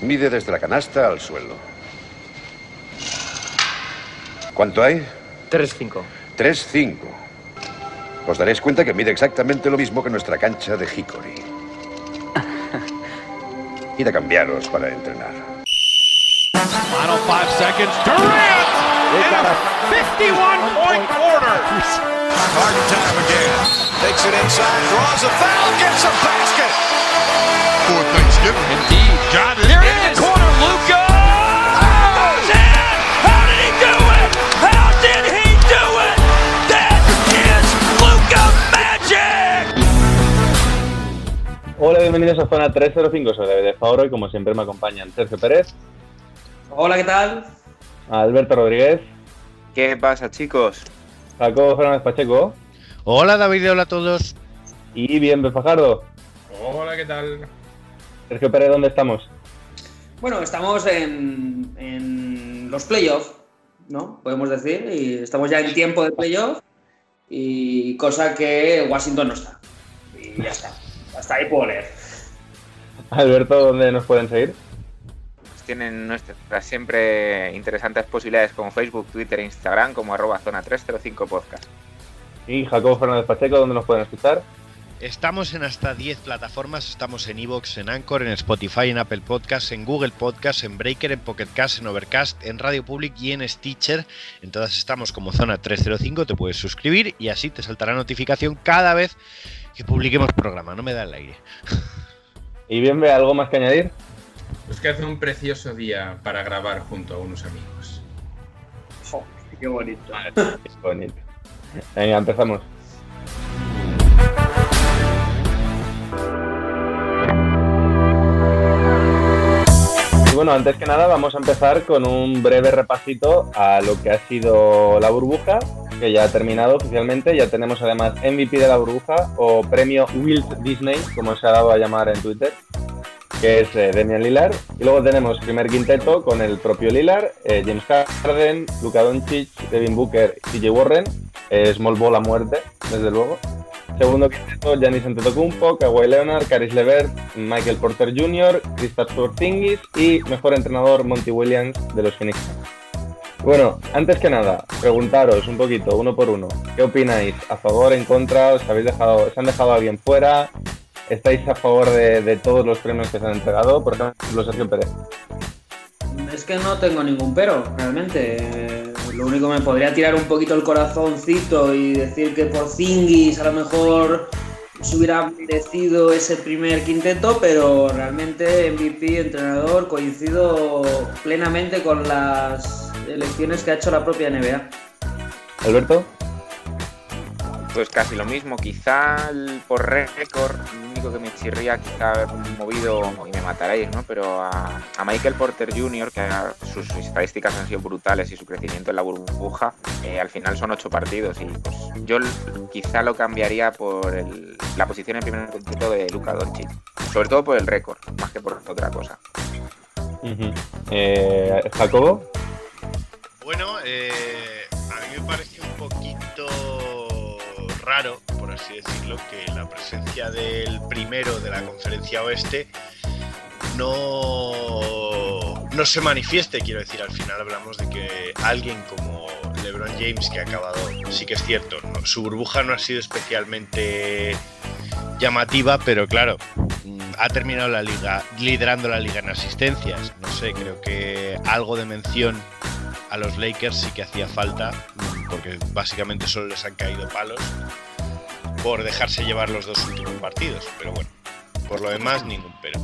Mide 0.00 0.30
desde 0.30 0.52
la 0.52 0.58
canasta 0.58 1.08
al 1.08 1.20
suelo. 1.20 1.56
¿Cuánto 4.54 4.82
hay? 4.82 5.06
3-5. 5.50 6.02
3-5. 6.36 6.96
Os 8.26 8.38
daréis 8.38 8.60
cuenta 8.60 8.84
que 8.84 8.92
mide 8.92 9.10
exactamente 9.10 9.70
lo 9.70 9.76
mismo 9.76 10.02
que 10.02 10.10
nuestra 10.10 10.36
cancha 10.38 10.76
de 10.76 10.84
Hickory. 10.84 11.34
Id 13.98 14.08
a 14.08 14.12
cambiaros 14.12 14.68
para 14.68 14.88
entrenar. 14.88 15.32
Final 16.54 17.18
five 17.26 17.48
seconds. 17.56 17.94
Durant! 18.04 18.66
In 19.16 19.32
a 19.32 19.54
51-point 19.92 21.08
quarter. 21.08 21.56
Harden 22.56 22.86
time 22.90 23.18
again. 23.24 23.58
Takes 24.02 24.22
it 24.26 24.34
inside, 24.42 24.82
draws 24.90 25.22
a 25.22 25.30
foul, 25.30 25.70
gets 25.78 26.04
a 26.04 26.10
basket. 26.24 26.70
For 27.86 28.02
Thanksgiving. 28.14 28.68
Indeed. 28.76 29.14
Got 29.32 29.58
it. 29.58 29.66
There 29.70 29.82
in 29.82 30.00
the 30.14 30.20
corner, 30.20 30.50
Luca. 30.62 31.02
Goes 32.18 32.48
in. 32.50 32.96
How 33.26 33.42
did 33.48 33.58
he 33.62 33.70
do 33.84 33.94
it? 34.20 34.30
How 34.66 34.86
did 35.04 35.24
he 35.36 35.46
do 35.70 35.84
it? 36.08 36.16
That 36.72 37.00
is 37.30 37.66
Luca 38.02 38.42
Magic. 38.74 39.64
Hola, 41.78 41.98
bienvenidos 42.00 42.38
a 42.38 42.48
Zona 42.48 42.72
305, 42.72 43.34
soy 43.34 43.46
David 43.46 43.64
de 43.64 43.74
Favoro 43.74 44.04
y 44.04 44.10
como 44.10 44.28
siempre 44.30 44.54
me 44.54 44.62
acompañan 44.62 45.10
Sergio 45.12 45.38
Pérez, 45.38 45.74
Hola, 46.70 46.96
¿qué 46.96 47.04
tal? 47.04 47.44
Alberto 48.10 48.54
Rodríguez, 48.56 49.00
¿Qué 49.74 49.96
pasa, 49.96 50.30
chicos? 50.30 50.82
Jacobo 51.38 51.76
Fernández 51.76 52.02
Pacheco 52.02 52.54
Hola 53.04 53.36
David, 53.36 53.70
hola 53.70 53.82
a 53.82 53.86
todos. 53.86 54.34
y 54.94 55.18
Bien 55.18 55.42
Fajardo. 55.52 56.02
Hola, 56.62 56.96
¿qué 56.96 57.04
tal? 57.04 57.46
Sergio 58.28 58.50
Pérez, 58.50 58.70
¿dónde 58.70 58.88
estamos? 58.88 59.28
Bueno, 60.20 60.40
estamos 60.40 60.86
en, 60.86 61.74
en 61.76 62.70
los 62.70 62.84
playoffs, 62.84 63.32
¿no? 63.88 64.20
Podemos 64.22 64.50
decir, 64.50 64.88
y 64.90 65.14
estamos 65.14 65.50
ya 65.50 65.60
en 65.60 65.74
tiempo 65.74 66.02
de 66.04 66.12
playoff, 66.12 66.60
y 67.28 67.96
cosa 67.96 68.34
que 68.34 68.86
Washington 68.88 69.28
no 69.28 69.34
está. 69.34 69.60
Y 70.18 70.42
ya 70.42 70.50
está. 70.50 70.72
Hasta 71.16 71.34
ahí 71.34 71.46
puedo 71.46 71.66
leer. 71.66 71.86
Alberto, 73.10 73.66
¿dónde 73.66 73.92
nos 73.92 74.04
pueden 74.04 74.28
seguir? 74.28 74.54
Pues 75.40 75.62
tienen 75.62 76.08
nuestras 76.08 76.64
siempre 76.64 77.54
interesantes 77.54 78.04
posibilidades 78.04 78.52
como 78.52 78.70
Facebook, 78.70 79.06
Twitter 79.12 79.40
e 79.40 79.44
Instagram 79.44 79.92
como 79.92 80.14
arroba 80.14 80.38
zona 80.38 80.62
305 80.62 81.26
podcast. 81.26 81.64
Y 82.46 82.64
Jacobo 82.64 82.98
Fernández 82.98 83.26
Pacheco, 83.26 83.58
¿dónde 83.58 83.74
nos 83.74 83.84
pueden 83.84 84.02
escuchar? 84.02 84.42
Estamos 85.00 85.52
en 85.52 85.62
hasta 85.62 85.94
10 85.94 86.18
plataformas, 86.18 86.88
estamos 86.88 87.28
en 87.28 87.38
Evox, 87.38 87.76
en 87.76 87.90
Anchor, 87.90 88.22
en 88.22 88.28
Spotify, 88.28 88.88
en 88.88 88.98
Apple 88.98 89.20
Podcasts, 89.20 89.72
en 89.72 89.84
Google 89.84 90.10
Podcasts, 90.10 90.64
en 90.64 90.78
Breaker, 90.78 91.12
en 91.12 91.20
Pocket 91.20 91.48
Cast, 91.54 91.80
en 91.80 91.86
Overcast, 91.86 92.42
en 92.44 92.58
Radio 92.58 92.82
Public 92.82 93.12
y 93.20 93.32
en 93.32 93.46
Stitcher. 93.46 94.06
En 94.40 94.50
todas 94.50 94.76
estamos 94.76 95.12
como 95.12 95.32
Zona 95.32 95.58
305, 95.58 96.24
te 96.24 96.34
puedes 96.34 96.56
suscribir 96.56 97.14
y 97.18 97.28
así 97.28 97.50
te 97.50 97.62
saltará 97.62 97.94
notificación 97.94 98.58
cada 98.62 98.94
vez 98.94 99.16
que 99.74 99.84
publiquemos 99.84 100.32
programa, 100.32 100.74
no 100.74 100.82
me 100.82 100.94
da 100.94 101.02
el 101.02 101.14
aire. 101.14 101.36
Y 102.68 102.80
Bien, 102.80 102.98
¿ve 102.98 103.12
algo 103.12 103.32
más 103.32 103.48
que 103.48 103.58
añadir? 103.58 103.92
Pues 104.66 104.80
que 104.80 104.88
hace 104.88 105.04
un 105.04 105.20
precioso 105.20 105.72
día 105.72 106.18
para 106.24 106.42
grabar 106.42 106.80
junto 106.80 107.14
a 107.14 107.18
unos 107.18 107.44
amigos. 107.44 108.02
Qué 109.60 109.68
bonito. 109.68 110.12
Es 110.64 110.80
bonito. 110.82 111.14
Venga, 111.94 112.18
empezamos. 112.18 112.60
Bueno, 120.36 120.52
antes 120.52 120.76
que 120.76 120.84
nada 120.84 121.06
vamos 121.06 121.34
a 121.34 121.38
empezar 121.38 121.82
con 121.84 122.06
un 122.06 122.42
breve 122.42 122.70
repasito 122.70 123.50
a 123.54 123.80
lo 123.80 124.00
que 124.02 124.10
ha 124.10 124.18
sido 124.28 125.00
la 125.00 125.08
burbuja, 125.08 125.58
que 125.98 126.12
ya 126.12 126.24
ha 126.24 126.28
terminado 126.28 126.76
oficialmente. 126.76 127.34
Ya 127.34 127.48
tenemos 127.48 127.80
además 127.80 128.14
MVP 128.16 128.58
de 128.58 128.68
la 128.68 128.76
burbuja 128.76 129.30
o 129.38 129.62
premio 129.62 130.06
Wilt 130.14 130.58
Disney, 130.58 130.98
como 131.14 131.34
se 131.36 131.46
ha 131.46 131.52
dado 131.52 131.70
a 131.70 131.78
llamar 131.78 132.10
en 132.10 132.20
Twitter, 132.20 132.52
que 133.40 133.60
es 133.60 133.74
eh, 133.74 133.92
Damian 133.94 134.22
Lillard. 134.22 134.54
Y 134.78 134.84
luego 134.84 135.02
tenemos 135.02 135.38
primer 135.40 135.68
quinteto 135.68 136.22
con 136.22 136.42
el 136.42 136.58
propio 136.58 136.90
Lillard, 136.90 137.28
eh, 137.44 137.62
James 137.64 137.84
Harden, 138.22 138.66
Luka 138.82 139.02
Doncic, 139.02 139.48
Devin 139.70 139.96
Booker, 139.96 140.36
CJ 140.52 140.70
Warren, 140.70 141.04
eh, 141.48 141.72
Small 141.74 141.94
Ball 141.96 142.14
a 142.14 142.20
muerte, 142.20 142.58
desde 142.90 143.10
luego. 143.10 143.38
Segundo 143.98 144.28
quinteto, 144.28 144.76
Giannis 144.76 145.06
Antetokounmpo, 145.06 145.78
Kawhi 145.78 146.06
Leonard, 146.06 146.46
Caris 146.46 146.74
LeVert, 146.74 147.10
Michael 147.34 147.76
Porter 147.76 148.12
Jr., 148.14 148.60
Kristaps 148.76 149.14
Porzingis 149.14 149.80
y 149.96 150.20
mejor 150.28 150.54
entrenador 150.54 151.04
Monty 151.04 151.30
Williams 151.30 151.76
de 151.94 152.02
los 152.02 152.14
Phoenix. 152.14 152.36
Bueno, 153.42 153.78
antes 153.94 154.18
que 154.18 154.28
nada, 154.28 154.64
preguntaros 154.80 155.46
un 155.48 155.56
poquito, 155.56 155.96
uno 155.96 156.14
por 156.14 156.28
uno, 156.28 156.48
¿qué 156.74 156.82
opináis? 156.82 157.34
¿A 157.48 157.56
favor, 157.56 157.92
en 157.92 158.04
contra? 158.04 158.54
¿Os 158.54 158.68
habéis 158.68 158.86
dejado, 158.86 159.28
os 159.28 159.38
han 159.38 159.46
dejado 159.46 159.72
a 159.72 159.76
alguien 159.76 159.98
fuera? 159.98 160.50
¿Estáis 161.08 161.46
a 161.48 161.54
favor 161.54 161.88
de, 161.88 162.20
de 162.20 162.36
todos 162.36 162.66
los 162.66 162.78
premios 162.78 163.08
que 163.08 163.18
se 163.18 163.26
han 163.26 163.32
entregado? 163.32 163.82
Por 163.82 163.94
ejemplo, 163.94 164.44
Sergio 164.44 164.68
Pérez. 164.68 164.88
Es 166.34 166.44
que 166.44 166.56
no 166.56 166.76
tengo 166.78 167.02
ningún 167.02 167.34
pero, 167.34 167.62
realmente. 167.78 168.85
Lo 169.16 169.26
único 169.26 169.48
me 169.48 169.60
podría 169.62 169.94
tirar 169.94 170.14
un 170.14 170.24
poquito 170.24 170.54
el 170.54 170.62
corazoncito 170.62 171.74
y 171.74 171.94
decir 171.94 172.34
que 172.34 172.46
por 172.46 172.68
Zingis 172.68 173.38
a 173.38 173.44
lo 173.44 173.52
mejor 173.52 174.28
se 174.82 174.96
hubiera 174.96 175.30
merecido 175.30 176.12
ese 176.12 176.36
primer 176.36 176.84
quinteto, 176.84 177.38
pero 177.40 177.88
realmente 177.88 178.70
MVP, 178.70 179.20
entrenador, 179.20 179.88
coincido 179.88 180.82
plenamente 181.24 181.82
con 181.82 182.06
las 182.06 182.92
elecciones 183.08 183.62
que 183.62 183.70
ha 183.70 183.74
hecho 183.74 183.90
la 183.90 184.04
propia 184.04 184.28
NBA. 184.28 184.68
Alberto. 185.64 186.04
Pues 187.76 187.90
casi 187.90 188.16
lo 188.16 188.24
mismo, 188.24 188.56
quizá 188.56 189.28
el- 189.28 189.62
por 189.68 189.86
récord, 189.86 190.56
lo 190.56 190.88
único 190.92 191.12
que 191.12 191.18
me 191.18 191.34
chirría 191.34 191.76
quizá 191.76 192.12
haber 192.12 192.28
movido, 192.58 193.02
y 193.26 193.30
me 193.36 193.42
mataréis, 193.42 193.90
¿no? 193.94 194.02
Pero 194.04 194.40
a, 194.42 194.80
a 194.96 195.04
Michael 195.04 195.34
Porter 195.34 195.78
Jr., 195.78 196.10
que 196.10 196.20
a- 196.20 196.54
sus 196.72 196.88
estadísticas 196.92 197.54
han 197.54 197.68
sido 197.68 197.80
brutales 197.80 198.32
y 198.32 198.36
su 198.38 198.46
crecimiento 198.46 198.88
en 198.88 198.96
la 198.96 199.02
burbuja, 199.02 199.74
eh, 200.02 200.18
al 200.18 200.30
final 200.30 200.56
son 200.56 200.70
ocho 200.70 200.88
partidos 200.88 201.38
y 201.42 201.44
pues 201.44 201.76
yo 202.06 202.16
quizá 202.72 203.02
lo 203.02 203.14
cambiaría 203.14 203.72
por 203.72 204.14
el- 204.16 204.56
la 204.78 204.86
posición 204.86 205.18
en 205.18 205.22
primer 205.24 205.50
quinteto 205.50 205.90
de 205.90 206.08
Luka 206.08 206.32
Doncic, 206.32 206.70
sobre 207.12 207.28
todo 207.28 207.44
por 207.44 207.58
el 207.58 207.66
récord, 207.66 207.98
más 208.18 208.30
que 208.32 208.40
por 208.40 208.62
otra 208.66 208.90
cosa. 208.90 209.18
Eh, 210.90 211.60
Jacobo. 211.74 212.30
Bueno, 213.44 213.66
eh, 213.84 214.64
a 214.72 214.94
mí 215.12 215.20
me 215.20 215.26
parece 215.26 215.60
un 215.60 215.72
poquito 215.74 216.46
raro, 217.86 218.20
por 218.38 218.50
así 218.50 218.74
decirlo, 218.82 219.16
que 219.30 219.50
la 219.52 219.68
presencia 219.68 220.30
del 220.30 220.80
primero 220.88 221.38
de 221.40 221.50
la 221.50 221.62
conferencia 221.62 222.22
oeste 222.24 222.66
no, 223.76 225.64
no 225.72 225.86
se 225.86 226.00
manifieste, 226.00 226.60
quiero 226.60 226.80
decir, 226.80 227.00
al 227.00 227.12
final 227.12 227.40
hablamos 227.40 227.76
de 227.78 227.88
que 227.88 228.32
alguien 228.42 228.82
como 228.90 229.28
LeBron 229.62 229.92
James, 229.92 230.28
que 230.30 230.40
ha 230.40 230.42
acabado, 230.42 230.78
sí 231.10 231.24
que 231.26 231.34
es 231.34 231.44
cierto, 231.44 231.76
su 232.04 232.22
burbuja 232.22 232.62
no 232.64 232.74
ha 232.74 232.78
sido 232.78 232.98
especialmente 232.98 234.36
llamativa, 235.20 235.78
pero 235.78 236.06
claro, 236.08 236.36
mm, 236.84 237.00
ha 237.18 237.28
terminado 237.28 237.68
la 237.68 237.82
liga 237.82 238.22
liderando 238.38 238.88
la 238.88 239.00
liga 239.00 239.20
en 239.20 239.30
asistencias. 239.30 240.12
No 240.20 240.28
sé, 240.28 240.52
creo 240.52 240.80
que 240.80 241.38
algo 241.46 241.76
de 241.76 241.86
mención 241.86 242.40
a 243.10 243.16
los 243.16 243.38
Lakers 243.38 243.76
sí 243.76 243.90
que 243.92 244.02
hacía 244.02 244.26
falta, 244.26 244.72
porque 245.30 245.58
básicamente 245.72 246.26
solo 246.26 246.48
les 246.48 246.64
han 246.64 246.74
caído 246.74 247.08
palos 247.08 247.40
por 248.62 248.82
dejarse 248.82 249.24
llevar 249.24 249.50
los 249.50 249.66
dos 249.66 249.84
últimos 249.86 250.12
partidos. 250.14 250.66
Pero 250.78 250.92
bueno, 250.92 251.08
por 251.68 251.80
lo 251.80 251.90
demás, 251.90 252.24
ningún 252.24 252.52
pero. 252.60 252.80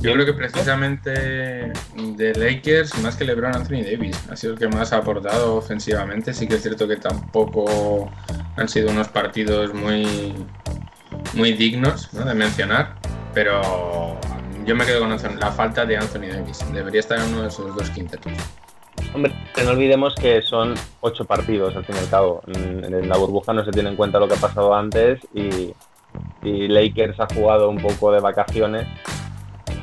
Yo 0.00 0.14
creo 0.14 0.24
que 0.24 0.32
precisamente 0.32 1.10
de 1.10 2.34
Lakers, 2.34 2.98
más 3.00 3.16
que 3.16 3.24
LeBron 3.24 3.54
Anthony 3.54 3.82
Davis, 3.82 4.18
ha 4.30 4.36
sido 4.36 4.54
el 4.54 4.58
que 4.58 4.68
más 4.68 4.94
ha 4.94 4.98
aportado 4.98 5.56
ofensivamente. 5.56 6.32
Sí 6.32 6.48
que 6.48 6.54
es 6.54 6.62
cierto 6.62 6.88
que 6.88 6.96
tampoco 6.96 8.10
han 8.56 8.68
sido 8.68 8.90
unos 8.90 9.08
partidos 9.08 9.74
muy, 9.74 10.34
muy 11.34 11.52
dignos 11.52 12.12
¿no? 12.14 12.24
de 12.24 12.34
mencionar, 12.34 12.96
pero 13.34 14.18
yo 14.64 14.74
me 14.74 14.86
quedo 14.86 15.00
con 15.00 15.40
la 15.40 15.52
falta 15.52 15.84
de 15.84 15.98
Anthony 15.98 16.28
Davis. 16.32 16.64
Debería 16.72 17.00
estar 17.00 17.18
en 17.18 17.34
uno 17.34 17.42
de 17.42 17.48
esos 17.48 17.74
dos 17.76 17.90
quintetos. 17.90 18.32
Hombre, 19.14 19.32
que 19.54 19.64
no 19.64 19.70
olvidemos 19.70 20.14
que 20.14 20.40
son 20.42 20.74
ocho 21.00 21.24
partidos 21.24 21.74
al 21.74 21.84
fin 21.84 21.96
y 21.96 21.98
al 21.98 22.08
cabo. 22.08 22.42
En 22.46 23.08
la 23.08 23.16
burbuja 23.16 23.52
no 23.52 23.64
se 23.64 23.72
tiene 23.72 23.90
en 23.90 23.96
cuenta 23.96 24.20
lo 24.20 24.28
que 24.28 24.34
ha 24.34 24.38
pasado 24.40 24.74
antes 24.74 25.20
y, 25.34 25.72
Lakers 26.42 27.20
ha 27.20 27.26
jugado 27.32 27.68
un 27.70 27.78
poco 27.78 28.10
de 28.12 28.20
vacaciones. 28.20 28.86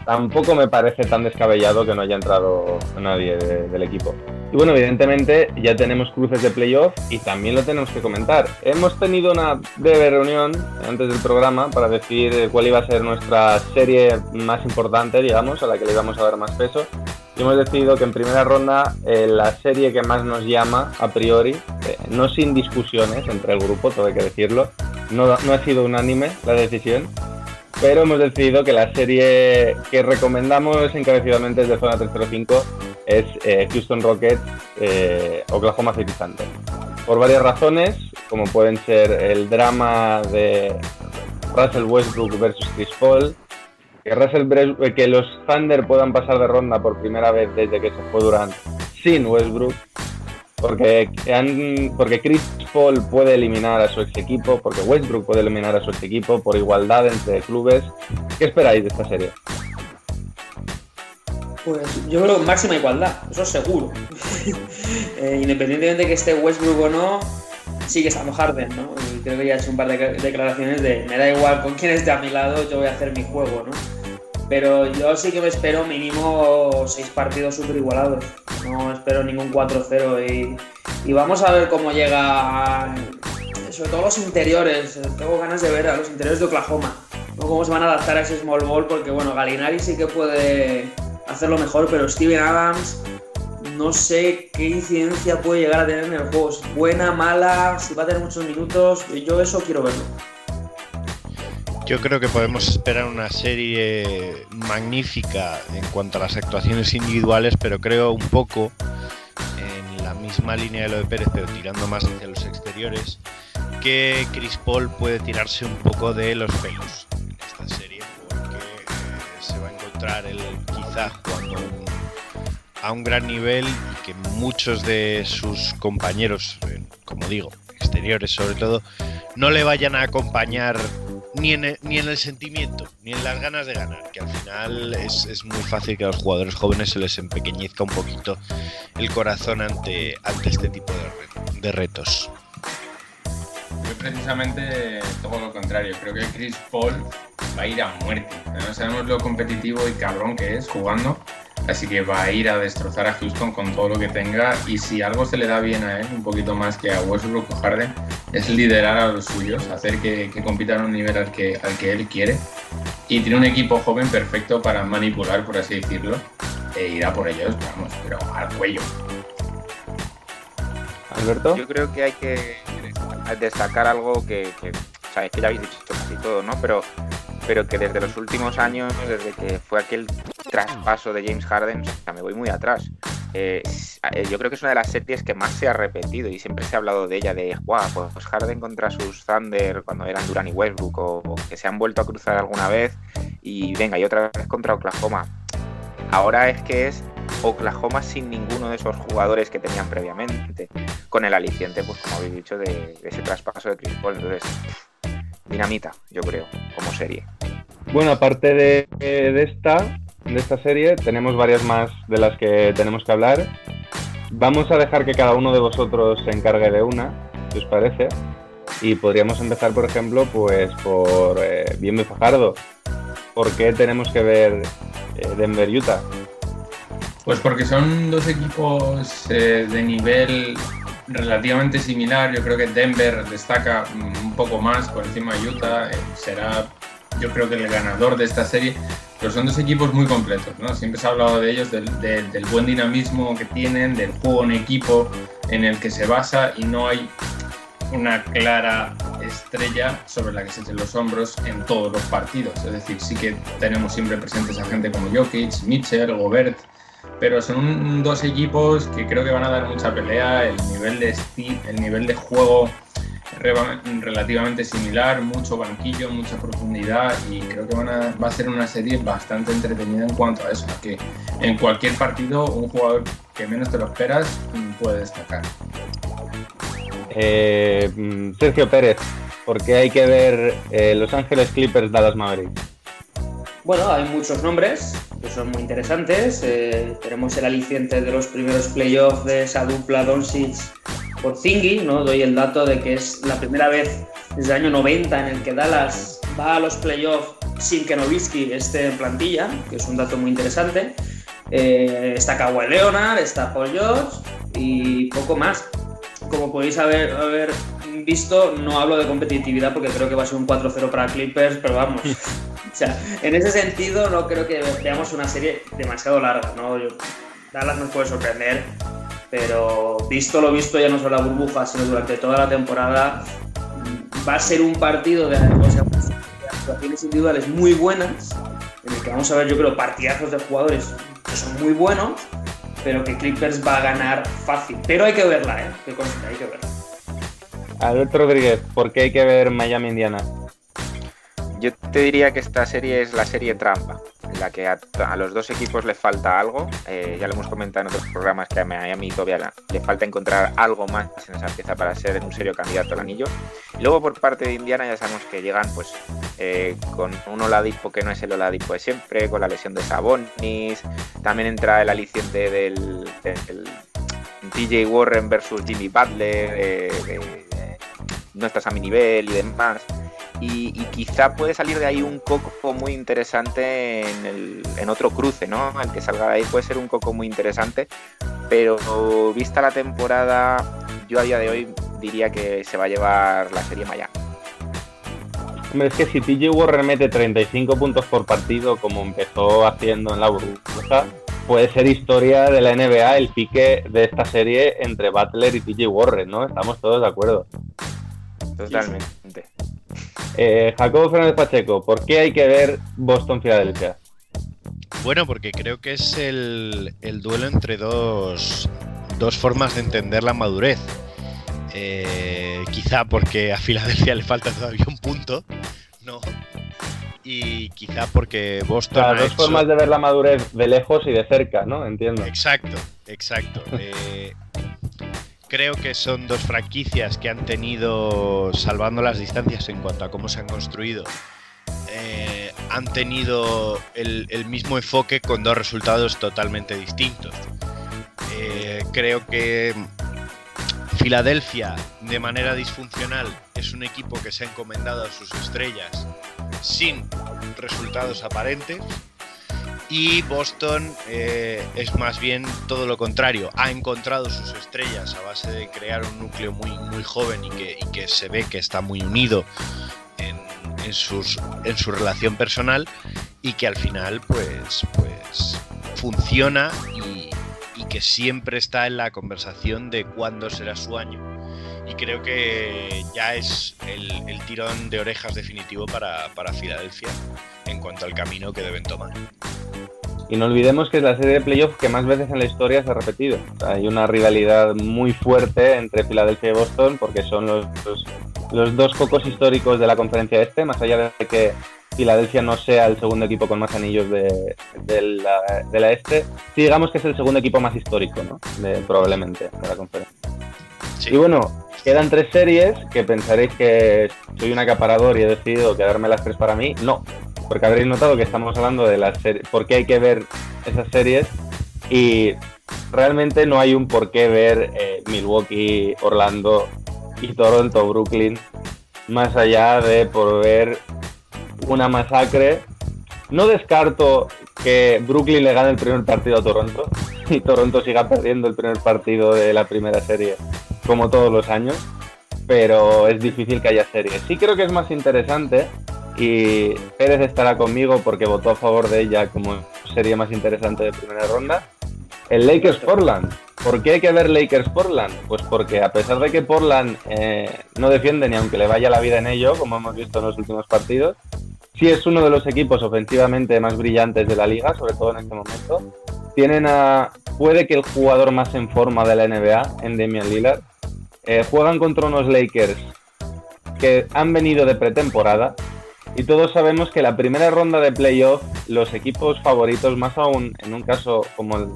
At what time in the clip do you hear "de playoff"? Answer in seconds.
6.42-6.94, 567.80-568.44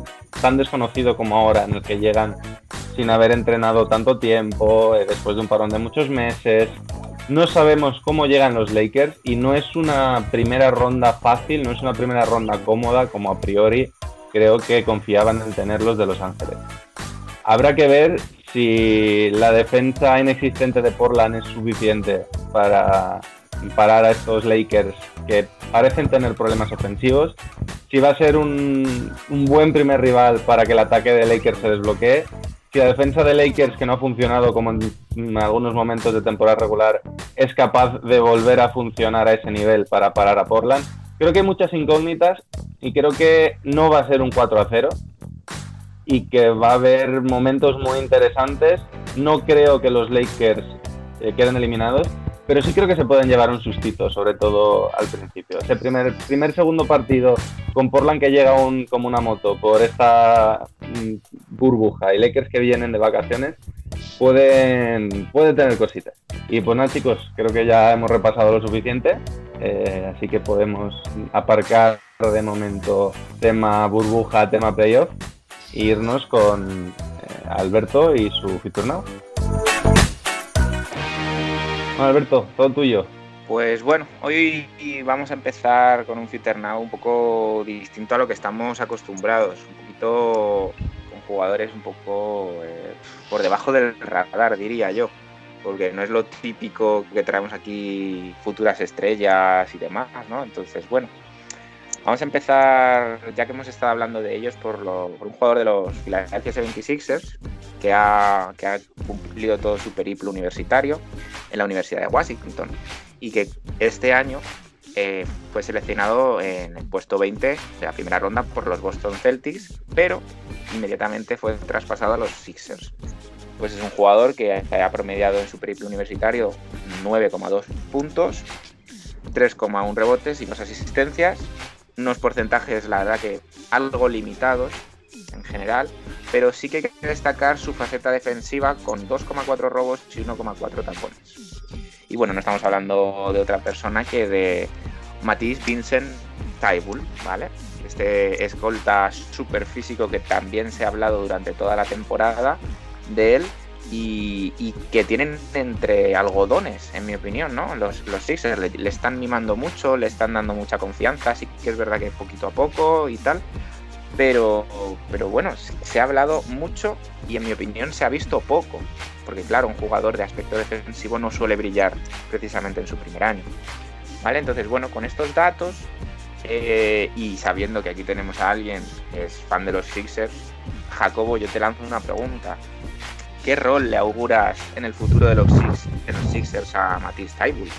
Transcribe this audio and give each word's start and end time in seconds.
tan 0.44 0.58
desconocido 0.58 1.18
como 1.18 1.38
ahora, 1.38 1.64
en 1.64 1.74
el 1.74 1.82
que 1.82 1.98
llegan 1.98 2.36
sin 2.96 3.10
haber 3.10 3.32
entrenado 3.32 3.88
tanto 3.88 4.20
tiempo, 4.20 4.96
eh, 4.96 5.08
después 5.10 5.38
de 5.38 5.42
un 5.42 5.48
parón 5.48 5.72
de 5.72 5.80
muchos 5.80 6.08
meses, 6.08 6.70
no 7.30 7.48
sabemos 7.48 8.00
cómo 8.02 8.28
llegan 8.28 8.54
los 8.54 8.72
Lakers 8.72 9.18
y 9.24 9.38
no 9.38 9.56
es 9.56 9.76
una 9.76 10.28
primera 10.30 10.70
ronda 10.70 11.14
fácil, 11.14 11.64
no 11.64 11.72
es 11.72 11.82
una 11.82 11.94
primera 11.94 12.26
ronda 12.26 12.60
cómoda 12.64 13.08
como 13.08 13.32
a 13.32 13.42
priori 13.42 13.92
creo 14.32 14.58
que 14.58 14.84
confiaban 14.84 15.42
en 15.42 15.54
tenerlos 15.54 15.98
de 15.98 16.06
Los 16.06 16.22
Ángeles. 16.22 16.58
Habrá 17.44 17.76
que 17.76 17.88
ver 17.88 18.22
si 18.52 19.30
la 19.32 19.52
defensa 19.52 20.20
inexistente 20.20 20.82
de 20.82 20.92
Portland 20.92 21.36
es 21.36 21.46
suficiente 21.46 22.26
para 22.52 23.22
parar 23.76 24.06
a 24.06 24.12
estos 24.12 24.44
Lakers 24.46 24.96
que 25.28 25.48
parecen 25.72 26.10
tener 26.10 26.34
problemas 26.34 26.72
ofensivos. 26.72 27.36
Si 27.90 28.00
va 28.00 28.10
a 28.10 28.18
ser 28.18 28.38
un, 28.38 29.12
buen 29.30 29.74
primer 29.74 30.02
rival 30.02 30.40
para 30.46 30.66
que 30.66 30.74
el 30.74 30.80
ataque 30.80 31.14
de 31.14 31.26
Lakers 31.26 31.60
se 31.60 31.70
desbloquee. 31.70 32.24
si 32.72 32.80
la 32.80 32.86
defensa 32.86 33.24
de 33.24 33.34
Lakers, 33.34 33.78
que 33.78 33.86
no 33.86 33.94
ha 33.94 33.98
funcionado 33.98 34.54
como 34.54 34.72
en, 34.72 34.80
en 35.16 35.38
algunos 35.38 35.74
momentos 35.74 36.14
de 36.14 36.22
temporada 36.22 36.58
regular, 36.60 37.02
es 37.36 37.54
capaz 37.54 38.00
de 38.02 38.20
volver 38.20 38.60
a 38.60 38.70
funcionar 38.70 39.28
a 39.28 39.34
ese 39.34 39.52
nivel 39.52 39.86
para 39.86 40.14
parar 40.14 40.40
a 40.40 40.46
Portland. 40.46 40.86
Creo 41.22 41.34
que 41.34 41.40
hay 41.42 41.46
muchas 41.46 41.72
incógnitas 41.72 42.40
y 42.80 42.94
creo 42.94 43.12
que 43.12 43.58
no 43.64 43.92
va 43.92 44.00
a 44.00 44.08
ser 44.08 44.24
un 44.24 44.32
4 44.32 44.60
a 44.60 44.68
0 44.68 44.90
y 46.04 46.22
que 46.22 46.50
va 46.50 46.72
a 46.72 46.74
haber 46.74 47.22
momentos 47.22 47.78
muy 47.78 48.00
interesantes. 48.00 48.82
No 49.16 49.42
creo 49.42 49.80
que 49.82 49.92
los 49.92 50.10
Lakers 50.10 50.66
eh, 51.20 51.32
queden 51.38 51.58
eliminados, 51.58 52.08
pero 52.48 52.62
sí 52.62 52.74
creo 52.74 52.88
que 52.88 52.96
se 52.96 53.06
pueden 53.06 53.28
llevar 53.28 53.50
un 53.50 53.62
sustito, 53.62 54.10
sobre 54.10 54.34
todo 54.34 54.90
al 54.98 55.08
principio. 55.08 55.60
Ese 55.60 55.76
primer, 55.76 56.14
primer 56.28 56.54
segundo 56.54 56.86
partido 56.86 57.36
con 57.74 57.90
Portland 57.90 58.20
que 58.20 58.32
llega 58.32 58.54
un, 58.54 58.86
como 58.86 59.08
una 59.08 59.22
moto 59.22 59.58
por 59.58 59.82
esta 59.82 60.68
mm, 60.82 61.16
burbuja 61.50 62.14
y 62.14 62.20
Lakers 62.20 62.50
que 62.50 62.60
vienen 62.60 62.92
de 62.92 63.00
vacaciones, 63.00 63.56
pueden, 64.18 65.30
pueden 65.32 65.56
tener 65.56 65.78
cositas. 65.78 66.14
Y 66.50 66.62
pues 66.62 66.76
nada, 66.76 66.92
chicos, 66.92 67.32
creo 67.36 67.52
que 67.52 67.66
ya 67.66 67.94
hemos 67.94 68.10
repasado 68.10 68.52
lo 68.52 68.66
suficiente, 68.66 69.18
eh, 69.60 70.12
así 70.16 70.28
que 70.28 70.40
podemos 70.40 71.02
aparcar 71.34 72.00
de 72.20 72.42
momento 72.42 73.14
tema 73.40 73.88
burbuja, 73.88 74.50
tema 74.50 74.76
playoff 74.76 75.10
e 75.74 75.86
irnos 75.86 76.26
con 76.28 76.94
eh, 76.94 77.48
Alberto 77.50 78.16
y 78.16 78.30
su 78.30 78.60
Future 78.60 78.88
Now. 78.88 79.04
Alberto, 82.04 82.48
todo 82.58 82.70
tuyo. 82.72 83.06
Pues 83.48 83.84
bueno, 83.84 84.08
hoy 84.22 84.66
vamos 85.04 85.30
a 85.32 85.34
empezar 85.34 86.06
con 86.06 86.18
un 86.18 86.28
Future 86.28 86.58
Now 86.60 86.80
un 86.82 86.90
poco 86.90 87.64
distinto 87.66 88.16
a 88.16 88.18
lo 88.18 88.28
que 88.28 88.34
estamos 88.34 88.80
acostumbrados, 88.80 89.60
un 89.68 89.76
poquito 89.76 90.74
con 91.12 91.20
jugadores 91.28 91.72
un 91.74 91.82
poco 91.82 92.52
eh, 92.64 92.94
por 93.30 93.42
debajo 93.42 93.72
del 93.74 94.00
radar, 94.00 94.58
diría 94.58 94.92
yo, 94.92 95.10
porque 95.64 95.92
no 95.92 96.02
es 96.02 96.10
lo 96.10 96.24
típico 96.24 97.06
que 97.14 97.24
traemos 97.24 97.52
aquí 97.52 98.34
futuras 98.44 98.80
estrellas 98.80 99.74
y 99.76 99.78
demás, 99.80 100.08
¿no? 100.30 100.44
Entonces, 100.44 100.88
bueno, 100.90 101.10
vamos 102.06 102.22
a 102.22 102.24
empezar, 102.24 103.20
ya 103.36 103.46
que 103.46 103.52
hemos 103.52 103.68
estado 103.68 103.92
hablando 103.92 104.22
de 104.22 104.34
ellos, 104.36 104.56
por, 104.56 104.80
lo- 104.80 105.08
un 105.08 105.32
jugador 105.32 105.58
de 105.58 105.66
los 105.66 105.94
Philadelphia 106.06 106.54
76ers 106.54 107.38
que 107.82 107.92
ha, 107.94 108.54
cumplido 109.08 109.58
todo 109.58 109.78
su 109.78 109.92
periplo 109.92 110.30
universitario 110.30 111.02
en 111.52 111.58
la 111.58 111.66
Universidad 111.66 112.02
de 112.02 112.08
Washington 112.08 112.70
y 113.20 113.32
que 113.32 113.50
este 113.80 114.14
año 114.14 114.40
eh, 114.96 115.26
fue 115.52 115.64
seleccionado 115.64 116.40
en 116.40 116.78
el 116.78 116.86
puesto 116.86 117.18
20 117.18 117.48
de 117.48 117.58
la 117.82 117.92
primera 117.92 118.20
ronda 118.20 118.44
por 118.44 118.68
los 118.68 118.82
Boston 118.82 119.16
Celtics, 119.16 119.82
pero 119.96 120.22
inmediatamente 120.76 121.38
fue 121.38 121.54
traspasado 121.54 122.14
a 122.14 122.18
los 122.18 122.30
Sixers. 122.30 122.94
Pues 123.58 123.74
es 123.74 123.82
un 123.82 123.90
jugador 123.90 124.36
que 124.36 124.54
ha 124.54 124.92
promediado 124.92 125.40
en 125.40 125.48
su 125.48 125.60
periplo 125.60 125.88
universitario 125.88 126.52
9,2 127.04 127.64
puntos, 127.92 128.44
3,1 129.34 129.96
rebotes 129.96 130.42
y 130.42 130.46
dos 130.46 130.60
asistencias, 130.60 131.40
unos 131.98 132.18
porcentajes, 132.18 132.88
la 132.88 133.00
verdad 133.00 133.20
que 133.20 133.40
algo 133.70 134.10
limitados 134.10 134.72
en 135.34 135.44
general, 135.44 135.90
pero 136.32 136.54
sí 136.54 136.70
que 136.70 136.78
hay 136.78 136.84
que 136.84 137.08
destacar 137.08 137.58
su 137.58 137.74
faceta 137.74 138.12
defensiva 138.12 138.76
con 138.76 139.08
2,4 139.08 139.70
robos 139.70 140.02
y 140.16 140.20
1,4 140.20 140.84
tapones. 140.84 141.62
Y 142.10 142.16
bueno, 142.18 142.34
no 142.34 142.40
estamos 142.40 142.64
hablando 142.64 143.32
de 143.34 143.40
otra 143.40 143.60
persona 143.60 144.04
que 144.04 144.28
de 144.28 144.70
Matisse 145.24 145.64
Vincent 145.66 146.12
Taibul, 146.60 147.02
¿vale? 147.26 147.50
Este 147.86 148.44
escolta 148.44 149.12
súper 149.12 149.66
físico 149.66 150.10
que 150.10 150.20
también 150.20 150.72
se 150.72 150.86
ha 150.86 150.90
hablado 150.90 151.22
durante 151.22 151.54
toda 151.54 151.76
la 151.76 151.86
temporada 151.86 152.58
de 153.16 153.36
él 153.38 153.46
y, 153.92 154.74
que 154.92 155.04
tienen 155.04 155.40
entre 155.54 156.16
algodones, 156.16 156.92
en 156.94 157.06
mi 157.06 157.16
opinión, 157.16 157.56
¿no? 157.56 157.76
Los, 157.76 158.06
los 158.08 158.22
Sixers 158.24 158.60
le, 158.60 158.70
le 158.70 158.90
están 158.90 159.20
mimando 159.20 159.56
mucho, 159.56 159.98
le 159.98 160.08
están 160.08 160.34
dando 160.34 160.54
mucha 160.54 160.78
confianza, 160.78 161.36
sí 161.36 161.48
que 161.64 161.72
es 161.72 161.78
verdad 161.78 162.00
que 162.00 162.12
poquito 162.12 162.48
a 162.48 162.52
poco 162.52 163.10
y 163.10 163.18
tal, 163.18 163.42
pero, 164.18 164.66
pero 165.10 165.30
bueno, 165.30 165.52
se- 165.84 166.00
ha 166.00 166.04
hablado 166.04 166.44
mucho 166.44 166.98
y 167.28 167.38
en 167.38 167.44
mi 167.46 167.52
opinión 167.52 167.94
se 167.94 168.06
ha 168.06 168.10
visto 168.10 168.40
poco, 168.42 168.80
porque 169.26 169.42
claro, 169.44 169.68
un 169.68 169.76
jugador 169.76 170.18
de 170.18 170.24
aspecto 170.24 170.58
defensivo 170.58 171.18
no 171.20 171.32
suele 171.32 171.56
brillar 171.56 171.94
precisamente 172.30 172.82
en 172.82 172.88
su 172.88 172.96
primer 172.98 173.24
año. 173.24 173.44
¿Vale? 174.24 174.40
Entonces, 174.40 174.68
bueno, 174.68 174.90
con 174.90 175.04
estos 175.06 175.34
datos 175.34 175.76
eh, 176.44 177.10
y 177.16 177.38
sabiendo 177.38 177.82
que 177.82 177.90
aquí 177.90 178.04
tenemos 178.04 178.40
a 178.40 178.52
alguien 178.52 178.84
que 179.12 179.26
es 179.26 179.34
fan 179.48 179.66
de 179.66 179.72
los 179.72 179.86
Sixers, 179.88 180.34
Jacobo, 180.92 181.38
yo 181.38 181.48
te 181.48 181.60
lanzo 181.60 181.84
una 181.84 182.00
pregunta. 182.00 182.58
¿Qué 183.44 183.56
rol 183.56 183.90
le 183.90 183.98
auguras 183.98 184.60
en 184.76 184.86
el 184.86 184.94
futuro 184.94 185.28
de 185.28 185.34
los, 185.36 185.48
Six- 185.48 185.88
de 186.06 186.14
los 186.14 186.32
Sixers 186.32 186.76
a 186.76 187.00
Matisse 187.00 187.34
Thybulle? 187.36 187.72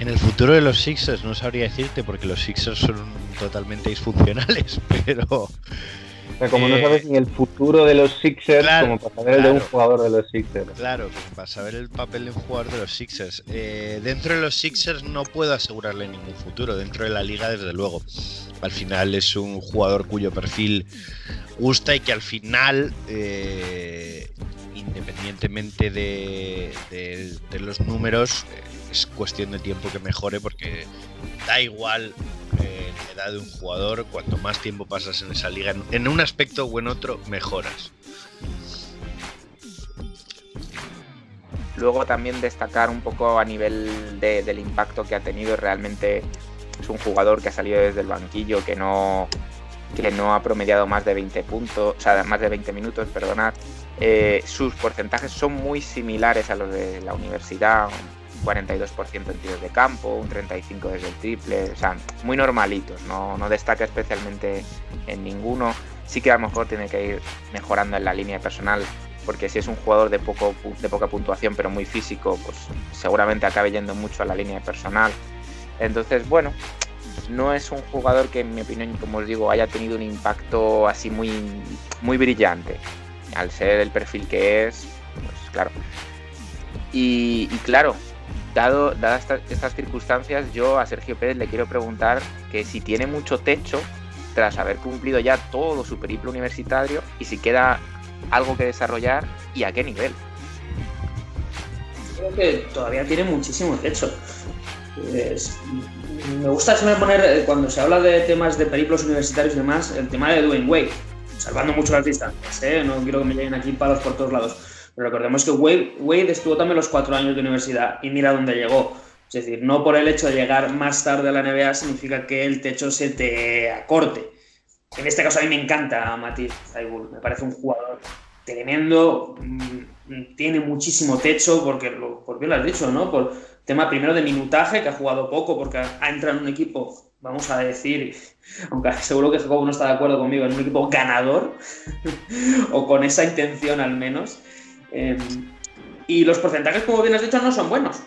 En 0.00 0.08
el 0.08 0.18
futuro 0.18 0.54
de 0.54 0.60
los 0.62 0.80
Sixers 0.80 1.24
no 1.24 1.34
sabría 1.34 1.64
decirte 1.64 2.02
porque 2.02 2.26
los 2.26 2.42
Sixers 2.42 2.78
son 2.78 2.96
totalmente 3.38 3.90
disfuncionales, 3.90 4.80
pero 5.04 5.24
O 5.30 5.48
sea, 6.38 6.48
como 6.48 6.68
no 6.68 6.76
Eh, 6.76 6.82
sabes 6.82 7.04
ni 7.04 7.18
el 7.18 7.26
futuro 7.26 7.84
de 7.84 7.94
los 7.94 8.18
Sixers, 8.18 8.62
claro, 8.62 8.86
como 8.86 8.98
para 8.98 9.14
saber 9.14 9.34
el 9.34 9.42
de 9.42 9.50
un 9.50 9.56
claro. 9.58 9.68
jugador 9.70 10.02
de 10.02 10.10
los 10.10 10.30
Sixers. 10.30 10.70
claro, 10.74 11.04
como 11.10 11.36
para 11.36 11.46
saber 11.46 11.74
el 11.74 11.88
papel 11.90 12.24
de 12.24 12.30
un 12.30 12.36
jugador 12.38 12.72
de 12.72 12.78
los 12.78 12.92
Sixers. 12.94 13.42
Eh, 13.48 14.00
dentro 14.02 14.34
de 14.34 14.40
los 14.40 14.54
Sixers 14.54 15.02
no 15.04 15.22
puedo 15.24 15.52
asegurarle 15.52 16.08
ningún 16.08 16.34
futuro, 16.34 16.76
dentro 16.78 17.04
de 17.04 17.10
la 17.10 17.22
liga 17.22 17.50
desde 17.50 17.72
luego. 17.74 18.02
Al 18.62 18.70
final 18.70 19.14
es 19.14 19.36
un 19.36 19.60
jugador 19.60 20.06
cuyo 20.06 20.30
perfil 20.30 20.86
gusta 21.58 21.94
y 21.94 22.00
que 22.00 22.12
al 22.12 22.22
final, 22.22 22.94
eh, 23.06 24.30
independientemente 24.74 25.90
de, 25.90 26.72
de- 26.90 27.36
de 27.50 27.60
los 27.60 27.80
números, 27.80 28.46
es 28.90 29.06
cuestión 29.06 29.50
de 29.52 29.58
tiempo 29.58 29.88
que 29.90 29.98
mejore 29.98 30.40
porque 30.40 30.86
da 31.46 31.60
igual 31.60 32.12
eh, 32.62 32.92
la 33.06 33.22
edad 33.24 33.32
de 33.32 33.38
un 33.38 33.50
jugador, 33.50 34.04
cuanto 34.06 34.36
más 34.38 34.58
tiempo 34.60 34.86
pasas 34.86 35.22
en 35.22 35.32
esa 35.32 35.48
liga, 35.50 35.74
en, 35.90 36.08
un 36.08 36.20
aspecto 36.20 36.64
o 36.66 36.78
en 36.78 36.88
otro, 36.88 37.20
mejoras. 37.28 37.92
Luego 41.76 42.04
también 42.04 42.40
destacar 42.40 42.90
un 42.90 43.00
poco 43.00 43.38
a 43.38 43.44
nivel 43.44 44.20
de- 44.20 44.42
del 44.42 44.58
impacto 44.58 45.04
que 45.04 45.14
ha 45.14 45.20
tenido. 45.20 45.56
Realmente 45.56 46.22
es 46.80 46.88
un 46.88 46.98
jugador 46.98 47.40
que 47.40 47.48
ha 47.48 47.52
salido 47.52 47.80
desde 47.80 48.02
el 48.02 48.06
banquillo, 48.06 48.62
que 48.64 48.76
no, 48.76 49.28
que 49.96 50.10
no 50.10 50.34
ha 50.34 50.42
promediado 50.42 50.86
más 50.86 51.04
de 51.06 51.14
20 51.14 51.42
puntos, 51.44 51.94
o 51.96 52.00
sea, 52.00 52.22
más 52.24 52.40
de 52.40 52.48
20 52.50 52.72
minutos, 52.72 53.08
perdonad. 53.08 53.54
Eh, 53.98 54.42
sus 54.46 54.74
porcentajes 54.74 55.30
son 55.32 55.52
muy 55.54 55.80
similares 55.80 56.50
a 56.50 56.54
los 56.56 56.70
de 56.72 57.00
la 57.00 57.14
universidad, 57.14 57.86
un 57.86 58.19
42% 58.44 59.30
en 59.30 59.38
tiros 59.38 59.60
de 59.60 59.68
campo, 59.68 60.14
un 60.14 60.28
35% 60.28 60.90
desde 60.90 61.08
el 61.08 61.14
triple, 61.14 61.70
o 61.70 61.76
sea, 61.76 61.96
muy 62.24 62.36
normalitos, 62.36 63.02
no, 63.02 63.36
no 63.38 63.48
destaca 63.48 63.84
especialmente 63.84 64.64
en 65.06 65.24
ninguno. 65.24 65.74
Sí 66.06 66.20
que 66.20 66.30
a 66.30 66.34
lo 66.34 66.48
mejor 66.48 66.66
tiene 66.66 66.88
que 66.88 67.06
ir 67.06 67.22
mejorando 67.52 67.96
en 67.96 68.04
la 68.04 68.12
línea 68.12 68.40
personal, 68.40 68.82
porque 69.24 69.48
si 69.48 69.58
es 69.60 69.68
un 69.68 69.76
jugador 69.76 70.10
de, 70.10 70.18
poco, 70.18 70.54
de 70.80 70.88
poca 70.88 71.06
puntuación, 71.06 71.54
pero 71.54 71.70
muy 71.70 71.84
físico, 71.84 72.38
pues 72.44 72.56
seguramente 72.92 73.46
acabe 73.46 73.70
yendo 73.70 73.94
mucho 73.94 74.22
a 74.22 74.26
la 74.26 74.34
línea 74.34 74.60
personal. 74.60 75.12
Entonces, 75.78 76.28
bueno, 76.28 76.52
no 77.28 77.54
es 77.54 77.70
un 77.70 77.80
jugador 77.92 78.28
que 78.28 78.40
en 78.40 78.54
mi 78.54 78.62
opinión, 78.62 78.96
como 78.96 79.18
os 79.18 79.26
digo, 79.26 79.50
haya 79.50 79.66
tenido 79.66 79.96
un 79.96 80.02
impacto 80.02 80.88
así 80.88 81.10
muy, 81.10 81.30
muy 82.02 82.16
brillante. 82.16 82.76
Al 83.36 83.50
ser 83.50 83.80
el 83.80 83.90
perfil 83.90 84.26
que 84.26 84.66
es, 84.66 84.86
pues 85.14 85.50
claro. 85.52 85.70
Y 86.92 87.46
claro, 87.64 87.94
dado, 88.54 88.92
dadas 88.92 89.20
esta- 89.22 89.40
estas 89.50 89.74
circunstancias, 89.74 90.52
yo 90.52 90.78
a 90.78 90.86
Sergio 90.86 91.16
Pérez 91.16 91.36
le 91.36 91.46
quiero 91.46 91.66
preguntar 91.66 92.20
que 92.50 92.64
si 92.64 92.80
tiene 92.80 93.06
mucho 93.06 93.38
techo 93.38 93.80
tras 94.34 94.58
haber 94.58 94.76
cumplido 94.76 95.18
ya 95.18 95.36
todo 95.50 95.84
su 95.84 95.98
periplo 95.98 96.30
universitario 96.30 97.02
y 97.18 97.24
si 97.24 97.38
queda 97.38 97.80
algo 98.30 98.56
que 98.56 98.64
desarrollar 98.64 99.24
y 99.54 99.64
a 99.64 99.72
qué 99.72 99.82
nivel. 99.84 100.12
Creo 102.16 102.34
que 102.34 102.52
todavía 102.72 103.04
tiene 103.04 103.24
muchísimo 103.24 103.76
techo. 103.76 104.12
Me 106.42 106.48
gusta 106.48 106.76
siempre 106.76 107.00
poner, 107.00 107.20
eh, 107.24 107.44
cuando 107.46 107.70
se 107.70 107.80
habla 107.80 108.00
de 108.00 108.20
temas 108.20 108.58
de 108.58 108.66
periplos 108.66 109.04
universitarios 109.04 109.54
y 109.54 109.58
demás, 109.58 109.92
el 109.96 110.08
tema 110.08 110.30
de 110.32 110.42
Dwayne 110.42 110.66
Wade, 110.68 110.90
salvando 111.38 111.72
mucho 111.72 111.92
las 111.94 112.04
distancias, 112.04 112.62
¿eh? 112.62 112.84
no 112.84 112.96
quiero 113.02 113.20
que 113.20 113.24
me 113.24 113.34
lleguen 113.34 113.54
aquí 113.54 113.72
palos 113.72 114.00
por 114.00 114.16
todos 114.16 114.32
lados. 114.32 114.56
Recordemos 115.00 115.46
que 115.46 115.50
Wade, 115.50 115.94
Wade 115.98 116.30
estuvo 116.30 116.58
también 116.58 116.76
los 116.76 116.88
cuatro 116.88 117.16
años 117.16 117.34
de 117.34 117.40
universidad 117.40 118.00
y 118.02 118.10
mira 118.10 118.34
dónde 118.34 118.54
llegó. 118.54 118.94
Es 119.28 119.46
decir, 119.46 119.60
no 119.62 119.82
por 119.82 119.96
el 119.96 120.06
hecho 120.06 120.26
de 120.26 120.34
llegar 120.34 120.74
más 120.74 121.04
tarde 121.04 121.30
a 121.30 121.32
la 121.32 121.42
NBA 121.42 121.72
significa 121.72 122.26
que 122.26 122.44
el 122.44 122.60
techo 122.60 122.90
se 122.90 123.08
te 123.08 123.70
acorte. 123.70 124.30
En 124.98 125.06
este 125.06 125.22
caso 125.22 125.38
a 125.38 125.42
mí 125.42 125.48
me 125.48 125.62
encanta 125.62 126.14
Matisse 126.18 126.52
Thybulle, 126.74 127.12
me 127.12 127.20
parece 127.20 127.44
un 127.44 127.52
jugador 127.52 127.98
tremendo, 128.44 129.36
mm, 129.40 130.36
tiene 130.36 130.60
muchísimo 130.60 131.16
techo 131.16 131.64
porque, 131.64 131.88
lo, 131.90 132.22
por 132.22 132.38
bien 132.38 132.50
lo 132.50 132.56
has 132.56 132.64
dicho, 132.64 132.90
¿no? 132.90 133.10
Por 133.10 133.32
tema 133.64 133.88
primero 133.88 134.12
de 134.12 134.20
minutaje, 134.20 134.82
que 134.82 134.90
ha 134.90 134.92
jugado 134.92 135.30
poco 135.30 135.56
porque 135.56 135.78
ha 135.78 136.10
entrado 136.10 136.36
en 136.36 136.42
un 136.42 136.48
equipo 136.50 137.10
vamos 137.20 137.50
a 137.50 137.58
decir, 137.58 138.16
aunque 138.70 138.92
seguro 138.94 139.30
que 139.30 139.38
Jacobo 139.38 139.64
no 139.64 139.70
está 139.70 139.86
de 139.86 139.92
acuerdo 139.92 140.18
conmigo, 140.18 140.44
en 140.44 140.52
un 140.52 140.60
equipo 140.60 140.88
ganador, 140.88 141.56
o 142.72 142.86
con 142.86 143.04
esa 143.04 143.24
intención 143.24 143.80
al 143.80 143.96
menos. 143.96 144.40
Em, 144.92 145.18
y 146.10 146.24
los 146.24 146.38
porcentajes, 146.40 146.82
como 146.82 147.02
bien 147.02 147.14
has 147.14 147.22
dicho, 147.22 147.40
no 147.40 147.52
son 147.52 147.68
buenos, 147.68 148.00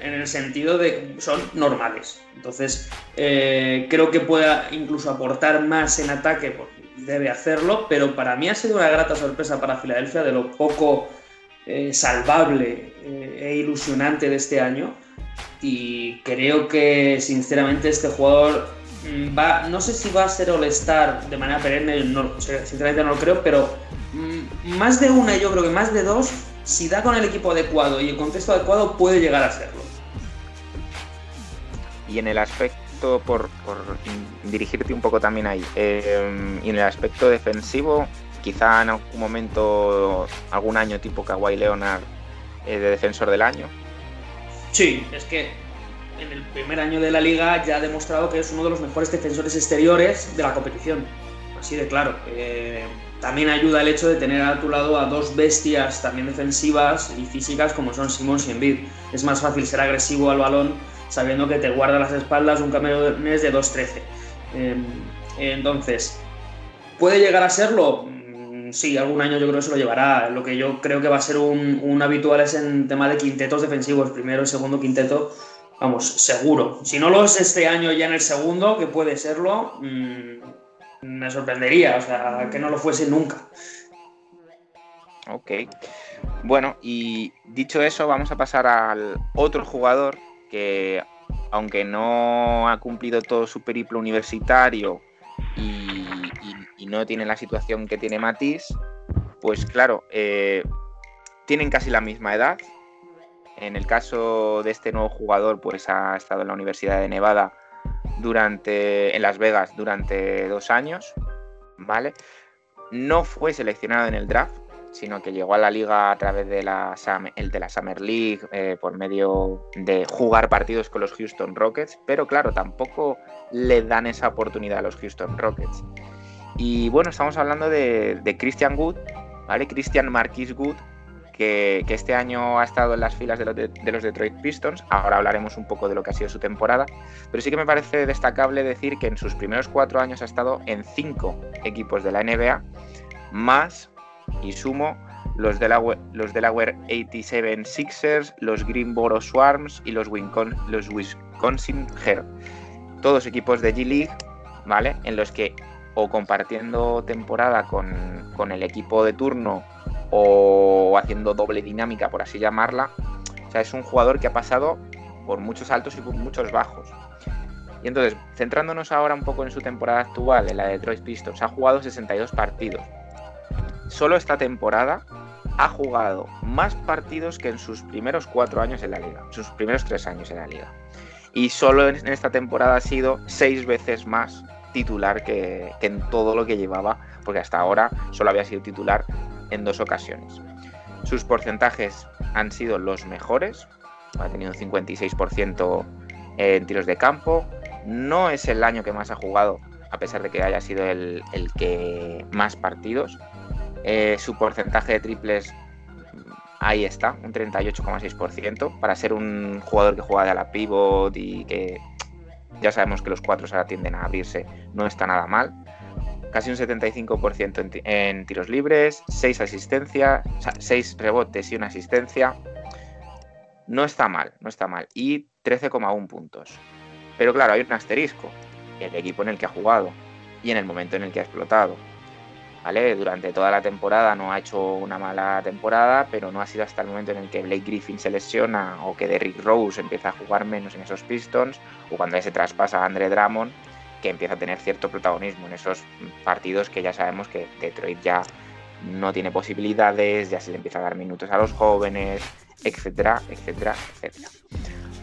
en 0.00 0.14
el 0.14 0.28
sentido 0.28 0.78
de 0.78 1.14
que 1.14 1.20
son 1.20 1.40
normales. 1.54 2.20
Entonces, 2.36 2.88
eh, 3.16 3.88
creo 3.90 4.12
que 4.12 4.20
pueda 4.20 4.68
incluso 4.70 5.10
aportar 5.10 5.66
más 5.66 5.98
en 5.98 6.10
ataque, 6.10 6.52
porque 6.52 6.84
debe 6.98 7.28
hacerlo, 7.28 7.86
pero 7.88 8.14
para 8.14 8.36
mí 8.36 8.48
ha 8.48 8.54
sido 8.54 8.76
una 8.76 8.88
grata 8.88 9.16
sorpresa 9.16 9.60
para 9.60 9.76
Filadelfia 9.76 10.22
de 10.22 10.30
lo 10.30 10.52
poco 10.52 11.08
eh, 11.66 11.92
salvable 11.92 12.94
eh, 13.02 13.38
e 13.40 13.56
ilusionante 13.56 14.30
de 14.30 14.36
este 14.36 14.60
año. 14.60 14.94
Y 15.60 16.20
creo 16.20 16.68
que, 16.68 17.20
sinceramente, 17.20 17.88
este 17.88 18.06
jugador 18.06 18.68
mm, 19.02 19.36
va, 19.36 19.68
no 19.68 19.80
sé 19.80 19.94
si 19.94 20.10
va 20.10 20.26
a 20.26 20.28
ser 20.28 20.52
All-Star 20.52 21.28
de 21.28 21.36
manera 21.36 21.58
perenne, 21.58 22.04
sinceramente 22.38 23.02
no 23.02 23.10
lo 23.10 23.16
creo, 23.16 23.42
pero 23.42 23.76
más 24.64 25.00
de 25.00 25.10
una, 25.10 25.36
yo 25.36 25.50
creo 25.50 25.64
que 25.64 25.70
más 25.70 25.92
de 25.92 26.02
dos 26.02 26.30
si 26.68 26.86
da 26.86 27.02
con 27.02 27.14
el 27.14 27.24
equipo 27.24 27.50
adecuado 27.50 27.98
y 27.98 28.10
el 28.10 28.16
contexto 28.18 28.52
adecuado, 28.52 28.98
puede 28.98 29.20
llegar 29.20 29.42
a 29.42 29.50
serlo. 29.50 29.80
Y 32.06 32.18
en 32.18 32.28
el 32.28 32.36
aspecto, 32.36 33.22
por, 33.24 33.48
dirigirte 34.44 34.92
un 34.92 35.00
poco 35.00 35.18
también 35.18 35.46
ahí, 35.46 35.64
eh, 35.74 36.60
y 36.62 36.68
en 36.68 36.76
el 36.76 36.82
aspecto 36.82 37.30
defensivo, 37.30 38.06
quizá 38.42 38.82
en 38.82 38.90
algún 38.90 39.18
momento, 39.18 40.26
algún 40.50 40.76
año 40.76 41.00
tipo 41.00 41.24
Kawhi 41.24 41.56
Leonard 41.56 42.02
eh, 42.66 42.78
de 42.78 42.90
defensor 42.90 43.30
del 43.30 43.40
año. 43.40 43.66
Sí, 44.72 45.06
es 45.10 45.24
que 45.24 45.50
en 46.20 46.32
el 46.32 46.42
primer 46.48 46.80
año 46.80 47.00
de 47.00 47.10
la 47.10 47.22
liga 47.22 47.64
ya 47.64 47.76
ha 47.76 47.80
demostrado 47.80 48.28
que 48.28 48.40
es 48.40 48.52
uno 48.52 48.64
de 48.64 48.70
los 48.70 48.80
mejores 48.80 49.10
defensores 49.10 49.56
exteriores 49.56 50.36
de 50.36 50.42
la 50.42 50.52
competición. 50.52 51.06
Así 51.58 51.76
de 51.76 51.88
claro. 51.88 52.14
Eh, 52.26 52.84
también 53.20 53.48
ayuda 53.48 53.82
el 53.82 53.88
hecho 53.88 54.08
de 54.08 54.16
tener 54.16 54.42
a 54.42 54.60
tu 54.60 54.68
lado 54.68 54.98
a 54.98 55.06
dos 55.06 55.34
bestias 55.34 56.02
también 56.02 56.26
defensivas 56.26 57.12
y 57.18 57.24
físicas 57.24 57.72
como 57.72 57.92
son 57.92 58.10
Simons 58.10 58.46
y 58.46 58.52
Embiid. 58.52 58.78
Es 59.12 59.24
más 59.24 59.40
fácil 59.40 59.66
ser 59.66 59.80
agresivo 59.80 60.30
al 60.30 60.38
balón 60.38 60.74
sabiendo 61.08 61.48
que 61.48 61.58
te 61.58 61.70
guarda 61.70 61.98
las 61.98 62.12
espaldas 62.12 62.60
un 62.60 62.70
mes 63.22 63.42
de 63.42 63.52
2-13. 63.52 64.02
Em, 64.54 64.84
entonces, 65.38 66.18
¿puede 66.98 67.18
llegar 67.18 67.42
a 67.42 67.50
serlo? 67.50 68.04
Mm, 68.04 68.72
sí, 68.72 68.96
algún 68.96 69.20
año 69.20 69.38
yo 69.38 69.46
creo 69.46 69.56
que 69.56 69.62
se 69.62 69.70
lo 69.70 69.76
llevará. 69.76 70.30
Lo 70.30 70.42
que 70.42 70.56
yo 70.56 70.80
creo 70.80 71.00
que 71.00 71.08
va 71.08 71.16
a 71.16 71.20
ser 71.20 71.38
un, 71.38 72.00
habitual 72.02 72.40
es 72.40 72.54
en 72.54 72.88
tema 72.88 73.08
de 73.08 73.16
quintetos 73.16 73.62
defensivos, 73.62 74.10
primero 74.10 74.42
y 74.42 74.46
segundo 74.46 74.80
quinteto, 74.80 75.34
vamos, 75.80 76.06
seguro. 76.06 76.80
Si 76.84 76.98
no 76.98 77.10
lo 77.10 77.24
es 77.24 77.40
este 77.40 77.66
año 77.66 77.92
ya 77.92 78.06
en 78.06 78.12
el 78.12 78.20
segundo, 78.20 78.78
que 78.78 78.86
puede 78.86 79.16
serlo, 79.16 79.74
mm, 79.80 80.57
me 81.02 81.30
sorprendería, 81.30 81.96
o 81.96 82.00
sea, 82.00 82.48
que 82.50 82.58
no 82.58 82.70
lo 82.70 82.78
fuese 82.78 83.08
nunca. 83.08 83.36
Ok. 85.28 85.52
Bueno, 86.42 86.76
y 86.80 87.32
dicho 87.44 87.82
eso, 87.82 88.06
vamos 88.06 88.30
a 88.30 88.36
pasar 88.36 88.66
al 88.66 89.16
otro 89.34 89.64
jugador 89.64 90.18
que, 90.50 91.02
aunque 91.50 91.84
no 91.84 92.68
ha 92.68 92.78
cumplido 92.80 93.20
todo 93.20 93.46
su 93.46 93.62
periplo 93.62 93.98
universitario 93.98 95.00
y, 95.56 96.06
no 96.86 97.04
tiene 97.04 97.26
la 97.26 97.36
situación 97.36 97.86
que 97.86 97.98
tiene 97.98 98.18
Matisse, 98.18 98.74
pues 99.42 99.66
claro, 99.66 100.04
eh, 100.10 100.62
tienen 101.44 101.68
casi 101.68 101.90
la 101.90 102.00
misma 102.00 102.34
edad. 102.34 102.56
En 103.58 103.76
el 103.76 103.86
caso 103.86 104.62
de 104.62 104.70
este 104.70 104.90
nuevo 104.90 105.10
jugador, 105.10 105.60
pues 105.60 105.90
ha 105.90 106.16
estado 106.16 106.40
en 106.40 106.48
la 106.48 106.54
Universidad 106.54 106.98
de 106.98 107.08
Nevada 107.10 107.52
durante, 108.18 109.14
en 109.14 109.22
Las 109.22 109.38
Vegas 109.38 109.76
durante 109.76 110.48
dos 110.48 110.70
años, 110.70 111.12
¿vale? 111.76 112.14
No 112.90 113.24
fue 113.24 113.52
seleccionado 113.52 114.08
en 114.08 114.14
el 114.14 114.26
draft, 114.26 114.56
sino 114.92 115.22
que 115.22 115.32
llegó 115.32 115.54
a 115.54 115.58
la 115.58 115.70
liga 115.70 116.10
a 116.10 116.18
través 116.18 116.48
de 116.48 116.62
la, 116.62 116.94
el 117.36 117.50
de 117.50 117.60
la 117.60 117.68
Summer 117.68 118.00
League 118.00 118.40
eh, 118.52 118.76
por 118.80 118.96
medio 118.96 119.68
de 119.76 120.06
jugar 120.06 120.48
partidos 120.48 120.88
con 120.90 121.00
los 121.00 121.12
Houston 121.12 121.54
Rockets, 121.54 121.98
pero 122.06 122.26
claro, 122.26 122.52
tampoco 122.52 123.18
le 123.52 123.82
dan 123.82 124.06
esa 124.06 124.28
oportunidad 124.28 124.78
a 124.78 124.82
los 124.82 124.96
Houston 124.96 125.36
Rockets. 125.38 125.84
Y 126.56 126.88
bueno, 126.88 127.10
estamos 127.10 127.36
hablando 127.36 127.68
de, 127.68 128.36
Christian 128.38 128.76
Wood, 128.76 128.96
¿vale? 129.46 129.68
Christian 129.68 130.10
Marquis 130.10 130.52
Wood, 130.52 130.76
que, 131.38 131.84
este 131.88 132.14
año 132.14 132.58
ha 132.58 132.64
estado 132.64 132.94
en 132.94 133.00
las 133.00 133.14
filas 133.14 133.38
de 133.38 133.44
los, 133.46 134.02
Detroit 134.02 134.34
Pistons. 134.42 134.84
Ahora 134.90 135.18
hablaremos 135.18 135.56
un 135.56 135.66
poco 135.66 135.88
de 135.88 135.94
lo 135.94 136.02
que 136.02 136.10
ha 136.10 136.12
sido 136.12 136.28
su 136.28 136.40
temporada. 136.40 136.84
Pero 137.30 137.40
sí 137.40 137.50
que 137.50 137.56
me 137.56 137.64
parece 137.64 138.04
destacable 138.04 138.62
decir 138.64 138.98
que 138.98 139.06
en 139.06 139.16
sus 139.16 139.34
primeros 139.34 139.68
cuatro 139.68 140.00
años 140.00 140.20
ha 140.20 140.24
estado 140.24 140.60
en 140.66 140.84
cinco 140.84 141.40
equipos 141.64 142.02
de 142.02 142.12
la 142.12 142.22
NBA, 142.22 142.62
más, 143.30 143.88
y 144.42 144.52
sumo, 144.52 144.96
los 145.36 145.60
Delaware, 145.60 145.98
los 146.12 146.34
Delaware 146.34 146.76
87 146.86 147.64
Sixers, 147.64 148.34
los 148.40 148.66
Greenboro 148.66 149.20
Swarms 149.20 149.80
y 149.84 149.92
los, 149.92 150.08
los 150.68 150.88
Wisconsin 150.90 151.86
Her. 152.04 152.24
Todos 153.00 153.26
equipos 153.26 153.60
de 153.60 153.72
G-League, 153.72 154.10
¿vale? 154.66 154.96
En 155.04 155.14
los 155.14 155.30
que 155.30 155.54
o 155.94 156.08
compartiendo 156.08 157.02
temporada 157.04 157.64
con, 157.64 158.32
con 158.36 158.50
el 158.52 158.62
equipo 158.62 159.04
de 159.04 159.12
turno 159.12 159.62
o 160.10 160.96
haciendo 160.98 161.34
doble 161.34 161.62
dinámica, 161.62 162.08
por 162.08 162.22
así 162.22 162.38
llamarla. 162.38 162.90
O 163.46 163.50
sea, 163.50 163.60
es 163.60 163.72
un 163.72 163.82
jugador 163.82 164.20
que 164.20 164.26
ha 164.26 164.32
pasado 164.32 164.78
por 165.26 165.40
muchos 165.40 165.70
altos 165.70 165.96
y 165.96 166.00
por 166.00 166.14
muchos 166.14 166.50
bajos. 166.52 166.88
Y 167.82 167.88
entonces, 167.88 168.16
centrándonos 168.34 168.90
ahora 168.92 169.14
un 169.14 169.22
poco 169.22 169.44
en 169.44 169.50
su 169.50 169.60
temporada 169.60 170.00
actual, 170.00 170.50
en 170.50 170.56
la 170.56 170.66
de 170.66 170.72
Detroit 170.72 171.02
Pistons, 171.02 171.42
ha 171.42 171.48
jugado 171.48 171.82
62 171.82 172.32
partidos. 172.32 172.82
Solo 173.88 174.16
esta 174.16 174.36
temporada 174.36 175.02
ha 175.58 175.68
jugado 175.68 176.26
más 176.42 176.74
partidos 176.74 177.38
que 177.38 177.48
en 177.48 177.58
sus 177.58 177.82
primeros 177.82 178.26
cuatro 178.26 178.60
años 178.60 178.82
en 178.82 178.92
la 178.92 178.98
liga, 178.98 179.24
sus 179.30 179.46
primeros 179.50 179.84
tres 179.84 180.06
años 180.06 180.30
en 180.30 180.38
la 180.38 180.46
liga. 180.46 180.72
Y 181.34 181.50
solo 181.50 181.88
en 181.88 182.06
esta 182.08 182.30
temporada 182.30 182.76
ha 182.76 182.80
sido 182.80 183.20
seis 183.26 183.66
veces 183.66 184.06
más 184.06 184.44
titular 184.72 185.24
que, 185.24 185.72
que 185.80 185.86
en 185.86 186.00
todo 186.10 186.34
lo 186.34 186.46
que 186.46 186.56
llevaba, 186.56 186.98
porque 187.24 187.40
hasta 187.40 187.58
ahora 187.58 187.90
solo 188.10 188.30
había 188.30 188.44
sido 188.44 188.62
titular 188.62 189.04
en 189.50 189.64
dos 189.64 189.80
ocasiones. 189.80 190.40
Sus 191.04 191.24
porcentajes 191.24 192.06
han 192.34 192.52
sido 192.52 192.78
los 192.78 193.06
mejores, 193.06 193.66
ha 194.18 194.28
tenido 194.28 194.50
un 194.50 194.56
56% 194.56 195.84
en 196.38 196.66
tiros 196.66 196.86
de 196.86 196.96
campo, 196.96 197.46
no 197.86 198.30
es 198.30 198.46
el 198.48 198.62
año 198.64 198.82
que 198.82 198.92
más 198.92 199.10
ha 199.10 199.16
jugado, 199.16 199.60
a 199.90 199.98
pesar 199.98 200.22
de 200.22 200.30
que 200.30 200.42
haya 200.42 200.60
sido 200.60 200.84
el, 200.84 201.22
que 201.56 202.26
más 202.32 202.56
partidos. 202.56 203.18
Eh, 203.84 204.16
su 204.18 204.36
porcentaje 204.36 204.94
de 204.94 205.00
triples 205.00 205.54
ahí 206.60 206.84
está, 206.84 207.16
un 207.22 207.32
38,6%. 207.32 208.80
Para 208.80 208.94
ser 208.94 209.12
un 209.12 209.60
jugador 209.60 209.96
que 209.96 210.02
juega 210.02 210.26
de 210.26 210.34
la 210.34 210.50
pivot 210.50 211.16
y 211.16 211.44
que 211.44 211.78
ya 212.60 212.72
sabemos 212.72 213.02
que 213.02 213.10
los 213.10 213.20
cuatro 213.20 213.46
ahora 213.50 213.66
tienden 213.66 213.94
a 213.94 214.04
abrirse, 214.04 214.44
no 214.74 214.86
está 214.86 215.06
nada 215.06 215.26
mal 215.26 215.54
casi 216.30 216.50
un 216.50 216.56
75% 216.56 217.80
en, 217.84 218.26
tiros 218.26 218.48
libres, 218.48 219.02
6 219.08 219.40
asistencias, 219.40 220.22
6 220.58 220.96
rebotes 220.98 221.52
y 221.52 221.56
una 221.56 221.66
asistencia. 221.66 222.34
No 223.66 223.84
está 223.84 224.08
mal, 224.08 224.32
no 224.40 224.48
está 224.48 224.66
mal. 224.66 224.88
Y 224.94 225.28
13,1 225.44 226.06
puntos. 226.06 226.58
Pero 227.16 227.34
claro, 227.34 227.52
hay 227.52 227.60
un 227.60 227.72
asterisco. 227.72 228.30
El 228.80 228.94
equipo 228.94 229.22
en 229.22 229.30
el 229.30 229.38
que 229.38 229.46
ha 229.46 229.50
jugado 229.50 229.90
y 230.42 230.50
en 230.50 230.56
el 230.56 230.64
momento 230.64 230.96
en 230.96 231.02
el 231.02 231.12
que 231.12 231.20
ha 231.20 231.24
explotado. 231.24 231.76
¿Vale? 232.62 232.94
Durante 232.96 233.32
toda 233.32 233.50
la 233.50 233.62
temporada 233.62 234.14
no 234.14 234.32
ha 234.32 234.38
hecho 234.38 234.74
una 234.74 234.98
mala 234.98 235.40
temporada, 235.42 236.08
pero 236.10 236.30
no 236.30 236.40
ha 236.40 236.46
sido 236.46 236.64
hasta 236.64 236.82
el 236.82 236.88
momento 236.88 237.12
en 237.12 237.18
el 237.18 237.30
que 237.30 237.42
Blake 237.42 237.62
Griffin 237.64 237.98
se 237.98 238.10
lesiona 238.10 238.84
o 238.84 238.96
que 238.96 239.08
Derrick 239.08 239.42
Rose 239.42 239.80
empieza 239.80 240.10
a 240.10 240.12
jugar 240.12 240.44
menos 240.44 240.74
en 240.74 240.82
esos 240.82 241.02
Pistons 241.02 241.58
o 241.90 241.96
cuando 241.96 242.20
se 242.20 242.30
traspasa 242.30 242.82
a 242.82 242.84
Andre 242.84 243.08
Drummond 243.08 243.52
que 244.02 244.10
empieza 244.10 244.34
a 244.34 244.38
tener 244.38 244.58
cierto 244.58 244.90
protagonismo 244.90 245.46
en 245.46 245.52
esos 245.52 245.82
partidos 246.24 246.70
que 246.70 246.82
ya 246.82 246.92
sabemos 246.92 247.28
que 247.28 247.46
Detroit 247.60 248.00
ya 248.02 248.22
no 248.84 249.12
tiene 249.12 249.30
posibilidades, 249.30 250.30
ya 250.30 250.40
se 250.40 250.50
le 250.50 250.56
empieza 250.56 250.78
a 250.78 250.82
dar 250.82 250.94
minutos 250.94 251.30
a 251.30 251.38
los 251.38 251.52
jóvenes, 251.52 252.22
etcétera, 252.64 253.22
etcétera, 253.28 253.74
etcétera. 254.02 254.28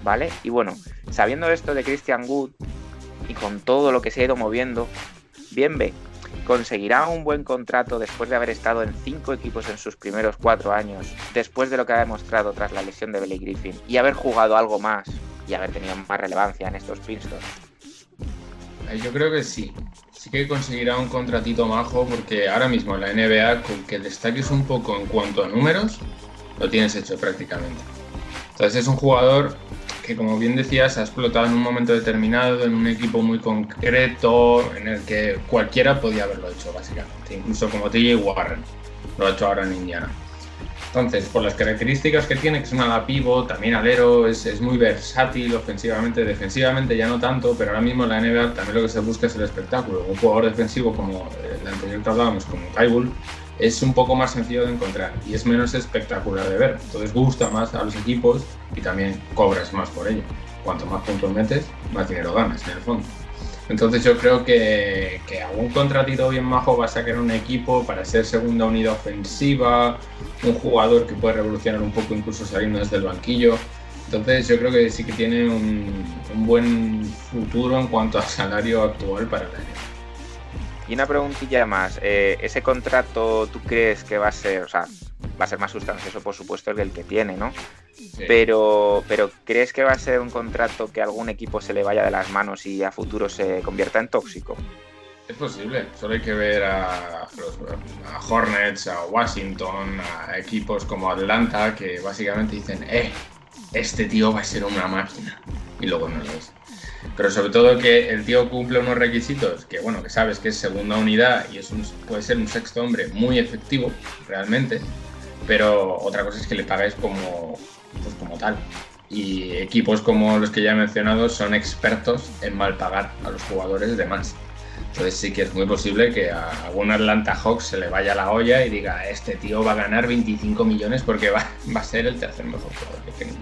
¿Vale? 0.04 0.30
Y 0.44 0.50
bueno, 0.50 0.76
sabiendo 1.12 1.50
esto 1.50 1.74
de 1.74 1.84
Christian 1.84 2.26
Wood 2.28 2.52
y 3.28 3.34
con 3.34 3.60
todo 3.60 3.92
lo 3.92 4.02
que 4.02 4.12
se 4.12 4.22
ha 4.22 4.26
ido 4.26 4.36
moviendo, 4.36 4.88
bien 5.52 5.78
ve, 5.78 5.94
conseguirá 6.46 7.08
un 7.08 7.24
buen 7.24 7.44
contrato 7.44 7.98
después 7.98 8.30
de 8.30 8.36
haber 8.36 8.52
estado 8.52 8.84
en 8.84 8.94
cinco 8.94 9.34
equipos 9.34 9.68
en 9.70 9.78
sus 9.78 9.96
primeros 9.96 10.38
cuatro 10.38 10.72
años, 10.72 11.14
después 11.34 11.70
de 11.70 11.78
lo 11.78 11.86
que 11.86 11.94
ha 11.94 12.00
demostrado 12.00 12.54
tras 12.54 12.72
la 12.72 12.84
lesión 12.84 13.12
de 13.12 13.20
Billy 13.22 13.40
Griffin 13.40 13.80
y 13.88 13.98
haber 13.98 14.14
jugado 14.14 14.56
algo 14.56 14.80
más 14.80 15.10
y 15.48 15.54
haber 15.54 15.72
tenido 15.72 15.96
más 15.96 16.20
relevancia 16.20 16.68
en 16.68 16.76
estos 16.76 17.00
Pistons. 17.00 17.64
Eh, 18.89 19.00
yo 19.04 19.12
creo 19.12 19.32
que 19.32 19.43
sí. 19.43 19.74
Sí 20.12 20.30
que 20.30 20.48
conseguirá 20.48 20.98
un 20.98 21.08
contratito 21.08 21.65
majo 21.67 22.06
porque 22.06 22.50
ahora 22.50 22.67
mismo 22.67 22.95
en 22.95 23.02
la 23.02 23.13
NBA, 23.13 23.62
con 23.62 23.84
que 23.84 24.00
destaques 24.00 24.50
un 24.52 24.65
poco 24.65 24.98
en 24.98 25.06
cuanto 25.08 25.43
a 25.43 25.48
números, 25.48 26.00
lo 26.60 26.69
tienes 26.69 26.95
hecho 26.95 27.17
prácticamente. 27.17 27.82
Entonces 28.52 28.82
es 28.82 28.88
un 28.88 28.95
jugador 28.95 29.56
que 30.06 30.15
como 30.15 30.38
bien 30.38 30.56
decías, 30.56 30.98
ha 30.98 31.02
explotado 31.02 31.48
en 31.48 31.54
un 31.54 31.62
momento 31.62 31.93
determinado, 31.93 32.63
en 32.63 32.76
un 32.76 32.88
equipo 32.88 33.21
muy 33.21 33.39
concreto, 33.39 34.71
en 34.76 34.88
el 34.88 35.02
que 35.02 35.39
cualquiera 35.50 36.00
podía 36.00 36.26
haberlo 36.26 36.50
hecho, 36.50 36.71
básicamente. 36.74 37.36
Incluso 37.36 37.69
como 37.69 37.89
TJ 37.89 38.15
Warren 38.15 38.63
lo 39.17 39.28
ha 39.28 39.32
hecho 39.32 39.48
ahora 39.48 39.63
en 39.63 39.74
Indiana. 39.74 40.10
Entonces, 40.96 41.28
por 41.28 41.44
las 41.44 41.56
características 41.56 42.26
que 42.26 42.38
tiene, 42.38 42.60
que 42.60 42.64
es 42.64 42.72
un 42.72 42.80
ala 42.80 43.06
pivot, 43.06 43.50
también 43.50 43.76
alero, 43.76 44.28
es, 44.28 44.46
es, 44.46 44.62
muy 44.62 44.78
versátil 44.78 45.54
ofensivamente, 45.54 46.24
defensivamente 46.24 46.96
ya 46.96 47.10
no 47.10 47.20
tanto, 47.20 47.54
pero 47.58 47.72
ahora 47.72 47.82
mismo 47.82 48.06
en 48.06 48.10
la 48.12 48.22
NBA 48.22 48.54
también 48.54 48.76
lo 48.76 48.82
que 48.84 48.90
se 48.90 49.02
busca 49.02 49.28
es 49.28 49.36
el 49.36 49.44
espectáculo. 49.44 50.06
Un 50.08 50.16
jugador 50.16 50.46
defensivo 50.46 50.96
como 50.96 51.30
el 51.62 51.68
anterior 51.68 52.02
que 52.02 52.10
hablábamos, 52.10 52.46
como 52.46 52.66
Tybull, 52.78 53.12
es 53.60 53.82
un 53.82 53.94
poco 53.94 54.16
más 54.16 54.32
sencillo 54.32 54.66
de 54.66 54.72
encontrar 54.72 55.14
y 55.28 55.34
es 55.34 55.46
menos 55.46 55.74
espectacular 55.74 56.48
de 56.48 56.58
ver. 56.58 56.78
Entonces 56.82 57.14
gusta 57.14 57.50
más 57.50 57.74
a 57.74 57.84
los 57.84 57.96
equipos 57.98 58.46
y 58.74 58.80
también 58.80 59.22
cobras 59.34 59.74
más 59.74 59.90
por 59.90 60.08
ello. 60.08 60.24
Cuanto 60.64 60.86
más 60.86 61.04
puntos 61.04 61.30
metes, 61.34 61.66
más 61.94 62.08
dinero 62.08 62.34
ganas 62.34 62.66
en 62.68 62.78
el 62.78 62.80
fondo. 62.80 63.06
Entonces 63.67 64.04
yo 64.04 64.17
creo 64.17 64.45
que, 64.45 65.21
que 65.28 65.41
algún 65.41 65.69
contratito 65.69 66.30
bien 66.30 66.45
majo 66.45 66.78
va 66.78 66.86
a 66.86 66.88
sacar 66.88 67.17
un 67.17 67.32
equipo 67.32 67.84
para 67.84 68.06
ser 68.06 68.25
segunda 68.25 68.65
unidad 68.65 68.93
ofensiva, 68.93 69.97
un 70.43 70.54
jugador 70.54 71.08
que 71.08 71.15
puede 71.15 71.36
revolucionar 71.36 71.82
un 71.82 71.91
poco 71.91 72.13
incluso 72.13 72.45
saliendo 72.45 72.80
desde 72.80 72.97
el 72.97 73.04
banquillo. 73.04 73.58
Entonces 74.06 74.47
yo 74.47 74.60
creo 74.60 74.71
que 74.71 74.89
sí 74.91 75.04
que 75.04 75.13
tiene 75.13 75.49
un, 75.49 76.06
un 76.34 76.45
buen 76.45 77.04
futuro 77.04 77.80
en 77.80 77.88
cuanto 77.88 78.19
a 78.19 78.21
salario 78.21 78.84
actual 78.84 79.25
para 79.28 79.45
la 79.45 79.60
NBA. 79.60 79.95
Y 80.88 80.93
una 80.93 81.08
preguntilla 81.08 81.65
más, 81.65 81.99
eh, 82.04 82.38
¿ese 82.41 82.62
contrato 82.62 83.47
tú 83.47 83.60
crees 83.62 84.04
que 84.04 84.19
va 84.19 84.28
a 84.28 84.32
ser, 84.32 84.62
o 84.63 84.67
sea, 84.67 84.86
va 85.39 85.45
a 85.45 85.48
ser 85.48 85.60
más 85.60 85.71
sustancioso 85.71 86.21
por 86.21 86.34
supuesto 86.34 86.71
el 86.71 86.91
que 86.91 87.04
tiene, 87.04 87.38
¿no? 87.38 87.54
Sí. 87.93 88.24
Pero, 88.28 89.04
pero 89.08 89.32
¿crees 89.43 89.74
que 89.74 89.84
va 89.84 89.91
a 89.91 90.00
ser 90.00 90.19
un 90.19 90.30
contrato 90.30 90.91
que 90.91 91.02
a 91.02 91.06
algún 91.06 91.30
equipo 91.30 91.62
se 91.62 91.74
le 91.74 91.84
vaya 91.84 92.04
de 92.04 92.12
las 92.12 92.30
manos 92.30 92.65
y 92.65 92.84
a 92.84 92.91
futuro 92.91 93.30
se 93.30 93.62
convierta 93.62 94.00
en 94.00 94.10
tóxico? 94.10 94.58
Es 95.28 95.36
posible, 95.38 95.88
solo 96.00 96.13
hay 96.13 96.21
que 96.21 96.34
ver 96.34 96.63
a, 96.63 97.24
a 97.24 98.19
Hornets, 98.30 98.88
a 98.88 99.06
Washington, 99.06 100.00
a 100.00 100.38
equipos 100.38 100.86
como 100.86 101.10
Atlanta 101.10 101.74
que 101.74 102.00
básicamente 102.00 102.56
dicen, 102.56 102.86
eh, 102.89 103.12
este 103.74 104.06
tío 104.06 104.32
va 104.32 104.41
a 104.41 104.43
ser 104.43 104.63
una 104.65 104.88
máquina. 104.88 105.41
Y 105.80 105.88
luego 105.88 106.08
no 106.08 106.17
lo 106.17 106.32
es 106.32 106.52
pero 107.15 107.32
sobre 107.32 107.50
todo 107.50 107.78
que 107.78 108.10
el 108.10 108.26
tío 108.26 108.50
cumple 108.50 108.80
unos 108.80 108.98
requisitos 108.98 109.65
que 109.65 109.80
bueno 109.80 110.02
que 110.04 110.10
sabes 110.10 110.39
que 110.39 110.50
es 110.50 110.58
segunda 110.58 110.98
unidad 110.98 111.45
y 111.52 111.58
es 111.58 111.71
un, 111.71 111.84
puede 112.08 112.21
ser 112.21 112.38
un 112.38 112.48
sexto 112.48 112.82
hombre 112.82 113.08
muy 113.10 113.39
efectivo 113.39 113.91
realmente 114.28 114.82
pero 115.48 115.98
otra 116.00 116.24
cosa 116.24 116.40
es 116.40 116.48
que 116.48 116.56
le 116.56 116.64
pagues 116.64 116.96
como 116.96 117.58
pues 118.04 118.16
como 118.20 118.38
tal. 118.38 118.58
Y 119.10 119.52
equipos 119.58 120.02
como 120.02 120.40
los 120.40 120.50
que 120.50 120.64
ya 120.64 120.72
he 120.72 120.76
mencionado 120.76 121.30
son 121.30 121.54
expertos 121.54 122.30
en 122.42 122.58
mal 122.58 122.76
pagar 122.78 123.12
a 123.24 123.30
los 123.30 123.42
jugadores 123.44 123.98
de 123.98 124.06
más. 124.06 124.36
Entonces 124.90 125.16
sí 125.16 125.32
que 125.32 125.44
es 125.44 125.54
muy 125.54 125.66
posible 125.66 126.14
que 126.14 126.32
a 126.32 126.50
algún 126.66 126.92
Atlanta 126.92 127.36
Hawks 127.36 127.66
se 127.66 127.78
le 127.78 127.90
vaya 127.90 128.16
la 128.16 128.32
olla 128.32 128.66
y 128.66 128.70
diga 128.70 129.08
este 129.08 129.36
tío 129.36 129.64
va 129.64 129.74
a 129.74 129.76
ganar 129.76 130.08
25 130.08 130.64
millones 130.66 131.04
porque 131.04 131.30
va 131.32 131.46
a 131.76 131.84
ser 131.84 132.08
el 132.08 132.20
tercer 132.20 132.46
mejor 132.46 132.72
jugador 132.74 133.02
que 133.06 133.26
tengo 133.26 133.36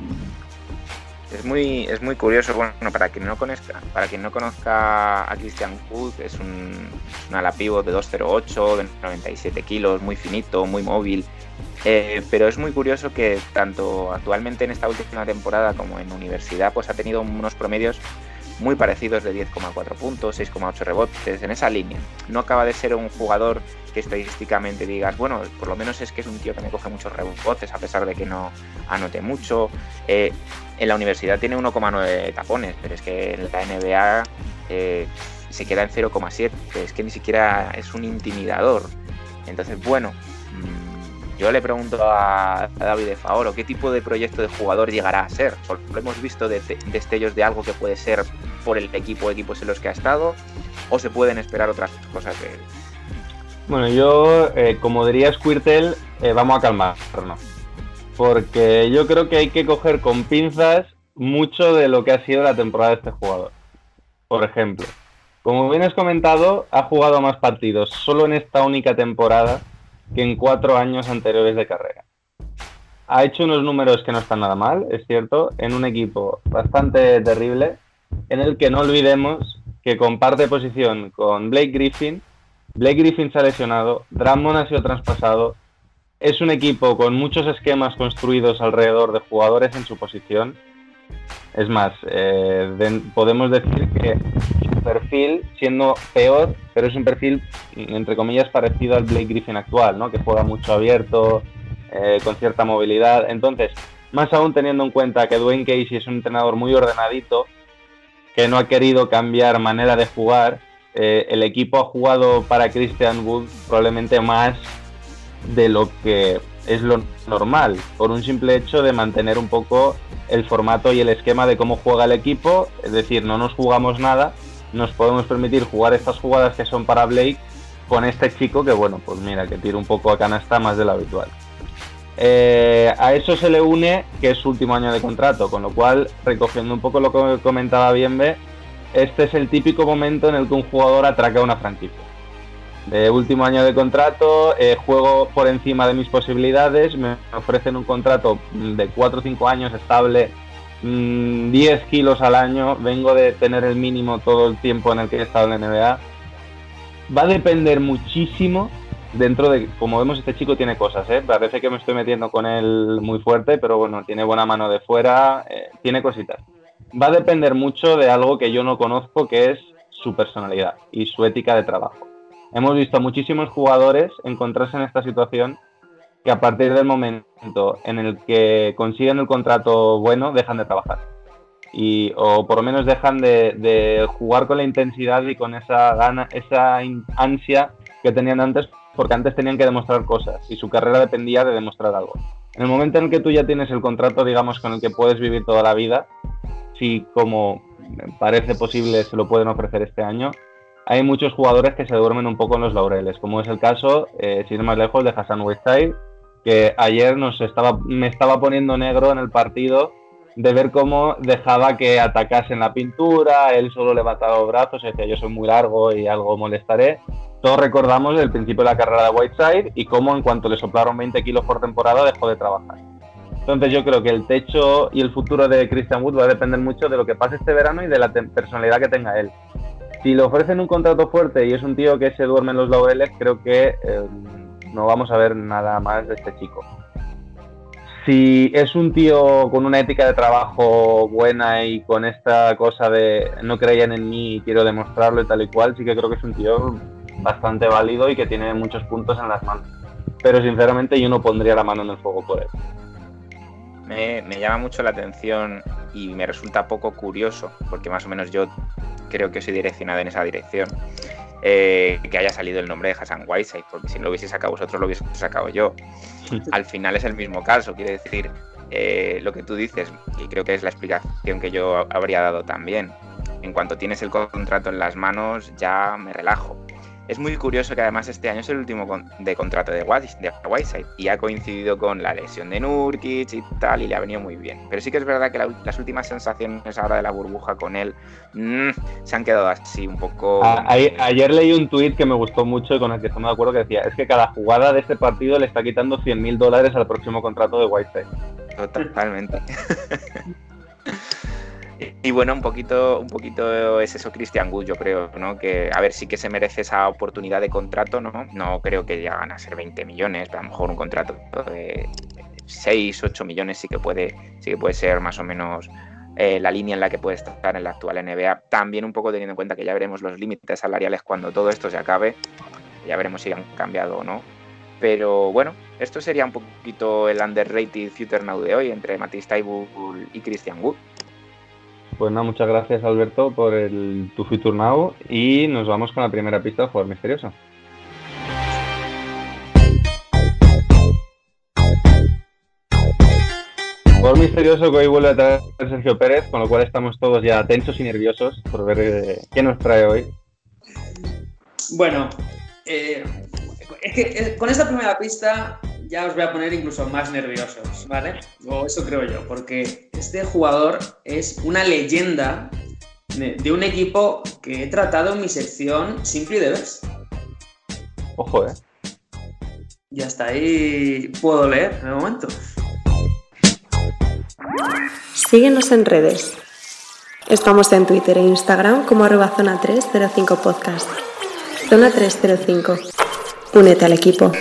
es 1.34 1.46
muy, 1.46 1.86
es 1.86 2.02
muy 2.02 2.16
curioso, 2.16 2.54
bueno, 2.54 2.74
para 2.92 3.10
quien 3.10 3.26
no 3.26 3.36
conozca, 3.38 3.82
para 3.94 4.08
quien 4.08 4.22
no 4.22 4.32
conozca 4.32 5.32
a 5.32 5.36
Christian 5.36 5.78
Wood, 5.90 6.14
es 6.20 6.36
un, 6.40 6.88
un 7.30 7.36
ala 7.36 7.52
pivot 7.52 7.86
de 7.86 7.92
208, 7.92 8.78
de 8.78 8.84
97 9.02 9.62
kilos, 9.64 10.02
muy 10.02 10.16
finito, 10.16 10.66
muy 10.66 10.84
móvil. 10.84 11.26
Eh, 11.86 12.24
pero 12.32 12.48
es 12.48 12.58
muy 12.58 12.72
curioso 12.72 13.14
que 13.14 13.40
tanto 13.52 14.14
actualmente 14.14 14.64
en 14.64 14.72
esta 14.72 14.88
última 14.88 15.26
temporada 15.26 15.74
como 15.74 16.00
en 16.00 16.12
universidad, 16.12 16.74
pues 16.74 16.90
ha 16.90 16.94
tenido 16.94 17.22
unos 17.22 17.56
promedios 17.56 18.00
muy 18.60 18.76
parecidos 18.76 19.24
de 19.24 19.34
10,4 19.34 19.96
puntos, 19.96 20.40
6,8 20.40 20.80
rebotes, 20.80 21.42
en 21.42 21.52
esa 21.52 21.70
línea. 21.70 21.98
No 22.28 22.40
acaba 22.40 22.66
de 22.66 22.74
ser 22.74 22.96
un 22.96 23.10
jugador 23.10 23.62
que 23.94 24.00
estadísticamente 24.00 24.86
digas, 24.86 25.18
bueno, 25.18 25.42
por 25.60 25.68
lo 25.68 25.76
menos 25.76 26.02
es 26.02 26.12
que 26.12 26.22
es 26.22 26.28
un 26.28 26.40
tío 26.40 26.56
que 26.56 26.62
me 26.62 26.70
coge 26.70 26.90
muchos 26.90 27.14
rebotes 27.14 27.72
a 27.74 27.78
pesar 27.78 28.06
de 28.06 28.16
que 28.16 28.26
no 28.26 28.52
anote 28.88 29.22
mucho. 29.22 29.70
Eh, 30.08 30.32
en 30.78 30.88
la 30.88 30.96
universidad 30.96 31.40
tiene 31.40 31.58
1,9 31.58 32.34
tapones, 32.34 32.76
pero 32.82 32.96
es 32.96 33.02
que 33.02 33.34
en 33.34 33.52
la 33.52 33.66
NBA 33.66 34.24
eh, 34.70 35.08
se 35.50 35.66
queda 35.66 35.84
en 35.84 35.90
0,7. 35.90 36.52
Es 36.76 36.94
que 36.94 37.04
ni 37.04 37.12
siquiera 37.12 37.72
es 37.76 37.94
un 37.94 38.04
intimidador. 38.04 38.84
Entonces, 39.46 39.80
bueno, 39.84 40.14
yo 41.44 41.52
le 41.52 41.62
pregunto 41.62 41.98
a, 42.02 42.70
David 42.78 43.06
de 43.06 43.16
Faoro 43.16 43.54
qué 43.54 43.64
tipo 43.64 43.92
de 43.92 44.02
proyecto 44.02 44.42
de 44.42 44.48
jugador 44.48 44.92
llegará 44.92 45.22
a 45.22 45.30
ser. 45.30 45.54
Solo 45.68 45.80
hemos 45.96 46.22
visto 46.22 46.48
de, 46.48 46.60
de, 46.62 46.78
destellos 46.88 47.36
de 47.36 47.44
algo 47.44 47.64
que 47.64 47.74
puede 47.74 47.96
ser 47.96 48.24
por 48.66 48.78
el 48.78 48.90
equipo 48.94 49.30
equipos 49.30 49.62
en 49.62 49.68
los 49.68 49.80
que 49.80 49.90
ha 49.90 49.92
estado, 49.92 50.36
o 50.90 51.00
se 51.00 51.10
pueden 51.10 51.38
esperar 51.38 51.70
otras 51.70 51.92
cosas 52.14 52.40
de 52.42 52.48
él. 52.48 52.60
Bueno, 53.68 53.88
yo, 53.90 54.50
eh, 54.56 54.78
como 54.82 55.06
diría 55.06 55.32
Squirtle, 55.34 55.94
eh, 56.22 56.34
vamos 56.34 56.58
a 56.58 56.62
calmarnos 56.62 57.54
porque 58.16 58.92
yo 58.92 59.08
creo 59.08 59.30
que 59.30 59.38
hay 59.38 59.50
que 59.50 59.66
coger 59.66 60.00
con 60.00 60.24
pinzas 60.24 60.88
mucho 61.16 61.74
de 61.74 61.88
lo 61.88 62.04
que 62.04 62.12
ha 62.12 62.26
sido 62.26 62.44
la 62.44 62.56
temporada 62.56 62.92
de 62.92 62.98
este 62.98 63.12
jugador. 63.12 63.52
Por 64.28 64.44
ejemplo, 64.44 64.86
como 65.42 65.70
bien 65.70 65.84
has 65.84 65.94
comentado, 65.94 66.66
ha 66.72 66.84
jugado 66.84 67.22
más 67.22 67.38
partidos 67.38 67.90
solo 67.90 68.26
en 68.26 68.34
esta 68.34 68.64
única 68.64 68.96
temporada 68.96 69.62
que 70.14 70.22
en 70.22 70.36
cuatro 70.36 70.78
años 70.78 71.10
anteriores 71.10 71.56
de 71.56 71.68
carrera. 71.68 72.06
Ha 73.08 73.24
hecho 73.24 73.44
unos 73.44 73.64
números 73.64 74.04
que 74.06 74.12
no 74.12 74.20
están 74.20 74.40
nada 74.40 74.56
mal, 74.56 74.88
es 74.92 75.06
cierto, 75.08 75.52
en 75.58 75.74
un 75.74 75.86
equipo 75.86 76.42
bastante 76.46 77.22
terrible, 77.22 77.78
en 78.30 78.40
el 78.40 78.58
que 78.58 78.70
no 78.70 78.80
olvidemos 78.80 79.62
que 79.84 79.98
comparte 79.98 80.48
posición 80.48 81.10
con 81.10 81.50
Blake 81.50 81.72
Griffin. 81.72 82.22
Blake 82.74 82.96
Griffin 82.96 83.32
se 83.32 83.40
ha 83.40 83.44
lesionado, 83.44 84.06
Drummond 84.10 84.58
ha 84.58 84.68
sido 84.68 84.82
traspasado, 84.82 85.56
es 86.20 86.40
un 86.40 86.50
equipo 86.50 86.98
con 86.98 87.14
muchos 87.14 87.46
esquemas 87.48 87.96
construidos 87.96 88.62
alrededor 88.62 89.12
de 89.12 89.20
jugadores 89.20 89.76
en 89.76 89.84
su 89.84 89.98
posición. 89.98 90.56
Es 91.54 91.70
más, 91.70 91.94
eh, 92.08 92.74
de, 92.78 93.02
podemos 93.14 93.52
decir 93.52 93.88
que 93.90 94.18
su 94.74 94.82
perfil, 94.82 95.42
siendo 95.60 95.96
peor, 96.14 96.56
pero 96.74 96.88
es 96.88 96.96
un 96.96 97.04
perfil, 97.04 97.44
entre 97.76 98.16
comillas, 98.16 98.50
parecido 98.50 98.96
al 98.96 99.04
Blake 99.04 99.26
Griffin 99.26 99.58
actual, 99.58 100.00
¿no? 100.00 100.10
que 100.10 100.18
juega 100.20 100.44
mucho 100.44 100.74
abierto, 100.74 101.44
eh, 101.92 102.18
con 102.24 102.36
cierta 102.38 102.66
movilidad. 102.66 103.30
Entonces, 103.30 103.72
más 104.12 104.34
aún 104.34 104.54
teniendo 104.54 104.84
en 104.84 104.92
cuenta 104.92 105.28
que 105.28 105.38
Dwayne 105.38 105.66
Casey 105.66 105.98
es 105.98 106.08
un 106.08 106.16
entrenador 106.16 106.56
muy 106.56 106.74
ordenadito, 106.74 107.46
que 108.36 108.48
no 108.48 108.58
ha 108.58 108.68
querido 108.68 109.10
cambiar 109.10 109.60
manera 109.60 109.96
de 109.96 110.08
jugar, 110.08 110.60
eh, 110.96 111.28
el 111.30 111.44
equipo 111.44 111.80
ha 111.80 111.86
jugado 111.86 112.44
para 112.44 112.70
Christian 112.70 113.26
Wood 113.26 113.46
probablemente 113.68 114.20
más 114.22 114.58
de 115.56 115.70
lo 115.70 115.90
que 116.04 116.40
es 116.68 116.82
lo 116.82 117.02
normal, 117.28 117.78
por 117.98 118.12
un 118.12 118.24
simple 118.24 118.56
hecho 118.56 118.82
de 118.82 118.94
mantener 118.94 119.38
un 119.38 119.48
poco 119.48 119.96
el 120.30 120.46
formato 120.46 120.94
y 120.94 121.02
el 121.02 121.10
esquema 121.10 121.46
de 121.46 121.58
cómo 121.58 121.76
juega 121.76 122.06
el 122.06 122.12
equipo, 122.12 122.68
es 122.84 122.92
decir, 122.92 123.26
no 123.26 123.38
nos 123.38 123.54
jugamos 123.54 124.00
nada, 124.00 124.34
nos 124.72 124.92
podemos 124.92 125.26
permitir 125.26 125.64
jugar 125.64 125.94
estas 125.94 126.20
jugadas 126.20 126.56
que 126.56 126.66
son 126.66 126.86
para 126.86 127.06
Blake 127.06 127.38
con 127.88 128.06
este 128.06 128.34
chico 128.34 128.64
que, 128.64 128.72
bueno, 128.72 129.02
pues 129.06 129.20
mira, 129.20 129.46
que 129.48 129.58
tira 129.58 129.78
un 129.78 129.86
poco 129.86 130.12
a 130.12 130.18
canasta 130.18 130.60
más 130.60 130.78
de 130.78 130.86
lo 130.86 130.92
habitual. 130.94 131.28
Eh, 132.16 132.94
a 132.98 133.14
eso 133.14 133.36
se 133.36 133.50
le 133.50 133.60
une 133.60 134.06
que 134.22 134.32
es 134.32 134.38
su 134.38 134.50
último 134.50 134.76
año 134.76 134.92
de 134.92 135.02
contrato, 135.02 135.50
con 135.50 135.62
lo 135.62 135.72
cual, 135.72 136.10
recogiendo 136.24 136.74
un 136.74 136.80
poco 136.80 137.00
lo 137.00 137.12
que 137.12 137.42
comentaba 137.42 137.92
Bienve, 137.92 138.38
este 138.94 139.24
es 139.24 139.34
el 139.34 139.50
típico 139.50 139.86
momento 139.86 140.30
en 140.30 140.36
el 140.36 140.48
que 140.48 140.54
un 140.54 140.64
jugador 140.64 141.06
atraca 141.06 141.42
una 141.42 141.58
franquicia 141.58 142.13
de 142.88 143.10
último 143.10 143.46
año 143.46 143.64
de 143.64 143.74
contrato, 143.74 144.56
eh, 144.58 144.76
juego 144.76 145.30
por 145.34 145.48
encima 145.48 145.88
de 145.88 145.94
mis 145.94 146.10
posibilidades, 146.10 146.98
me 146.98 147.16
ofrecen 147.34 147.76
un 147.76 147.84
contrato 147.84 148.40
de 148.52 148.88
4 148.88 149.20
o 149.20 149.22
5 149.22 149.48
años 149.48 149.74
estable, 149.74 150.32
mmm, 150.82 151.52
10 151.52 151.84
kilos 151.86 152.22
al 152.22 152.36
año, 152.36 152.76
vengo 152.76 153.14
de 153.14 153.32
tener 153.32 153.64
el 153.64 153.76
mínimo 153.76 154.20
todo 154.20 154.48
el 154.48 154.58
tiempo 154.58 154.92
en 154.92 155.00
el 155.00 155.10
que 155.10 155.18
he 155.18 155.22
estado 155.22 155.46
en 155.46 155.62
la 155.62 155.68
NBA. 155.68 156.00
Va 157.16 157.22
a 157.22 157.28
depender 157.28 157.80
muchísimo 157.80 158.70
dentro 159.14 159.50
de, 159.50 159.68
como 159.80 160.00
vemos, 160.00 160.20
este 160.20 160.36
chico 160.36 160.58
tiene 160.58 160.76
cosas, 160.76 161.10
¿eh? 161.10 161.24
parece 161.26 161.62
que 161.62 161.70
me 161.70 161.78
estoy 161.78 161.94
metiendo 161.94 162.30
con 162.32 162.46
él 162.46 163.00
muy 163.02 163.20
fuerte, 163.20 163.60
pero 163.60 163.78
bueno, 163.78 164.04
tiene 164.06 164.24
buena 164.24 164.46
mano 164.46 164.68
de 164.70 164.80
fuera, 164.80 165.46
eh, 165.50 165.70
tiene 165.82 166.02
cositas. 166.02 166.40
Va 167.00 167.08
a 167.08 167.12
depender 167.12 167.54
mucho 167.56 167.96
de 167.96 168.10
algo 168.10 168.38
que 168.38 168.52
yo 168.52 168.64
no 168.64 168.78
conozco, 168.78 169.28
que 169.28 169.52
es 169.52 169.60
su 169.90 170.16
personalidad 170.16 170.76
y 170.92 171.06
su 171.06 171.24
ética 171.24 171.56
de 171.56 171.64
trabajo 171.64 172.13
hemos 172.54 172.76
visto 172.76 173.00
muchísimos 173.00 173.50
jugadores 173.50 174.12
encontrarse 174.24 174.78
en 174.78 174.84
esta 174.84 175.04
situación 175.04 175.58
que 176.24 176.32
a 176.32 176.40
partir 176.40 176.74
del 176.74 176.86
momento 176.86 177.80
en 177.84 178.00
el 178.00 178.18
que 178.26 178.74
consiguen 178.78 179.20
el 179.20 179.28
contrato 179.28 180.00
bueno 180.00 180.32
dejan 180.32 180.58
de 180.58 180.66
trabajar. 180.66 181.00
Y 181.74 182.14
o 182.16 182.46
por 182.46 182.58
lo 182.58 182.64
menos 182.64 182.86
dejan 182.86 183.18
de, 183.18 184.06
jugar 184.08 184.48
con 184.48 184.58
la 184.58 184.64
intensidad 184.64 185.24
y 185.24 185.36
con 185.36 185.56
esa 185.56 185.96
gana 185.96 186.30
esa 186.32 186.78
ansia 187.18 187.72
que 188.04 188.12
tenían 188.12 188.40
antes 188.40 188.70
porque 188.96 189.16
antes 189.16 189.36
tenían 189.36 189.58
que 189.58 189.66
demostrar 189.66 190.06
cosas 190.06 190.50
y 190.52 190.56
su 190.56 190.70
carrera 190.70 191.00
dependía 191.00 191.44
de 191.44 191.52
demostrar 191.52 191.96
algo. 191.96 192.14
En 192.54 192.62
el 192.62 192.68
momento 192.68 193.00
en 193.00 193.10
que 193.10 193.20
tú 193.20 193.32
ya 193.32 193.46
tienes 193.46 193.72
el 193.72 193.82
contrato 193.82 194.24
digamos 194.24 194.60
con 194.60 194.74
el 194.74 194.82
que 194.82 194.92
puedes 194.92 195.20
vivir 195.20 195.44
toda 195.46 195.64
la 195.64 195.74
vida 195.74 196.06
si 196.78 197.06
como 197.14 197.64
parece 198.20 198.56
posible 198.56 199.04
se 199.04 199.18
lo 199.18 199.28
pueden 199.28 199.48
ofrecer 199.48 199.82
este 199.82 200.04
año, 200.04 200.32
hay 200.86 201.04
muchos 201.04 201.34
jugadores 201.34 201.76
que 201.76 201.86
se 201.86 201.96
duermen 201.96 202.28
un 202.28 202.38
poco 202.38 202.56
en 202.56 202.62
los 202.62 202.74
laureles, 202.74 203.18
como 203.20 203.42
es 203.42 203.48
el 203.48 203.60
caso, 203.60 204.08
eh, 204.20 204.46
sin 204.48 204.58
ir 204.58 204.64
más 204.64 204.78
lejos, 204.78 205.04
de 205.04 205.14
Hassan 205.16 205.42
Whiteside, 205.42 205.94
que 206.44 206.74
ayer 206.78 207.18
nos 207.18 207.40
estaba, 207.42 207.80
me 207.86 208.08
estaba 208.08 208.40
poniendo 208.40 208.78
negro 208.78 209.12
en 209.12 209.18
el 209.18 209.30
partido 209.30 209.94
de 210.36 210.54
ver 210.54 210.72
cómo 210.72 211.16
dejaba 211.20 211.78
que 211.78 212.00
atacasen 212.00 212.60
la 212.60 212.74
pintura, 212.74 213.54
él 213.54 213.72
solo 213.72 213.94
levantaba 213.94 214.40
los 214.40 214.48
brazos 214.48 214.82
decía 214.82 215.06
yo 215.06 215.16
soy 215.16 215.30
muy 215.30 215.48
largo 215.48 215.94
y 215.94 216.08
algo 216.08 216.38
molestaré. 216.38 217.00
Todos 217.42 217.60
recordamos 217.60 218.20
el 218.20 218.32
principio 218.32 218.64
de 218.64 218.72
la 218.72 218.78
carrera 218.78 219.04
de 219.04 219.10
Whiteside 219.10 219.72
y 219.76 219.86
cómo 219.86 220.16
en 220.16 220.24
cuanto 220.24 220.50
le 220.50 220.58
soplaron 220.58 220.98
20 220.98 221.24
kilos 221.24 221.46
por 221.46 221.60
temporada 221.60 222.06
dejó 222.06 222.30
de 222.30 222.38
trabajar. 222.38 222.78
Entonces 223.40 223.74
yo 223.74 223.84
creo 223.84 224.02
que 224.02 224.10
el 224.10 224.26
techo 224.26 224.90
y 224.94 225.02
el 225.02 225.12
futuro 225.12 225.50
de 225.50 225.68
Christian 225.68 226.02
Wood 226.02 226.18
va 226.18 226.24
a 226.24 226.28
depender 226.28 226.60
mucho 226.60 226.88
de 226.88 226.96
lo 226.96 227.06
que 227.06 227.16
pase 227.16 227.36
este 227.36 227.54
verano 227.54 227.84
y 227.84 227.88
de 227.88 228.00
la 228.00 228.12
personalidad 228.12 228.80
que 228.80 228.88
tenga 228.88 229.20
él. 229.20 229.30
Si 230.04 230.14
le 230.14 230.22
ofrecen 230.22 230.60
un 230.60 230.68
contrato 230.68 231.10
fuerte 231.10 231.48
y 231.48 231.54
es 231.54 231.64
un 231.64 231.78
tío 231.78 231.98
que 231.98 232.12
se 232.16 232.24
duerme 232.24 232.52
en 232.52 232.58
los 232.58 232.70
laureles, 232.70 233.10
creo 233.18 233.42
que 233.42 233.76
eh, 233.84 234.08
no 234.74 234.86
vamos 234.86 235.10
a 235.12 235.18
ver 235.18 235.34
nada 235.34 235.80
más 235.80 236.06
de 236.08 236.16
este 236.16 236.36
chico. 236.40 236.62
Si 238.06 238.52
es 238.54 238.76
un 238.76 238.92
tío 238.92 239.50
con 239.50 239.66
una 239.66 239.80
ética 239.80 240.06
de 240.06 240.14
trabajo 240.14 241.08
buena 241.08 241.64
y 241.64 241.84
con 241.84 242.04
esta 242.04 242.54
cosa 242.58 242.90
de 242.90 243.32
no 243.44 243.58
creían 243.58 243.94
en 243.94 244.10
mí 244.10 244.36
y 244.36 244.42
quiero 244.42 244.66
demostrarlo 244.66 245.22
y 245.22 245.26
tal 245.26 245.42
y 245.42 245.48
cual, 245.48 245.74
sí 245.78 245.86
que 245.86 245.96
creo 245.96 246.10
que 246.10 246.18
es 246.18 246.24
un 246.24 246.34
tío 246.34 246.76
bastante 247.20 247.66
válido 247.68 248.10
y 248.10 248.18
que 248.18 248.26
tiene 248.26 248.54
muchos 248.54 248.84
puntos 248.84 249.18
en 249.18 249.30
las 249.30 249.42
manos. 249.44 249.66
Pero 250.22 250.42
sinceramente 250.42 251.00
yo 251.00 251.08
no 251.08 251.22
pondría 251.22 251.56
la 251.56 251.64
mano 251.64 251.84
en 251.84 251.92
el 251.92 251.98
fuego 251.98 252.28
por 252.28 252.42
él. 252.42 252.48
Me, 253.86 254.22
me, 254.22 254.40
llama 254.40 254.58
mucho 254.58 254.82
la 254.82 254.92
atención 254.92 255.62
y 255.94 256.14
me 256.14 256.26
resulta 256.26 256.68
poco 256.68 256.94
curioso, 256.94 257.52
porque 257.70 257.90
más 257.90 258.06
o 258.06 258.10
menos 258.10 258.32
yo 258.32 258.48
creo 259.10 259.32
que 259.32 259.42
soy 259.42 259.54
direccionado 259.54 260.00
en 260.00 260.08
esa 260.08 260.24
dirección, 260.24 260.68
eh, 261.46 262.00
que 262.10 262.18
haya 262.18 262.30
salido 262.30 262.62
el 262.62 262.68
nombre 262.68 262.90
de 262.90 262.96
Hassan 263.00 263.26
Whiteside, 263.28 263.66
porque 263.70 263.90
si 263.90 263.98
no 264.00 264.06
lo 264.06 264.10
hubiese 264.12 264.30
sacado 264.30 264.52
vosotros, 264.52 264.80
lo 264.80 264.86
hubiese 264.86 265.04
sacado 265.14 265.50
yo. 265.50 265.76
Al 266.52 266.64
final 266.64 266.96
es 266.96 267.04
el 267.04 267.16
mismo 267.16 267.44
caso, 267.44 267.76
quiere 267.76 267.92
decir, 267.92 268.32
eh, 268.72 269.20
lo 269.22 269.34
que 269.34 269.44
tú 269.44 269.56
dices, 269.56 269.92
y 270.18 270.28
creo 270.30 270.46
que 270.46 270.54
es 270.54 270.64
la 270.64 270.70
explicación 270.70 271.42
que 271.42 271.52
yo 271.52 271.86
habría 271.90 272.22
dado 272.22 272.44
también. 272.44 272.92
En 273.42 273.52
cuanto 273.52 273.78
tienes 273.78 274.02
el 274.02 274.10
contrato 274.10 274.70
en 274.70 274.80
las 274.80 274.96
manos, 274.96 275.54
ya 275.58 275.98
me 275.98 276.14
relajo. 276.14 276.63
Es 277.08 277.20
muy 277.20 277.36
curioso 277.36 277.76
que 277.76 277.82
además 277.82 278.08
este 278.08 278.30
año 278.30 278.40
es 278.40 278.50
el 278.50 278.58
último 278.58 278.88
de 279.20 279.36
contrato 279.36 279.74
de 279.74 279.84
Whiteside 279.84 280.86
y 280.98 281.10
ha 281.10 281.18
coincidido 281.18 281.78
con 281.78 282.02
la 282.02 282.14
lesión 282.14 282.50
de 282.50 282.62
Nurkic 282.62 283.34
y 283.34 283.44
tal 283.60 283.82
y 283.82 283.88
le 283.88 283.96
ha 283.96 284.00
venido 284.00 284.22
muy 284.22 284.38
bien. 284.38 284.68
Pero 284.70 284.82
sí 284.82 284.90
que 284.90 284.98
es 284.98 285.06
verdad 285.06 285.32
que 285.32 285.40
las 285.66 285.80
últimas 285.80 286.08
sensaciones 286.08 286.78
ahora 286.78 286.98
de 286.98 287.02
la 287.02 287.12
burbuja 287.12 287.56
con 287.56 287.76
él 287.76 287.94
mmm, 288.34 288.70
se 289.04 289.16
han 289.16 289.26
quedado 289.26 289.48
así 289.48 289.86
un 289.86 289.98
poco... 289.98 290.44
A, 290.44 290.66
ayer 290.70 291.34
leí 291.34 291.52
un 291.52 291.68
tuit 291.68 291.98
que 291.98 292.06
me 292.06 292.16
gustó 292.16 292.46
mucho 292.46 292.76
y 292.76 292.80
con 292.80 292.94
el 292.94 293.02
que 293.02 293.08
estoy 293.08 293.24
de 293.24 293.30
acuerdo 293.30 293.52
que 293.52 293.60
decía, 293.60 293.82
es 293.82 293.96
que 293.96 294.08
cada 294.08 294.28
jugada 294.28 294.72
de 294.72 294.80
este 294.80 294.96
partido 294.96 295.38
le 295.38 295.48
está 295.48 295.62
quitando 295.62 296.02
100 296.02 296.22
mil 296.22 296.38
dólares 296.38 296.74
al 296.74 296.88
próximo 296.88 297.22
contrato 297.22 297.60
de 297.60 297.66
Whiteside. 297.66 298.08
Totalmente. 298.72 299.42
Y 302.02 302.12
bueno, 302.12 302.34
un 302.34 302.42
poquito, 302.42 303.00
un 303.00 303.08
poquito 303.08 303.80
es 303.82 303.96
eso 303.96 304.12
Christian 304.12 304.52
Wood, 304.52 304.66
yo 304.66 304.76
creo, 304.76 305.10
¿no? 305.18 305.38
Que 305.38 305.70
a 305.74 305.82
ver, 305.82 305.94
sí 305.94 306.08
que 306.08 306.18
se 306.18 306.30
merece 306.30 306.62
esa 306.62 306.88
oportunidad 306.88 307.42
de 307.42 307.50
contrato, 307.50 308.00
¿no? 308.00 308.26
No 308.34 308.62
creo 308.62 308.86
que 308.86 308.98
lleguen 308.98 309.32
a 309.32 309.40
ser 309.40 309.56
20 309.56 309.86
millones, 309.86 310.30
pero 310.30 310.40
a 310.40 310.44
lo 310.44 310.50
mejor 310.50 310.70
un 310.70 310.76
contrato 310.76 311.16
de 311.52 311.90
6, 312.46 313.04
8 313.04 313.26
millones 313.26 313.58
sí 313.58 313.68
que 313.68 313.80
puede, 313.80 314.16
sí 314.40 314.52
que 314.52 314.58
puede 314.58 314.74
ser 314.74 315.00
más 315.00 315.18
o 315.20 315.24
menos 315.24 315.70
eh, 316.16 316.40
la 316.40 316.52
línea 316.52 316.76
en 316.76 316.80
la 316.80 316.90
que 316.90 317.00
puede 317.00 317.16
estar 317.16 317.56
en 317.56 317.64
la 317.64 317.72
actual 317.72 318.04
NBA. 318.04 318.44
También 318.50 318.86
un 318.86 318.94
poco 318.94 319.12
teniendo 319.12 319.32
en 319.32 319.36
cuenta 319.36 319.56
que 319.56 319.66
ya 319.66 319.74
veremos 319.74 320.02
los 320.02 320.20
límites 320.20 320.60
salariales 320.60 321.02
cuando 321.02 321.32
todo 321.32 321.50
esto 321.50 321.70
se 321.70 321.78
acabe. 321.78 322.16
Ya 322.88 322.98
veremos 322.98 323.22
si 323.22 323.32
han 323.32 323.44
cambiado 323.56 323.98
o 323.98 324.04
no. 324.04 324.22
Pero 324.80 325.32
bueno, 325.32 325.54
esto 325.80 326.02
sería 326.02 326.26
un 326.26 326.34
poquito 326.34 327.08
el 327.10 327.22
underrated 327.22 327.90
Future 327.90 328.24
Now 328.24 328.42
de 328.42 328.56
hoy 328.56 328.72
entre 328.72 328.98
Matisse 328.98 329.28
Taibul 329.28 330.10
y 330.14 330.20
Christian 330.20 330.62
Wood. 330.62 330.76
Pues 331.98 332.12
nada, 332.12 332.24
muchas 332.24 332.48
gracias 332.48 332.84
Alberto 332.84 333.32
por 333.32 333.54
el 333.54 334.12
tu 334.16 334.24
Future 334.26 334.56
Now 334.56 334.96
y 335.10 335.48
nos 335.48 335.68
vamos 335.68 335.92
con 335.92 336.04
la 336.04 336.10
primera 336.10 336.42
pista 336.42 336.64
del 336.64 336.72
jugador 336.72 336.90
misterioso. 336.90 337.32
Jugador 343.96 344.20
misterioso 344.20 344.72
que 344.72 344.78
hoy 344.78 344.88
vuelve 344.88 345.10
a 345.10 345.16
traer 345.16 345.40
Sergio 345.60 345.98
Pérez, 345.98 346.26
con 346.30 346.42
lo 346.42 346.50
cual 346.50 346.64
estamos 346.64 347.00
todos 347.00 347.24
ya 347.24 347.46
tensos 347.46 347.80
y 347.80 347.84
nerviosos 347.84 348.42
por 348.52 348.66
ver 348.66 348.80
eh, 348.80 349.22
qué 349.34 349.44
nos 349.44 349.60
trae 349.60 349.86
hoy. 349.86 350.06
Bueno, 351.78 352.10
eh, 352.66 353.04
es 353.82 353.94
que 353.94 354.02
eh, 354.02 354.36
con 354.38 354.50
esta 354.50 354.68
primera 354.68 354.98
pista 354.98 355.60
ya 355.94 356.08
os 356.08 356.16
voy 356.16 356.24
a 356.24 356.32
poner 356.32 356.52
incluso 356.52 356.90
más 356.90 357.12
nerviosos, 357.12 357.88
¿vale? 357.88 358.20
O 358.48 358.66
eso 358.66 358.84
creo 358.84 359.04
yo, 359.06 359.28
porque 359.28 359.92
este 359.94 360.24
jugador 360.24 360.80
es 361.06 361.38
una 361.44 361.64
leyenda 361.64 362.50
de, 363.16 363.52
un 363.52 363.62
equipo 363.62 364.24
que 364.42 364.64
he 364.64 364.68
tratado 364.68 365.14
en 365.14 365.22
mi 365.22 365.30
sección 365.30 366.04
Simply 366.04 366.40
the 366.40 366.50
Best. 366.50 366.86
Ojo, 368.16 368.48
eh. 368.48 368.54
Y 369.92 370.02
hasta 370.02 370.26
ahí 370.26 371.12
puedo 371.22 371.48
leer 371.48 371.78
en 371.84 371.90
el 371.90 371.94
momento. 371.94 372.28
Síguenos 375.14 375.72
en 375.72 375.86
redes. 375.86 376.34
Estamos 377.30 377.72
en 377.72 377.86
Twitter 377.86 378.18
e 378.18 378.22
Instagram 378.22 378.88
como 378.88 379.04
arroba 379.04 379.32
zona 379.36 379.62
305 379.62 380.38
podcast. 380.38 380.90
Zona 381.70 381.92
305. 381.92 382.80
Únete 383.54 383.86
al 383.86 383.94
equipo. 383.94 384.32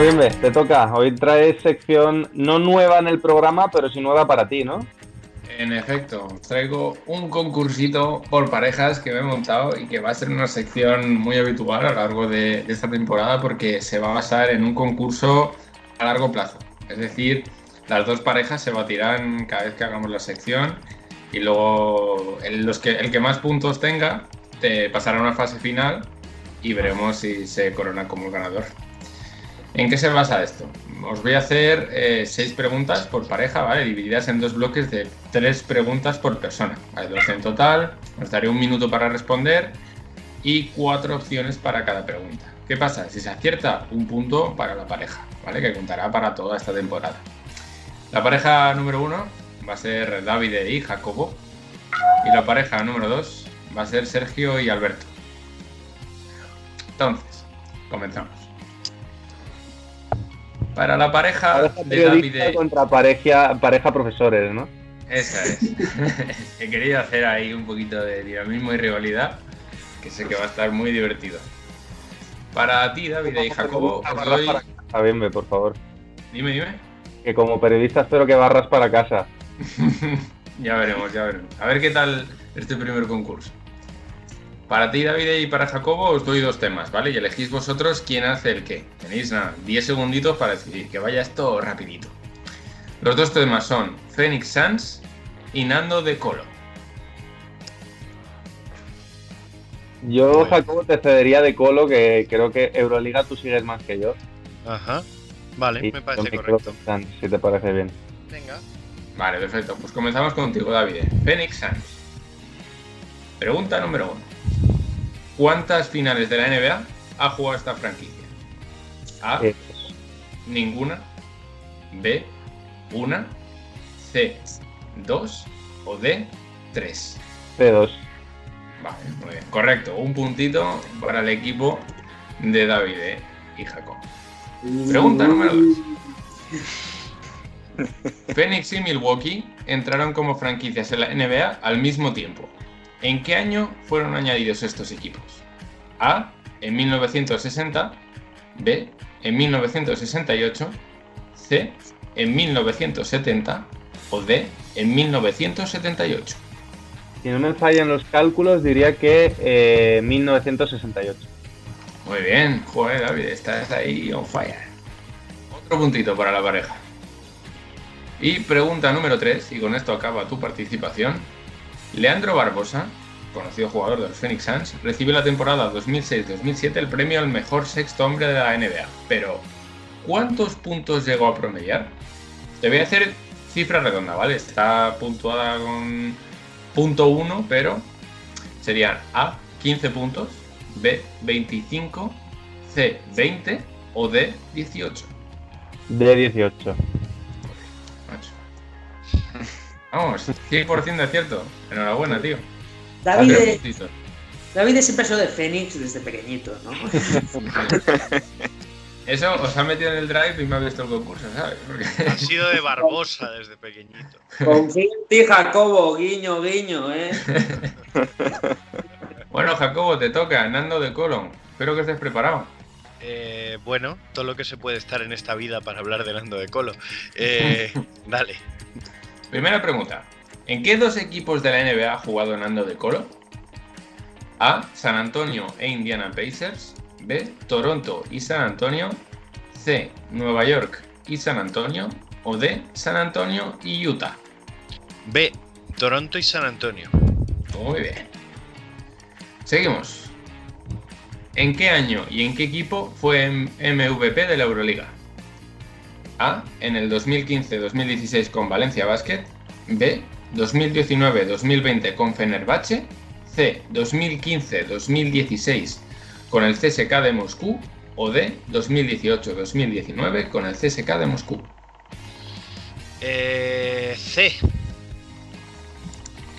Bien, 0.00 0.16
te 0.40 0.52
toca. 0.52 0.94
Hoy 0.94 1.12
traes 1.12 1.60
sección 1.60 2.28
no 2.32 2.60
nueva 2.60 3.00
en 3.00 3.08
el 3.08 3.18
programa, 3.18 3.68
pero 3.68 3.88
sí 3.88 4.00
nueva 4.00 4.28
para 4.28 4.48
ti, 4.48 4.62
¿no? 4.62 4.86
En 5.58 5.72
efecto, 5.72 6.28
traigo 6.46 6.96
un 7.06 7.28
concursito 7.28 8.22
por 8.30 8.48
parejas 8.48 9.00
que 9.00 9.10
me 9.10 9.18
he 9.18 9.22
montado 9.22 9.76
y 9.76 9.88
que 9.88 9.98
va 9.98 10.10
a 10.10 10.14
ser 10.14 10.30
una 10.30 10.46
sección 10.46 11.16
muy 11.16 11.36
habitual 11.36 11.84
a 11.84 11.90
lo 11.90 11.94
largo 11.96 12.28
de, 12.28 12.64
esta 12.68 12.88
temporada 12.88 13.40
porque 13.40 13.82
se 13.82 13.98
va 13.98 14.12
a 14.12 14.14
basar 14.14 14.50
en 14.50 14.62
un 14.62 14.72
concurso 14.72 15.56
a 15.98 16.04
largo 16.04 16.30
plazo. 16.30 16.58
Es 16.88 16.98
decir, 16.98 17.42
las 17.88 18.06
dos 18.06 18.20
parejas 18.20 18.62
se 18.62 18.70
batirán 18.70 19.46
cada 19.46 19.64
vez 19.64 19.74
que 19.74 19.82
hagamos 19.82 20.10
la 20.10 20.20
sección 20.20 20.76
y 21.32 21.40
luego 21.40 22.38
el, 22.44 22.70
que, 22.80 22.90
el 22.90 23.10
que 23.10 23.18
más 23.18 23.38
puntos 23.38 23.80
tenga 23.80 24.28
te 24.60 24.90
pasará 24.90 25.18
a 25.18 25.22
una 25.22 25.32
fase 25.32 25.58
final 25.58 26.06
y 26.62 26.72
veremos 26.72 27.16
si 27.16 27.48
se 27.48 27.72
corona 27.72 28.06
como 28.06 28.26
el 28.26 28.30
ganador. 28.30 28.64
¿En 29.74 29.90
qué 29.90 29.96
se 29.96 30.08
basa 30.08 30.42
esto? 30.42 30.68
Os 31.08 31.22
voy 31.22 31.34
a 31.34 31.38
hacer 31.38 31.88
eh, 31.92 32.26
seis 32.26 32.52
preguntas 32.52 33.06
por 33.06 33.28
pareja, 33.28 33.62
¿vale? 33.62 33.84
Divididas 33.84 34.28
en 34.28 34.40
dos 34.40 34.54
bloques 34.54 34.90
de 34.90 35.06
tres 35.30 35.62
preguntas 35.62 36.18
por 36.18 36.38
persona, 36.38 36.76
¿vale? 36.94 37.08
Dos 37.08 37.28
en 37.28 37.40
total, 37.40 37.94
os 38.20 38.30
daré 38.30 38.48
un 38.48 38.58
minuto 38.58 38.90
para 38.90 39.08
responder 39.08 39.72
y 40.42 40.68
cuatro 40.68 41.16
opciones 41.16 41.56
para 41.56 41.84
cada 41.84 42.04
pregunta. 42.04 42.44
¿Qué 42.66 42.76
pasa? 42.76 43.08
Si 43.08 43.20
se 43.20 43.30
acierta, 43.30 43.86
un 43.90 44.06
punto 44.06 44.56
para 44.56 44.74
la 44.74 44.86
pareja, 44.86 45.24
¿vale? 45.44 45.60
Que 45.60 45.72
contará 45.72 46.10
para 46.10 46.34
toda 46.34 46.56
esta 46.56 46.72
temporada. 46.72 47.16
La 48.10 48.22
pareja 48.22 48.74
número 48.74 49.02
uno 49.02 49.26
va 49.68 49.74
a 49.74 49.76
ser 49.76 50.24
David 50.24 50.66
y 50.66 50.80
Jacobo. 50.80 51.34
Y 52.26 52.34
la 52.34 52.44
pareja 52.44 52.82
número 52.82 53.08
dos 53.08 53.46
va 53.76 53.82
a 53.82 53.86
ser 53.86 54.06
Sergio 54.06 54.58
y 54.60 54.68
Alberto. 54.68 55.06
Entonces, 56.90 57.44
comenzamos. 57.90 58.47
Para 60.78 60.96
la 60.96 61.10
pareja, 61.10 61.72
de 61.84 62.04
David 62.04 62.54
contra 62.54 62.86
pareja, 62.86 63.58
pareja 63.60 63.92
profesores, 63.92 64.54
¿no? 64.54 64.68
Esa 65.10 65.44
es. 65.44 65.58
He 66.60 66.70
querido 66.70 67.00
hacer 67.00 67.24
ahí 67.24 67.52
un 67.52 67.66
poquito 67.66 68.00
de 68.00 68.22
dinamismo 68.22 68.72
y 68.72 68.76
rivalidad, 68.76 69.40
que 70.00 70.08
sé 70.08 70.28
que 70.28 70.36
va 70.36 70.44
a 70.44 70.46
estar 70.46 70.70
muy 70.70 70.92
divertido. 70.92 71.40
Para 72.54 72.94
ti, 72.94 73.08
David 73.08 73.36
y 73.38 73.50
Jacobo, 73.50 74.02
os 74.08 74.24
doy... 74.24 74.48
A 74.48 75.30
por 75.32 75.46
favor. 75.48 75.74
Dime, 76.32 76.52
dime 76.52 76.88
que 77.24 77.34
como 77.34 77.60
periodista 77.60 78.02
espero 78.02 78.24
que 78.24 78.36
barras 78.36 78.68
para 78.68 78.88
casa. 78.88 79.26
ya 80.62 80.76
veremos, 80.76 81.12
ya 81.12 81.24
veremos. 81.24 81.60
A 81.60 81.66
ver 81.66 81.80
qué 81.80 81.90
tal 81.90 82.24
este 82.54 82.76
primer 82.76 83.08
concurso. 83.08 83.50
Para 84.68 84.90
ti, 84.90 85.02
David, 85.02 85.38
y 85.38 85.46
para 85.46 85.66
Jacobo 85.66 86.10
os 86.10 86.26
doy 86.26 86.40
dos 86.40 86.58
temas, 86.58 86.92
¿vale? 86.92 87.10
Y 87.10 87.16
elegís 87.16 87.50
vosotros 87.50 88.02
quién 88.06 88.24
hace 88.24 88.50
el 88.50 88.64
qué. 88.64 88.84
Tenéis 89.00 89.32
nada, 89.32 89.54
10 89.64 89.86
segunditos 89.86 90.36
para 90.36 90.52
decidir, 90.52 90.90
que 90.90 90.98
vaya 90.98 91.22
esto 91.22 91.58
rapidito. 91.62 92.08
Los 93.00 93.16
dos 93.16 93.32
temas 93.32 93.66
son 93.66 93.96
Phoenix 94.10 94.48
Suns 94.48 95.00
y 95.54 95.64
Nando 95.64 96.02
de 96.02 96.18
Colo. 96.18 96.42
Yo. 100.06 100.44
Jacobo, 100.44 100.84
te 100.84 100.98
cedería 100.98 101.40
de 101.40 101.54
Colo, 101.54 101.88
que 101.88 102.26
creo 102.28 102.52
que 102.52 102.70
Euroliga 102.74 103.24
tú 103.24 103.36
sigues 103.36 103.64
más 103.64 103.82
que 103.82 103.98
yo. 103.98 104.14
Ajá. 104.66 105.02
Vale, 105.56 105.88
Y 105.88 105.92
me 105.92 106.02
parece 106.02 106.30
correcto. 106.36 106.74
Suns, 106.84 107.06
si 107.20 107.28
te 107.28 107.38
parece 107.38 107.72
bien. 107.72 107.90
Venga. 108.30 108.58
Vale, 109.16 109.38
perfecto. 109.38 109.76
Pues 109.80 109.92
comenzamos 109.92 110.34
contigo, 110.34 110.70
David. 110.70 111.04
Phoenix 111.24 111.56
Suns. 111.56 111.98
Pregunta 113.38 113.80
número 113.80 114.12
uno. 114.12 114.27
¿Cuántas 115.36 115.88
finales 115.88 116.28
de 116.30 116.36
la 116.36 116.48
NBA 116.48 116.82
ha 117.18 117.30
jugado 117.30 117.56
esta 117.56 117.74
franquicia? 117.74 118.14
A. 119.22 119.40
Eh, 119.42 119.54
Ninguna. 120.46 121.00
B. 121.92 122.24
Una. 122.92 123.26
C. 124.12 124.36
Dos. 125.06 125.44
O 125.84 125.96
D. 125.96 126.26
Tres. 126.72 127.16
C2. 127.58 127.90
Vale, 128.82 128.96
muy 129.20 129.30
bien. 129.30 129.44
Correcto. 129.50 129.96
Un 129.96 130.14
puntito 130.14 130.80
para 131.00 131.20
el 131.20 131.28
equipo 131.28 131.78
de 132.40 132.66
David 132.66 132.98
eh, 132.98 133.18
y 133.56 133.64
Jacob. 133.64 133.96
Pregunta 134.88 135.26
número 135.26 135.54
dos. 135.54 135.78
Phoenix 138.34 138.72
y 138.72 138.80
Milwaukee 138.80 139.44
entraron 139.66 140.12
como 140.12 140.34
franquicias 140.34 140.90
en 140.92 141.00
la 141.00 141.14
NBA 141.14 141.60
al 141.62 141.78
mismo 141.78 142.12
tiempo. 142.12 142.48
¿En 143.00 143.22
qué 143.22 143.36
año 143.36 143.70
fueron 143.84 144.14
añadidos 144.14 144.62
estos 144.62 144.90
equipos? 144.90 145.22
A. 146.00 146.32
En 146.60 146.74
1960. 146.76 147.92
B. 148.58 148.90
En 149.22 149.36
1968. 149.36 150.70
C. 151.34 151.72
En 152.16 152.34
1970. 152.34 153.66
O 154.10 154.20
D. 154.20 154.46
En 154.74 154.94
1978. 154.94 156.36
Si 157.22 157.28
no 157.28 157.38
me 157.38 157.54
fallan 157.54 157.88
los 157.88 158.04
cálculos, 158.04 158.62
diría 158.62 158.96
que 158.96 159.34
eh, 159.38 160.00
1968. 160.02 161.18
Muy 162.06 162.22
bien, 162.22 162.62
joder, 162.64 163.02
David, 163.02 163.24
estás 163.26 163.70
ahí 163.70 164.12
on 164.12 164.24
fire. 164.24 164.54
Otro 165.52 165.78
puntito 165.78 166.16
para 166.16 166.32
la 166.32 166.42
pareja. 166.42 166.74
Y 168.20 168.40
pregunta 168.40 168.92
número 168.92 169.18
3, 169.18 169.52
y 169.52 169.60
con 169.60 169.74
esto 169.74 169.92
acaba 169.92 170.26
tu 170.26 170.40
participación. 170.40 171.14
Leandro 171.94 172.34
Barbosa, 172.34 172.86
conocido 173.32 173.68
jugador 173.68 174.00
de 174.00 174.08
los 174.08 174.16
Phoenix 174.16 174.44
Suns, 174.44 174.74
recibió 174.82 175.14
la 175.14 175.24
temporada 175.24 175.72
2006-2007 175.72 176.76
el 176.76 176.88
premio 176.88 177.20
al 177.20 177.28
mejor 177.28 177.66
sexto 177.66 178.04
hombre 178.04 178.26
de 178.26 178.34
la 178.34 178.56
NBA. 178.56 178.86
Pero, 179.08 179.40
¿cuántos 180.06 180.54
puntos 180.54 181.06
llegó 181.06 181.26
a 181.26 181.34
promediar? 181.34 181.88
Te 182.60 182.68
voy 182.68 182.78
a 182.78 182.82
hacer 182.82 183.12
cifra 183.52 183.80
redonda, 183.80 184.14
¿vale? 184.14 184.36
Está 184.36 184.96
puntuada 184.98 185.58
con 185.58 186.14
punto 186.74 187.08
1, 187.08 187.46
pero 187.48 187.80
serían 188.60 188.98
A, 189.12 189.38
15 189.62 189.90
puntos, 189.90 190.28
B, 190.76 191.02
25, 191.22 192.12
C, 192.74 193.00
20 193.16 193.60
o 193.94 194.08
D, 194.08 194.32
18. 194.54 195.04
De 195.88 196.14
18. 196.14 196.76
Vamos, 199.92 200.28
100% 200.50 200.96
de 200.96 201.02
acierto. 201.02 201.44
Enhorabuena, 201.70 202.20
tío. 202.20 202.36
David. 203.04 203.34
David 204.54 204.76
es 204.76 204.84
siempre 204.86 205.06
de 205.16 205.28
Fénix 205.28 205.78
desde 205.78 206.00
pequeñito, 206.00 206.56
¿no? 206.64 206.72
Eso 209.06 209.34
os 209.42 209.56
ha 209.56 209.64
metido 209.64 209.90
en 209.90 209.98
el 209.98 210.08
drive 210.08 210.42
y 210.42 210.46
me 210.46 210.56
ha 210.56 210.58
visto 210.58 210.82
el 210.82 210.90
concurso, 210.90 211.24
¿sabes? 211.34 211.56
Porque- 211.66 211.84
Ha 212.10 212.18
sido 212.18 212.48
de 212.50 212.60
Barbosa 212.60 213.30
desde 213.30 213.56
pequeñito. 213.56 214.18
Confío 214.44 214.82
en 214.84 215.08
ti, 215.08 215.24
Jacobo, 215.24 215.96
guiño, 215.96 216.42
guiño, 216.42 216.92
¿eh? 216.92 217.10
Bueno, 219.30 219.56
Jacobo, 219.56 219.98
te 219.98 220.10
toca, 220.10 220.48
Nando 220.48 220.80
de 220.80 220.92
Colon. 220.92 221.30
Espero 221.52 221.74
que 221.74 221.82
estés 221.82 221.98
preparado. 221.98 222.44
Eh, 223.00 223.58
bueno, 223.64 223.96
todo 224.12 224.24
lo 224.24 224.34
que 224.36 224.44
se 224.44 224.56
puede 224.56 224.76
estar 224.76 225.00
en 225.02 225.12
esta 225.12 225.34
vida 225.34 225.60
para 225.60 225.78
hablar 225.78 226.04
de 226.04 226.12
Nando 226.12 226.36
de 226.36 226.48
Colo. 226.48 226.72
Eh, 227.14 227.72
dale. 228.06 228.36
Primera 229.30 229.60
pregunta. 229.60 230.04
¿En 230.46 230.62
qué 230.62 230.78
dos 230.78 230.96
equipos 230.96 231.42
de 231.42 231.50
la 231.50 231.62
NBA 231.62 231.92
ha 231.92 231.98
jugado 231.98 232.36
Nando 232.36 232.64
de 232.64 232.76
Colo? 232.76 233.06
A. 234.38 234.66
San 234.74 234.94
Antonio 234.94 235.46
e 235.58 235.68
Indiana 235.68 236.10
Pacers. 236.10 236.74
B. 237.02 237.32
Toronto 237.46 238.04
y 238.10 238.20
San 238.20 238.42
Antonio. 238.42 238.88
C. 239.52 239.90
Nueva 240.10 240.44
York 240.44 240.82
y 241.06 241.18
San 241.18 241.38
Antonio. 241.38 241.88
O 242.24 242.36
D. 242.36 242.62
San 242.72 242.96
Antonio 242.96 243.58
y 243.62 243.86
Utah. 243.86 244.16
B. 245.06 245.32
Toronto 245.76 246.18
y 246.18 246.22
San 246.22 246.44
Antonio. 246.44 246.88
Muy 247.58 247.80
bien. 247.80 248.08
Seguimos. 249.44 250.10
¿En 251.34 251.54
qué 251.54 251.68
año 251.68 252.04
y 252.10 252.24
en 252.24 252.34
qué 252.34 252.44
equipo 252.44 252.92
fue 252.98 253.28
MVP 253.30 254.26
de 254.26 254.36
la 254.36 254.44
Euroliga? 254.44 254.88
A. 256.18 256.44
En 256.60 256.76
el 256.76 256.90
2015-2016 256.90 258.30
con 258.30 258.48
Valencia 258.48 258.86
Basket. 258.86 259.24
B. 259.68 260.02
2019-2020 260.34 261.94
con 261.94 262.14
Fenerbahce. 262.14 262.86
C. 263.34 263.62
2015-2016 263.72 265.78
con 266.30 266.44
el 266.44 266.54
CSK 266.54 267.02
de 267.02 267.12
Moscú. 267.12 267.60
O 267.96 268.10
D. 268.10 268.34
2018-2019 268.50 270.28
con 270.28 270.46
el 270.46 270.54
CSK 270.54 270.98
de 270.98 271.06
Moscú. 271.06 271.42
Eh, 273.00 273.94
C. 273.96 274.32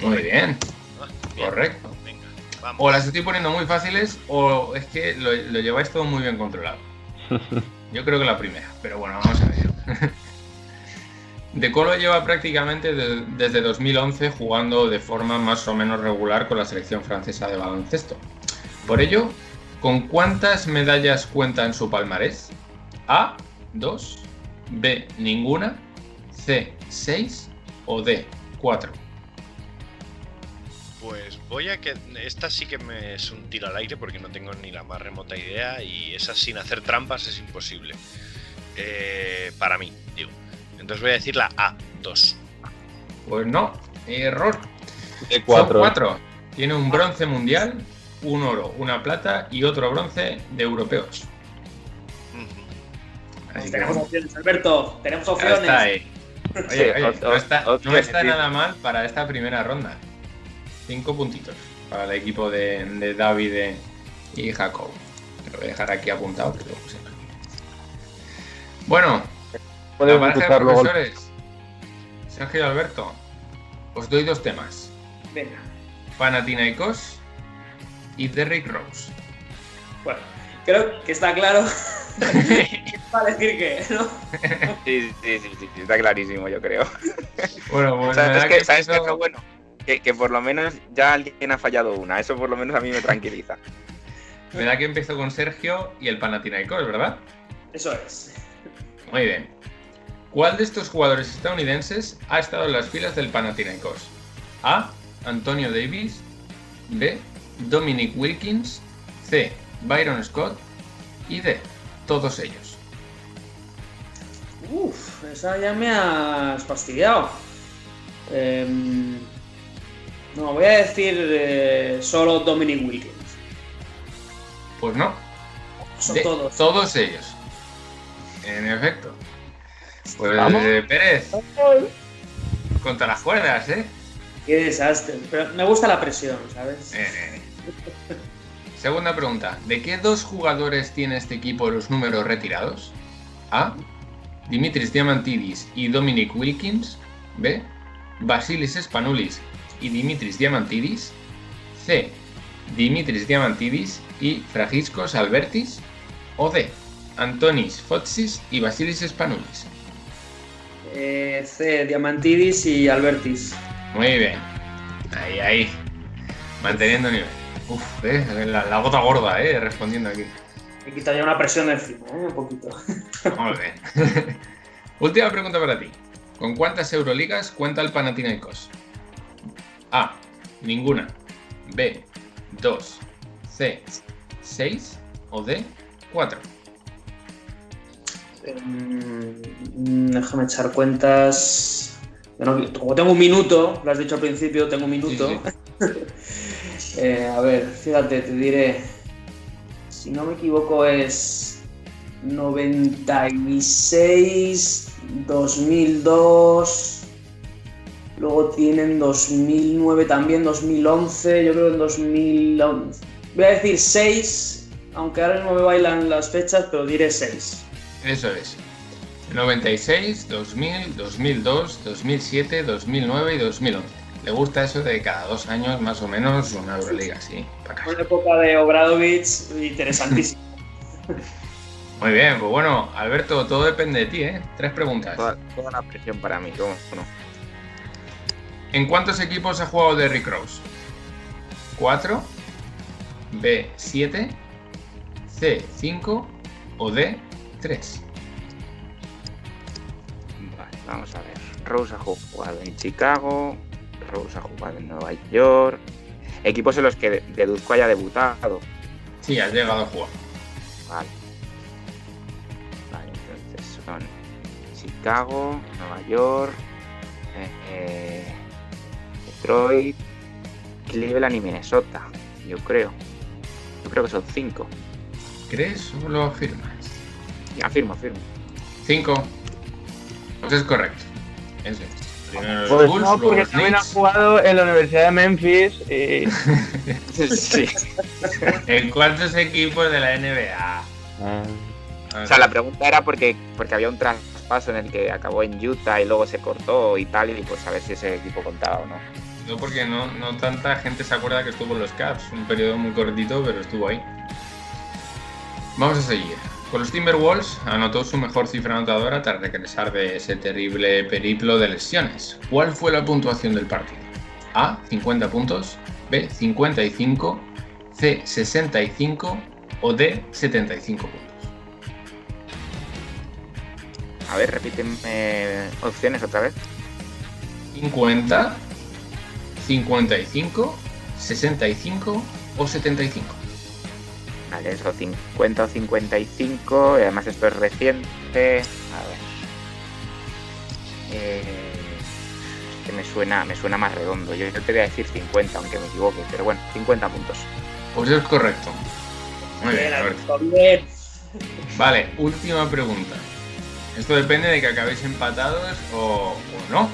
Muy 0.01 0.23
bien. 0.23 0.57
Ah, 1.01 1.07
bien. 1.36 1.49
Correcto. 1.49 1.89
Venga, 2.05 2.27
vamos. 2.61 2.80
O 2.80 2.91
las 2.91 3.05
estoy 3.05 3.21
poniendo 3.21 3.51
muy 3.51 3.65
fáciles 3.65 4.17
o 4.27 4.75
es 4.75 4.86
que 4.86 5.15
lo, 5.15 5.34
lo 5.34 5.59
lleváis 5.59 5.89
todo 5.89 6.03
muy 6.03 6.21
bien 6.21 6.38
controlado. 6.38 6.77
Yo 7.92 8.06
creo 8.06 8.20
que 8.20 8.26
la 8.26 8.38
primera, 8.38 8.68
pero 8.82 9.00
bueno, 9.00 9.20
vamos 9.20 9.42
a 9.42 9.46
ver. 9.48 10.12
De 11.54 11.72
Colo 11.72 11.96
lleva 11.96 12.24
prácticamente 12.24 12.94
de- 12.94 13.26
desde 13.26 13.62
2011 13.62 14.30
jugando 14.30 14.88
de 14.88 15.00
forma 15.00 15.40
más 15.40 15.68
o 15.68 15.74
menos 15.74 16.00
regular 16.00 16.48
con 16.48 16.60
la 16.60 16.66
selección 16.66 17.04
francesa 17.04 17.48
de 17.48 17.58
baloncesto. 17.58 18.16
Por 18.86 19.02
ello, 19.02 19.32
¿con 19.82 20.08
cuántas 20.08 20.68
medallas 20.68 21.26
cuenta 21.26 21.66
en 21.66 21.74
su 21.74 21.90
palmarés? 21.90 22.50
A, 23.08 23.36
2, 23.74 24.20
B, 24.70 25.08
ninguna, 25.18 25.76
C, 26.32 26.76
6 26.88 27.50
o 27.88 28.04
D, 28.04 28.28
4. 28.60 28.92
Pues 31.02 31.39
voy 31.50 31.70
a 31.70 31.82
que. 31.82 31.93
Esta 32.24 32.50
sí 32.50 32.66
que 32.66 32.78
me 32.78 33.16
es 33.16 33.32
un 33.32 33.50
tiro 33.50 33.68
al 33.68 33.76
aire 33.76 33.97
porque 33.97 34.20
no 34.20 34.30
tengo 34.30 34.54
ni 34.54 34.72
la 34.72 34.84
más 34.84 35.02
remota 35.02 35.36
idea 35.36 35.84
y 35.84 36.14
esa 36.16 36.34
sin 36.36 36.58
hacer 36.58 36.82
trampas 36.82 37.28
es 37.28 37.39
imposible. 37.39 37.95
Eh, 38.78 39.52
para 39.58 39.78
mí, 39.78 39.91
digo. 40.16 40.30
Entonces 40.74 41.02
voy 41.02 41.10
a 41.10 41.14
decir 41.14 41.36
la 41.36 41.50
A, 41.58 41.76
2. 42.02 42.38
Pues 43.28 43.47
no, 43.47 43.74
error. 44.08 44.58
De 45.28 45.36
Son 45.36 45.43
4. 45.45 45.80
cuatro. 45.80 46.20
Tiene 46.56 46.74
un 46.74 46.89
bronce 46.89 47.26
mundial, 47.26 47.76
un 48.22 48.43
oro, 48.43 48.74
una 48.78 49.04
plata 49.04 49.47
y 49.52 49.64
otro 49.64 49.91
bronce 49.91 50.39
de 50.52 50.64
europeos. 50.64 51.28
Tenemos 53.72 53.97
opciones, 53.97 54.36
Alberto, 54.36 55.00
tenemos 55.04 55.28
opciones. 55.28 55.60
está 55.60 55.80
ahí. 55.82 56.12
Oye, 56.56 56.93
oye, 56.93 57.20
no 57.22 57.36
está, 57.36 57.64
no 57.64 58.24
nada 58.24 58.50
mal 58.50 58.76
para 58.76 59.06
esta 59.06 59.28
primera 59.28 59.64
ronda. 59.64 59.97
Cinco 60.90 61.16
puntitos 61.16 61.54
para 61.88 62.06
el 62.06 62.12
equipo 62.14 62.50
de, 62.50 62.84
de 62.84 63.14
David 63.14 63.76
y 64.36 64.52
Jacob. 64.52 64.90
Lo 65.52 65.58
voy 65.60 65.68
a 65.68 65.70
dejar 65.70 65.92
aquí 65.92 66.10
apuntado. 66.10 66.52
que 66.54 66.64
lo 66.64 66.74
puse. 66.78 66.98
Bueno, 68.88 69.22
Puedes 70.00 70.16
la 70.16 70.20
pareja 70.20 70.40
de 70.40 70.46
empezar 70.46 70.62
luego. 70.64 70.82
profesores, 70.82 71.32
Sergio 72.28 72.62
y 72.62 72.64
Alberto, 72.64 73.14
os 73.94 74.10
doy 74.10 74.24
dos 74.24 74.42
temas. 74.42 74.90
Venga, 75.36 75.60
Panathinaikos 76.18 77.20
y 78.18 78.28
Derrick 78.28 78.66
Rose. 78.66 79.12
bueno, 80.04 80.20
creo 80.66 81.04
que 81.04 81.12
está 81.12 81.36
claro. 81.36 81.66
Va 83.14 83.20
a 83.20 83.26
decir 83.26 83.60
que, 83.60 83.86
¿no? 83.94 84.08
Sí, 84.86 85.12
sí, 85.22 85.40
sí, 85.40 85.50
sí, 85.60 85.70
sí, 85.76 85.82
está 85.82 86.00
clarísimo, 86.00 86.50
yo 86.50 86.60
creo. 86.60 86.84
Bueno, 87.72 87.96
pues 87.98 88.08
me 88.08 88.14
¿Sabes 88.16 88.46
que 88.46 88.66
¿Sabes 88.66 88.88
qué 88.88 88.96
es 88.96 89.06
lo 89.06 89.18
bueno? 89.18 89.38
Que, 89.90 90.02
que 90.02 90.14
por 90.14 90.30
lo 90.30 90.40
menos 90.40 90.76
ya 90.94 91.14
alguien 91.14 91.52
ha 91.52 91.58
fallado 91.58 91.96
una. 91.96 92.20
Eso 92.20 92.36
por 92.36 92.48
lo 92.48 92.56
menos 92.56 92.76
a 92.76 92.80
mí 92.80 92.92
me 92.92 93.02
tranquiliza. 93.02 93.58
Me 94.54 94.64
da 94.64 94.78
que 94.78 94.86
empiezo 94.86 95.18
con 95.18 95.32
Sergio 95.32 95.92
y 96.00 96.10
el 96.10 96.20
Panathinaikos, 96.20 96.86
¿verdad? 96.86 97.18
Eso 97.74 97.92
es. 97.94 98.36
Muy 99.12 99.26
bien. 99.26 99.50
¿Cuál 100.30 100.58
de 100.58 100.64
estos 100.64 100.90
jugadores 100.90 101.30
estadounidenses 101.30 102.20
ha 102.30 102.38
estado 102.38 102.66
en 102.66 102.74
las 102.74 102.88
filas 102.90 103.16
del 103.16 103.30
Panathinaikos? 103.30 104.08
A. 104.62 104.92
Antonio 105.26 105.72
Davis. 105.72 106.22
B. 106.90 107.18
Dominic 107.58 108.16
Wilkins. 108.16 108.84
C. 109.24 109.52
Byron 109.82 110.24
Scott. 110.24 110.56
Y 111.30 111.42
D. 111.42 111.58
Todos 112.06 112.38
ellos. 112.38 112.78
Uf, 114.72 115.24
esa 115.24 115.58
ya 115.58 115.74
me 115.74 115.90
has 115.90 116.64
fastidiado. 116.64 117.32
Em, 118.32 119.18
no, 120.40 120.54
voy 120.54 120.66
a 120.66 120.78
decir 120.80 121.16
eh, 121.18 122.00
solo 122.02 122.40
Dominic 122.40 122.88
Wilkins. 122.88 123.14
Pues 124.80 124.96
no. 124.96 125.14
Son 126.00 126.16
De 126.16 126.22
todos. 126.22 126.56
Todos 126.56 126.96
ellos. 126.96 127.26
En 128.46 128.68
efecto. 128.72 129.14
Pues 130.18 130.36
Vamos. 130.36 130.64
eh, 130.64 130.84
Pérez. 130.88 131.32
Contra 132.82 133.08
las 133.08 133.22
cuerdas, 133.22 133.68
¿eh? 133.70 133.86
Qué 134.46 134.56
desastre. 134.64 135.16
Pero 135.30 135.50
me 135.54 135.66
gusta 135.66 135.88
la 135.88 136.00
presión, 136.00 136.38
¿sabes? 136.54 136.94
Eh, 136.94 137.42
Segunda 138.82 139.16
pregunta. 139.16 139.60
¿De 139.66 139.82
qué 139.82 139.98
dos 139.98 140.24
jugadores 140.24 140.92
tiene 140.92 141.18
este 141.18 141.36
equipo 141.36 141.70
los 141.70 141.90
números 141.90 142.24
retirados? 142.26 142.92
A. 143.52 143.76
Dimitris 144.50 144.94
Diamantidis 144.94 145.68
y 145.76 145.90
Dominic 145.90 146.34
Wilkins. 146.36 146.98
B. 147.38 147.62
Basilis 148.22 148.76
Spanoulis 148.76 149.40
y 149.82 149.89
Dimitris 149.89 150.38
Diamantidis. 150.38 151.11
C. 151.86 152.09
Dimitris 152.75 153.27
Diamantidis 153.27 154.01
y 154.21 154.43
Fragiscos 154.51 155.15
Albertis. 155.15 155.80
O 156.38 156.49
D. 156.49 156.69
Antonis 157.17 157.82
Fotsis 157.82 158.41
y 158.49 158.59
Basilis 158.59 158.99
Spanoulis. 158.99 159.65
Eh, 160.93 161.43
C, 161.45 161.86
Diamantidis 161.86 162.65
y 162.65 162.88
Albertis. 162.88 163.53
Muy 163.93 164.17
bien. 164.17 164.39
Ahí, 165.17 165.39
ahí. 165.39 165.69
Manteniendo 166.63 167.11
nivel. 167.11 167.27
Uf, 167.67 167.84
eh, 168.03 168.25
la, 168.47 168.65
la 168.65 168.82
gota 168.82 168.99
gorda, 168.99 169.41
eh, 169.43 169.59
respondiendo 169.59 170.09
aquí. 170.09 170.23
Me 170.86 170.93
quita 170.93 171.13
ya 171.13 171.23
una 171.23 171.38
presión 171.38 171.67
de 171.67 171.73
encima, 171.73 172.07
¿eh? 172.07 172.27
Un 172.27 172.34
poquito. 172.34 172.69
Muy 173.38 173.53
bien. 173.57 174.38
Última 174.99 175.30
pregunta 175.30 175.59
para 175.59 175.80
ti. 175.80 175.91
¿Con 176.38 176.55
cuántas 176.55 176.91
Euroligas 176.93 177.51
cuenta 177.51 177.82
el 177.82 177.91
Panathinaikos? 177.91 178.69
A. 179.92 180.16
Ninguna. 180.62 181.08
B. 181.76 182.02
2. 182.62 183.00
C. 183.50 183.82
6. 184.42 184.98
O 185.32 185.44
D. 185.44 185.64
4. 186.14 186.40
Mm, 188.66 190.12
déjame 190.12 190.44
echar 190.46 190.72
cuentas. 190.72 191.98
Yo 192.40 192.46
no- 192.46 192.72
como 192.80 192.96
tengo 192.96 193.12
un 193.12 193.20
minuto, 193.20 193.82
lo 193.84 193.92
has 193.92 193.98
dicho 193.98 194.16
al 194.16 194.22
principio, 194.22 194.70
tengo 194.70 194.86
un 194.86 194.92
minuto. 194.92 195.30
Eh, 196.98 197.28
a 197.28 197.40
ver, 197.42 197.66
fíjate, 197.68 198.22
te 198.22 198.32
diré. 198.34 198.82
Si 199.90 200.10
no 200.12 200.24
me 200.26 200.34
equivoco, 200.34 200.84
es 200.86 201.60
96, 202.24 204.88
2002. 205.28 206.99
Luego 208.20 208.49
tienen 208.49 208.99
2009 208.99 210.05
también, 210.05 210.43
2011. 210.43 211.45
Yo 211.45 211.53
creo 211.53 211.67
que 211.67 211.74
en 211.74 211.80
2011. 211.80 213.05
Voy 213.36 213.45
a 213.45 213.49
decir 213.49 213.80
6, 213.80 214.70
aunque 214.93 215.22
ahora 215.22 215.43
no 215.43 215.53
me 215.53 215.61
bailan 215.61 216.09
las 216.09 216.30
fechas, 216.30 216.67
pero 216.70 216.86
diré 216.86 217.09
6. 217.09 217.63
Eso 218.05 218.32
es. 218.32 218.57
96, 219.34 220.28
2000, 220.28 220.97
2002, 220.97 221.84
2007, 221.86 222.63
2009 222.63 223.36
y 223.36 223.38
2011. 223.38 223.88
Le 224.26 224.32
gusta 224.32 224.63
eso 224.65 224.82
de 224.82 225.01
cada 225.01 225.28
dos 225.28 225.47
años 225.47 225.80
más 225.80 226.01
o 226.01 226.07
menos 226.07 226.51
una 226.53 226.78
Euroliga, 226.78 227.22
sí. 227.22 227.45
pa' 227.65 227.76
casa. 227.76 227.89
Una 227.91 228.01
época 228.01 228.36
de 228.38 228.57
Obradovich 228.57 229.51
interesantísima. 229.61 230.41
Muy 231.99 232.11
bien, 232.13 232.39
pues 232.39 232.49
bueno, 232.49 232.89
Alberto, 232.95 233.45
todo 233.45 233.65
depende 233.65 233.99
de 233.99 234.05
ti, 234.05 234.24
¿eh? 234.24 234.41
Tres 234.55 234.72
preguntas. 234.72 235.17
Toda, 235.17 235.38
toda 235.53 235.72
la 235.72 235.82
presión 235.82 236.17
para 236.20 236.39
mí, 236.39 236.51
¿cómo? 236.57 236.74
¿En 238.72 238.88
cuántos 238.88 239.20
equipos 239.20 239.59
ha 239.61 239.65
jugado 239.65 239.95
Derrick 239.95 240.28
Rose? 240.28 240.61
¿4? 241.80 242.22
¿B? 243.34 243.72
¿7? 243.78 244.30
¿C? 245.28 245.65
¿5? 245.82 246.26
¿O 246.78 246.91
D? 246.91 247.20
¿3? 247.61 248.01
Vale, 250.57 250.78
vamos 250.86 251.15
a 251.15 251.22
ver. 251.22 251.65
Rose 251.65 251.95
ha 251.95 251.99
jugado 251.99 252.61
en 252.61 252.76
Chicago, 252.76 253.57
Rose 254.11 254.38
ha 254.38 254.41
jugado 254.41 254.78
en 254.78 254.88
Nueva 254.88 255.13
York. 255.32 255.80
Equipos 256.43 256.78
en 256.78 256.84
los 256.84 256.95
que 256.95 257.22
deduzco 257.36 257.74
haya 257.74 257.88
debutado. 257.88 258.59
Sí, 259.22 259.39
has 259.39 259.51
llegado 259.51 259.82
a 259.82 259.86
jugar. 259.88 260.09
Vale. 260.88 261.09
Vale, 262.91 263.11
entonces 263.11 263.80
son 263.84 263.99
Chicago, 264.76 265.59
Nueva 265.80 266.07
York, 266.07 266.53
eh, 267.36 267.49
eh, 267.70 268.39
Detroit, 269.42 269.96
Cleveland 270.90 271.36
y 271.36 271.42
Minnesota. 271.42 272.02
Yo 272.48 272.58
creo. 272.60 272.92
Yo 273.84 273.90
creo 273.90 274.04
que 274.04 274.10
son 274.10 274.24
cinco. 274.34 274.68
¿Crees 275.50 275.94
o 276.06 276.10
lo 276.10 276.24
afirmas? 276.24 276.70
Afirmo, 277.64 277.94
afirmo. 277.94 278.18
5. 278.86 279.24
Pues 280.42 280.54
es 280.54 280.64
correcto. 280.64 281.04
Eso 281.64 281.82
es. 281.84 282.08
Primero 282.32 282.62
los 282.62 282.70
Pues 282.70 282.88
Bulls, 282.90 283.04
no, 283.06 283.20
porque 283.20 283.40
los 283.40 283.50
también 283.50 283.76
ha 283.76 283.80
Knicks. 283.80 283.94
jugado 283.94 284.44
en 284.44 284.56
la 284.56 284.64
Universidad 284.64 285.06
de 285.06 285.12
Memphis 285.12 285.74
y... 285.90 287.26
sí. 287.36 287.66
¿En 288.68 288.90
cuántos 288.92 289.36
equipos 289.36 289.92
de 289.92 290.00
la 290.00 290.18
NBA? 290.18 290.84
O 292.24 292.26
sea, 292.28 292.38
la 292.38 292.50
pregunta 292.50 292.88
era 292.88 293.04
porque, 293.04 293.36
porque 293.58 293.74
había 293.76 293.90
un 293.90 293.98
traspaso 293.98 294.72
en 294.72 294.78
el 294.86 294.92
que 294.92 295.12
acabó 295.12 295.42
en 295.44 295.54
Utah 295.68 296.02
y 296.02 296.06
luego 296.06 296.26
se 296.28 296.38
cortó 296.40 296.98
y 296.98 297.06
tal, 297.06 297.32
y 297.32 297.42
pues 297.44 297.66
a 297.68 297.72
ver 297.72 297.82
si 297.82 297.94
ese 297.94 298.16
equipo 298.16 298.44
contaba 298.44 298.78
o 298.78 298.86
no. 298.86 298.96
No, 299.50 299.58
porque 299.58 299.84
no, 299.84 300.06
no 300.14 300.38
tanta 300.38 300.76
gente 300.76 301.04
se 301.04 301.16
acuerda 301.16 301.43
que 301.43 301.50
estuvo 301.50 301.74
en 301.74 301.80
los 301.80 301.91
Caps. 301.93 302.32
Un 302.32 302.45
periodo 302.45 302.78
muy 302.78 302.91
cortito, 302.91 303.43
pero 303.43 303.62
estuvo 303.62 303.88
ahí. 303.88 304.00
Vamos 305.78 305.97
a 305.97 306.02
seguir. 306.04 306.36
Con 306.70 306.82
los 306.82 306.91
Timberwolves 306.91 307.58
anotó 307.66 308.04
su 308.04 308.16
mejor 308.16 308.47
cifra 308.47 308.78
anotadora 308.78 309.24
tras 309.24 309.41
regresar 309.41 309.91
de 309.91 310.18
ese 310.18 310.36
terrible 310.36 311.04
periplo 311.06 311.58
de 311.58 311.70
lesiones. 311.70 312.39
¿Cuál 312.52 312.74
fue 312.74 312.91
la 312.91 313.04
puntuación 313.04 313.56
del 313.56 313.66
partido? 313.66 314.00
A. 314.54 314.78
50 314.88 315.32
puntos. 315.32 315.78
B. 316.12 316.30
55. 316.30 317.41
C. 317.93 318.22
65. 318.24 319.36
O 319.82 319.93
D. 319.93 320.24
75 320.30 321.08
puntos. 321.08 321.22
A 324.32 324.38
ver, 324.38 324.52
repíteme 324.52 325.70
opciones 325.82 326.22
otra 326.22 326.41
vez. 326.41 326.54
50, 327.74 328.56
55, 329.70 330.76
65 331.20 332.24
o 332.57 332.67
75. 332.67 333.28
Vale, 334.49 334.72
eso, 334.72 334.91
50 334.91 335.63
o 335.63 335.67
55, 335.67 336.97
y 336.97 337.01
además 337.03 337.28
esto 337.28 337.47
es 337.47 337.55
reciente. 337.55 338.61
A 338.61 339.07
ver. 339.07 339.20
Eh, 341.11 341.41
es 342.82 342.88
que 342.88 342.91
me 342.93 343.03
suena, 343.03 343.45
me 343.45 343.55
suena 343.55 343.78
más 343.78 343.93
redondo. 343.93 344.34
Yo 344.34 344.51
te 344.51 344.72
voy 344.72 344.82
a 344.82 344.84
decir 344.86 345.05
50, 345.05 345.59
aunque 345.59 345.78
me 345.78 345.86
equivoque, 345.86 346.24
pero 346.32 346.45
bueno, 346.45 346.59
50 346.74 347.07
puntos. 347.07 347.38
Pues 347.93 348.09
es 348.09 348.24
correcto. 348.24 348.72
Muy 349.63 349.76
bien, 349.76 349.93
Alberto. 349.93 350.39
Bien. 350.39 350.84
Vale, 351.78 352.09
última 352.17 352.67
pregunta. 352.67 353.15
Esto 353.95 354.15
depende 354.15 354.47
de 354.47 354.61
que 354.61 354.67
acabéis 354.67 355.03
empatados 355.03 355.78
o, 355.93 356.34
o 356.34 356.72
no. 356.72 356.89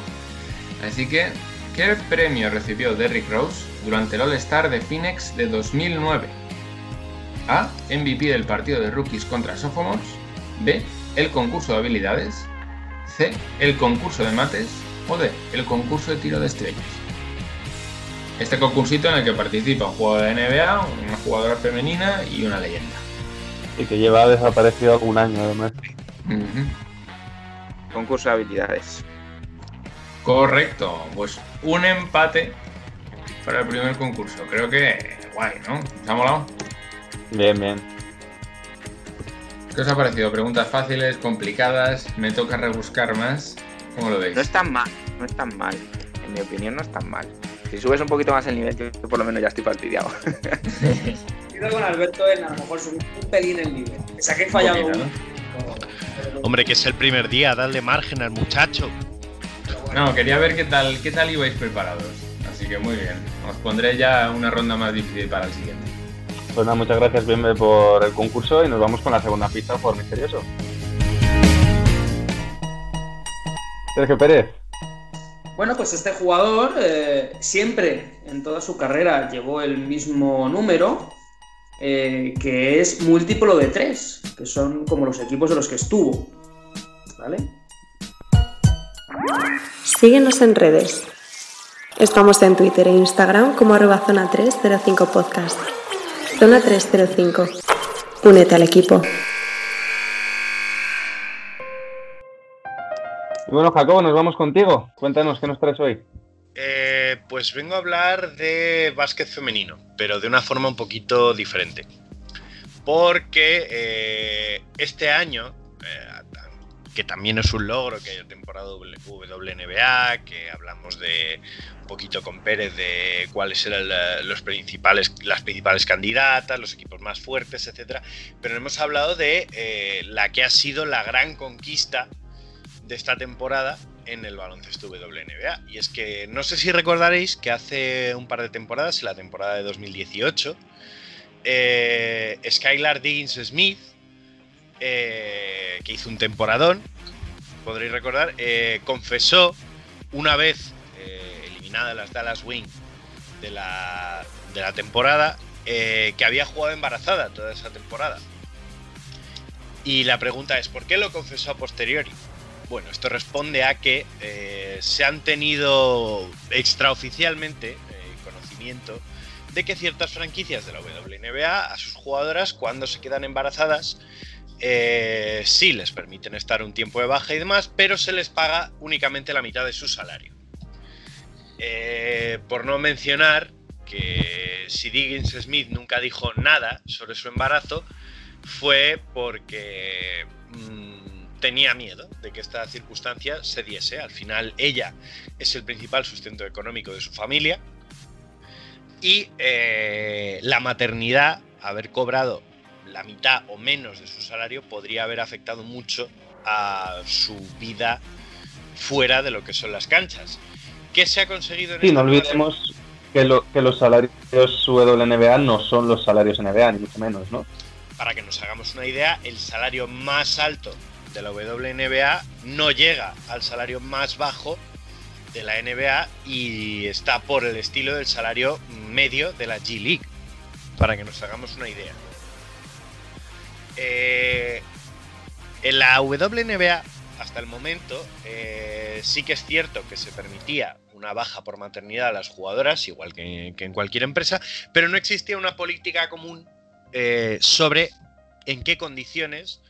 Así 0.85 1.07
que, 1.07 1.31
¿qué 1.75 1.95
premio 2.09 2.49
recibió 2.49 2.95
Derrick 2.95 3.29
Rose 3.29 3.65
durante 3.83 4.15
el 4.15 4.21
All-Star 4.21 4.69
de 4.69 4.81
Phoenix 4.81 5.35
de 5.35 5.47
2009? 5.47 6.27
A. 7.47 7.69
MVP 7.89 8.25
del 8.27 8.45
partido 8.45 8.79
de 8.81 8.89
rookies 8.91 9.25
contra 9.25 9.55
Sophomores. 9.57 10.07
B. 10.61 10.81
El 11.15 11.29
concurso 11.31 11.73
de 11.73 11.79
habilidades. 11.79 12.45
C. 13.05 13.31
El 13.59 13.77
concurso 13.77 14.23
de 14.23 14.31
mates. 14.31 14.67
O 15.07 15.17
D. 15.17 15.29
El 15.53 15.65
concurso 15.65 16.11
de 16.11 16.17
tiro 16.17 16.39
de 16.39 16.47
estrellas. 16.47 16.81
Este 18.39 18.57
concursito 18.57 19.07
en 19.09 19.15
el 19.15 19.23
que 19.23 19.33
participa 19.33 19.85
un 19.85 19.93
jugador 19.93 20.23
de 20.23 20.33
NBA, 20.33 20.79
una 21.07 21.17
jugadora 21.23 21.55
femenina 21.55 22.21
y 22.25 22.45
una 22.45 22.59
leyenda. 22.59 22.95
y 23.77 23.83
que 23.85 23.97
lleva 23.97 24.25
desaparecido 24.27 24.93
algún 24.93 25.17
año 25.17 25.37
además. 25.41 25.73
Ujú. 26.27 26.65
Concurso 27.93 28.29
de 28.29 28.35
habilidades. 28.35 29.03
Correcto, 30.25 31.05
pues 31.13 31.39
un 31.61 31.85
empate 31.85 32.51
para 33.45 33.59
el 33.59 33.67
primer 33.67 33.95
concurso. 33.95 34.43
Creo 34.49 34.67
que 34.69 35.17
guay, 35.35 35.53
¿no? 35.67 35.75
¿Os 35.75 36.09
ha 36.09 36.15
molado? 36.15 36.47
Bien, 37.29 37.59
bien. 37.59 37.79
¿Qué 39.75 39.81
os 39.81 39.87
ha 39.87 39.95
parecido? 39.95 40.31
Preguntas 40.31 40.67
fáciles, 40.67 41.17
complicadas, 41.17 42.07
me 42.17 42.31
toca 42.31 42.57
rebuscar 42.57 43.15
más. 43.15 43.55
¿Cómo 43.95 44.09
lo 44.09 44.17
veis? 44.17 44.35
No 44.35 44.41
es 44.41 44.49
tan 44.49 44.71
mal, 44.71 44.89
no 45.19 45.25
es 45.25 45.35
tan 45.35 45.55
mal. 45.57 45.75
En 46.25 46.33
mi 46.33 46.41
opinión 46.41 46.75
no 46.75 46.81
es 46.81 46.91
tan 46.91 47.07
mal. 47.07 47.27
Si 47.69 47.77
subes 47.77 48.01
un 48.01 48.07
poquito 48.07 48.31
más 48.31 48.47
el 48.47 48.55
nivel, 48.55 48.75
yo 48.75 48.91
por 49.07 49.19
lo 49.19 49.25
menos 49.25 49.43
ya 49.43 49.49
estoy 49.49 49.63
fastidiado. 49.63 50.11
Estoy 51.53 51.69
con 51.69 51.83
Alberto 51.83 52.27
en 52.27 52.43
a 52.43 52.49
lo 52.49 52.55
mejor 52.55 52.79
subir 52.79 53.01
un 53.21 53.29
pelín 53.29 53.59
el 53.59 53.73
nivel. 53.73 53.99
O 54.17 54.21
sea 54.21 54.35
que 54.35 54.43
he 54.43 54.49
fallado 54.49 54.81
poquito. 54.81 55.05
Hombre, 56.41 56.65
que 56.65 56.73
es 56.73 56.85
el 56.85 56.93
primer 56.95 57.29
día, 57.29 57.55
dale 57.55 57.81
margen 57.81 58.21
al 58.21 58.31
muchacho. 58.31 58.89
No, 59.95 60.13
quería 60.13 60.37
ver 60.37 60.57
qué 60.57 60.65
tal, 60.65 61.01
qué 61.01 61.09
tal 61.09 61.31
ibais 61.31 61.53
preparados. 61.53 62.03
Así 62.51 62.67
que 62.67 62.77
muy 62.77 62.97
bien. 62.97 63.15
Os 63.49 63.55
pondré 63.55 63.95
ya 63.95 64.29
una 64.35 64.51
ronda 64.51 64.75
más 64.75 64.93
difícil 64.93 65.29
para 65.29 65.45
el 65.45 65.53
siguiente. 65.53 65.89
Pues 66.53 66.65
nada, 66.65 66.75
muchas 66.75 66.99
gracias, 66.99 67.25
Bienve, 67.25 67.55
por 67.55 68.03
el 68.03 68.11
concurso 68.11 68.65
y 68.65 68.67
nos 68.67 68.81
vamos 68.81 68.99
con 68.99 69.13
la 69.13 69.21
segunda 69.21 69.47
pista 69.47 69.77
por 69.77 69.95
misterioso. 69.95 70.43
Sergio 73.95 74.17
Pérez. 74.17 74.47
Bueno, 75.55 75.77
pues 75.77 75.93
este 75.93 76.11
jugador 76.11 76.73
eh, 76.77 77.31
siempre 77.39 78.19
en 78.25 78.43
toda 78.43 78.59
su 78.59 78.75
carrera 78.75 79.29
llevó 79.29 79.61
el 79.61 79.77
mismo 79.77 80.49
número, 80.49 81.09
eh, 81.79 82.33
que 82.41 82.81
es 82.81 83.01
múltiplo 83.01 83.55
de 83.55 83.67
tres, 83.67 84.21
que 84.37 84.45
son 84.45 84.85
como 84.85 85.05
los 85.05 85.21
equipos 85.21 85.51
de 85.51 85.55
los 85.55 85.69
que 85.69 85.75
estuvo. 85.75 86.27
¿Vale? 87.17 87.64
Síguenos 89.83 90.41
en 90.41 90.55
redes. 90.55 91.07
Estamos 91.97 92.41
en 92.41 92.55
Twitter 92.55 92.87
e 92.87 92.91
Instagram 92.91 93.55
como 93.55 93.73
arroba 93.73 93.99
zona 94.05 94.29
305 94.29 95.11
podcast. 95.11 95.59
Zona 96.39 96.59
305. 96.61 97.47
Únete 98.23 98.55
al 98.55 98.63
equipo. 98.63 99.01
Y 103.47 103.51
bueno, 103.51 103.71
Jacobo, 103.71 104.01
nos 104.01 104.13
vamos 104.13 104.35
contigo. 104.35 104.91
Cuéntanos 104.95 105.39
qué 105.39 105.47
nos 105.47 105.59
traes 105.59 105.79
hoy. 105.79 106.01
Eh, 106.55 107.17
pues 107.29 107.53
vengo 107.53 107.75
a 107.75 107.77
hablar 107.77 108.35
de 108.35 108.93
básquet 108.95 109.27
femenino, 109.27 109.77
pero 109.97 110.19
de 110.19 110.27
una 110.27 110.41
forma 110.41 110.67
un 110.67 110.75
poquito 110.75 111.33
diferente. 111.33 111.87
Porque 112.83 113.67
eh, 113.69 114.61
este 114.77 115.09
año, 115.09 115.53
eh, 115.83 116.23
que 116.95 117.03
también 117.03 117.37
es 117.37 117.53
un 117.53 117.67
logro 117.67 118.01
que 118.01 118.11
haya 118.11 118.23
temporada 118.23 118.73
WNBA, 118.73 120.23
que 120.25 120.49
hablamos 120.49 120.97
de 120.97 121.41
un 121.81 121.87
poquito 121.87 122.23
con 122.23 122.41
Pérez 122.41 122.75
de 122.75 123.27
cuáles 123.33 123.63
eran 123.65 123.87
los 124.27 124.41
principales, 124.41 125.13
las 125.23 125.43
principales 125.43 125.85
candidatas, 125.85 126.57
los 126.57 126.73
equipos 126.73 127.01
más 127.01 127.19
fuertes, 127.19 127.67
etcétera. 127.67 128.01
Pero 128.41 128.55
hemos 128.55 128.79
hablado 128.79 129.15
de 129.15 129.47
eh, 129.51 130.03
la 130.05 130.31
que 130.31 130.43
ha 130.43 130.49
sido 130.49 130.85
la 130.85 131.03
gran 131.03 131.35
conquista 131.35 132.07
de 132.85 132.95
esta 132.95 133.17
temporada 133.17 133.77
en 134.05 134.23
el 134.25 134.37
baloncesto 134.37 134.87
WNBA. 134.87 135.63
Y 135.67 135.77
es 135.77 135.89
que 135.89 136.27
no 136.27 136.43
sé 136.43 136.55
si 136.55 136.71
recordaréis 136.71 137.35
que 137.35 137.51
hace 137.51 138.15
un 138.15 138.27
par 138.27 138.41
de 138.41 138.49
temporadas, 138.49 138.99
en 138.99 139.05
la 139.05 139.15
temporada 139.15 139.55
de 139.55 139.63
2018, 139.63 140.55
eh, 141.43 142.39
Skylar 142.49 143.01
Diggins 143.01 143.33
Smith, 143.33 143.79
eh, 144.79 145.79
que 145.83 145.93
hizo 145.93 146.09
un 146.09 146.17
temporadón, 146.17 146.81
podréis 147.65 147.91
recordar, 147.91 148.33
eh, 148.37 148.79
confesó 148.85 149.55
una 150.11 150.35
vez 150.37 150.71
eh, 150.97 151.43
eliminada 151.47 151.93
las 151.93 152.13
Dallas 152.13 152.43
Wings 152.43 152.71
de 153.41 153.51
la, 153.51 154.23
de 154.53 154.61
la 154.61 154.71
temporada 154.71 155.37
eh, 155.65 156.13
que 156.17 156.23
había 156.23 156.45
jugado 156.45 156.73
embarazada 156.73 157.29
toda 157.29 157.51
esa 157.51 157.71
temporada. 157.71 158.19
Y 159.83 160.03
la 160.03 160.19
pregunta 160.19 160.57
es, 160.57 160.67
¿por 160.69 160.85
qué 160.85 160.97
lo 160.97 161.11
confesó 161.11 161.51
a 161.51 161.57
posteriori? 161.57 162.11
Bueno, 162.69 162.89
esto 162.89 163.09
responde 163.09 163.63
a 163.63 163.75
que 163.75 164.05
se 164.81 165.05
han 165.05 165.19
tenido 165.19 166.27
extraoficialmente 166.49 167.77
conocimiento 168.23 168.99
de 169.53 169.63
que 169.63 169.75
ciertas 169.75 170.11
franquicias 170.11 170.65
de 170.65 170.73
la 170.73 170.79
WNBA 170.81 171.71
a 171.71 171.77
sus 171.77 171.93
jugadoras 171.93 172.53
cuando 172.53 172.87
se 172.87 172.99
quedan 172.99 173.23
embarazadas 173.23 173.99
eh, 174.59 175.43
sí 175.45 175.73
les 175.73 175.91
permiten 175.91 176.35
estar 176.35 176.63
un 176.63 176.73
tiempo 176.73 177.01
de 177.01 177.07
baja 177.07 177.33
y 177.33 177.39
demás, 177.39 177.71
pero 177.75 177.97
se 177.97 178.11
les 178.11 178.29
paga 178.29 178.71
únicamente 178.79 179.33
la 179.33 179.41
mitad 179.41 179.65
de 179.65 179.73
su 179.73 179.87
salario. 179.87 180.33
Eh, 181.57 182.39
por 182.49 182.65
no 182.65 182.77
mencionar 182.77 183.51
que 183.85 184.65
si 184.67 184.89
Diggins 184.89 185.31
Smith 185.31 185.69
nunca 185.69 185.99
dijo 185.99 186.33
nada 186.35 186.81
sobre 186.85 187.15
su 187.15 187.27
embarazo, 187.27 187.83
fue 188.43 188.99
porque 189.13 190.25
mm, 190.49 191.39
tenía 191.39 191.73
miedo 191.73 192.09
de 192.21 192.31
que 192.31 192.41
esta 192.41 192.65
circunstancia 192.67 193.43
se 193.43 193.63
diese. 193.63 193.99
Al 193.99 194.11
final 194.11 194.53
ella 194.57 194.93
es 195.39 195.55
el 195.55 195.63
principal 195.63 196.05
sustento 196.05 196.45
económico 196.45 196.93
de 196.93 197.01
su 197.01 197.11
familia 197.11 197.59
y 199.01 199.29
eh, 199.37 200.39
la 200.41 200.59
maternidad, 200.59 201.41
haber 201.61 201.91
cobrado 201.91 202.41
la 202.95 203.03
mitad 203.03 203.43
o 203.49 203.57
menos 203.57 203.99
de 203.99 204.07
su 204.07 204.21
salario, 204.21 204.61
podría 204.61 205.03
haber 205.03 205.19
afectado 205.19 205.63
mucho 205.63 206.09
a 206.45 206.93
su 207.05 207.35
vida 207.59 207.99
fuera 208.77 209.21
de 209.21 209.31
lo 209.31 209.43
que 209.43 209.51
son 209.51 209.73
las 209.73 209.85
canchas. 209.85 210.39
¿Qué 210.93 211.05
se 211.05 211.19
ha 211.19 211.27
conseguido 211.27 211.75
en 211.75 211.81
Sí, 211.81 211.87
esta 211.87 212.01
no 212.01 212.09
olvidemos 212.09 212.73
que, 213.11 213.25
lo- 213.25 213.45
que 213.51 213.61
los 213.61 213.77
salarios 213.79 214.11
WNBA 214.65 215.37
no 215.39 215.59
son 215.59 215.89
los 215.89 216.05
salarios 216.05 216.39
NBA, 216.39 216.71
ni 216.71 216.79
mucho 216.79 216.97
menos, 216.99 217.29
¿no? 217.31 217.45
para 217.97 218.13
que 218.13 218.21
nos 218.21 218.41
hagamos 218.41 218.73
una 218.75 218.85
idea, 218.85 219.19
el 219.23 219.37
salario 219.37 219.87
más 219.87 220.39
alto 220.39 220.73
de 221.13 221.21
la 221.21 221.31
WNBA 221.31 222.23
no 222.45 222.71
llega 222.71 223.13
al 223.29 223.41
salario 223.41 223.79
más 223.81 224.17
bajo 224.17 224.57
de 225.33 225.43
la 225.43 225.61
NBA 225.61 226.07
y 226.25 226.87
está 226.87 227.19
por 227.19 227.43
el 227.45 227.55
estilo 227.57 227.95
del 227.95 228.05
salario 228.05 228.57
medio 228.89 229.31
de 229.33 229.47
la 229.47 229.59
G 229.59 229.81
League, 229.81 230.01
para 230.77 230.95
que 230.97 231.03
nos 231.05 231.21
hagamos 231.23 231.55
una 231.57 231.67
idea. 231.69 231.93
Eh, 233.77 234.61
en 235.63 235.79
la 235.79 236.01
WNBA, 236.01 236.83
hasta 237.19 237.39
el 237.39 237.45
momento, 237.45 238.05
eh, 238.25 238.99
sí 239.03 239.23
que 239.23 239.33
es 239.33 239.45
cierto 239.45 239.83
que 239.89 239.97
se 239.97 240.11
permitía 240.11 240.77
una 240.93 241.13
baja 241.13 241.43
por 241.43 241.57
maternidad 241.57 242.09
a 242.09 242.11
las 242.11 242.29
jugadoras, 242.29 242.87
igual 242.87 243.13
que, 243.13 243.53
en 243.57 243.73
cualquier 243.73 244.03
empresa, 244.03 244.39
pero 244.73 244.87
no 244.87 244.97
existía 244.97 245.37
una 245.37 245.55
política 245.55 246.09
común 246.09 246.47
eh, 246.93 247.37
sobre 247.41 247.89
en 248.45 248.63
qué 248.63 248.77
condiciones 248.77 249.61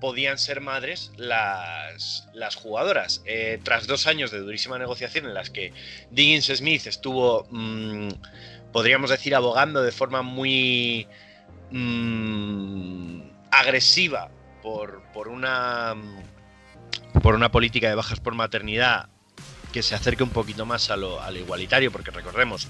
podían 0.00 0.38
ser 0.38 0.60
madres 0.60 1.12
las, 1.16 2.28
jugadoras. 2.56 3.22
Tras 3.62 3.86
dos 3.86 4.06
años 4.06 4.30
de 4.30 4.40
durísima 4.40 4.78
negociación 4.78 5.24
en 5.24 5.34
las 5.34 5.50
que 5.50 5.72
Diggins 6.10 6.46
Smith 6.46 6.86
estuvo, 6.86 7.46
mm, 7.50 8.08
podríamos 8.72 9.08
decir, 9.10 9.34
abogando 9.34 9.82
de 9.82 9.92
forma 9.92 10.22
muy 10.22 11.06
mm, 11.70 13.33
agresiva 13.58 14.30
por, 14.62 15.02
por 15.12 15.28
una 15.28 15.94
por 17.22 17.34
una 17.34 17.50
política 17.50 17.88
de 17.88 17.94
bajas 17.94 18.20
por 18.20 18.34
maternidad 18.34 19.08
que 19.72 19.82
se 19.82 19.94
acerque 19.94 20.22
un 20.22 20.30
poquito 20.30 20.66
más 20.66 20.90
a 20.90 20.96
lo, 20.96 21.20
igualitario, 21.32 21.90
porque 21.90 22.10
recordemos, 22.10 22.68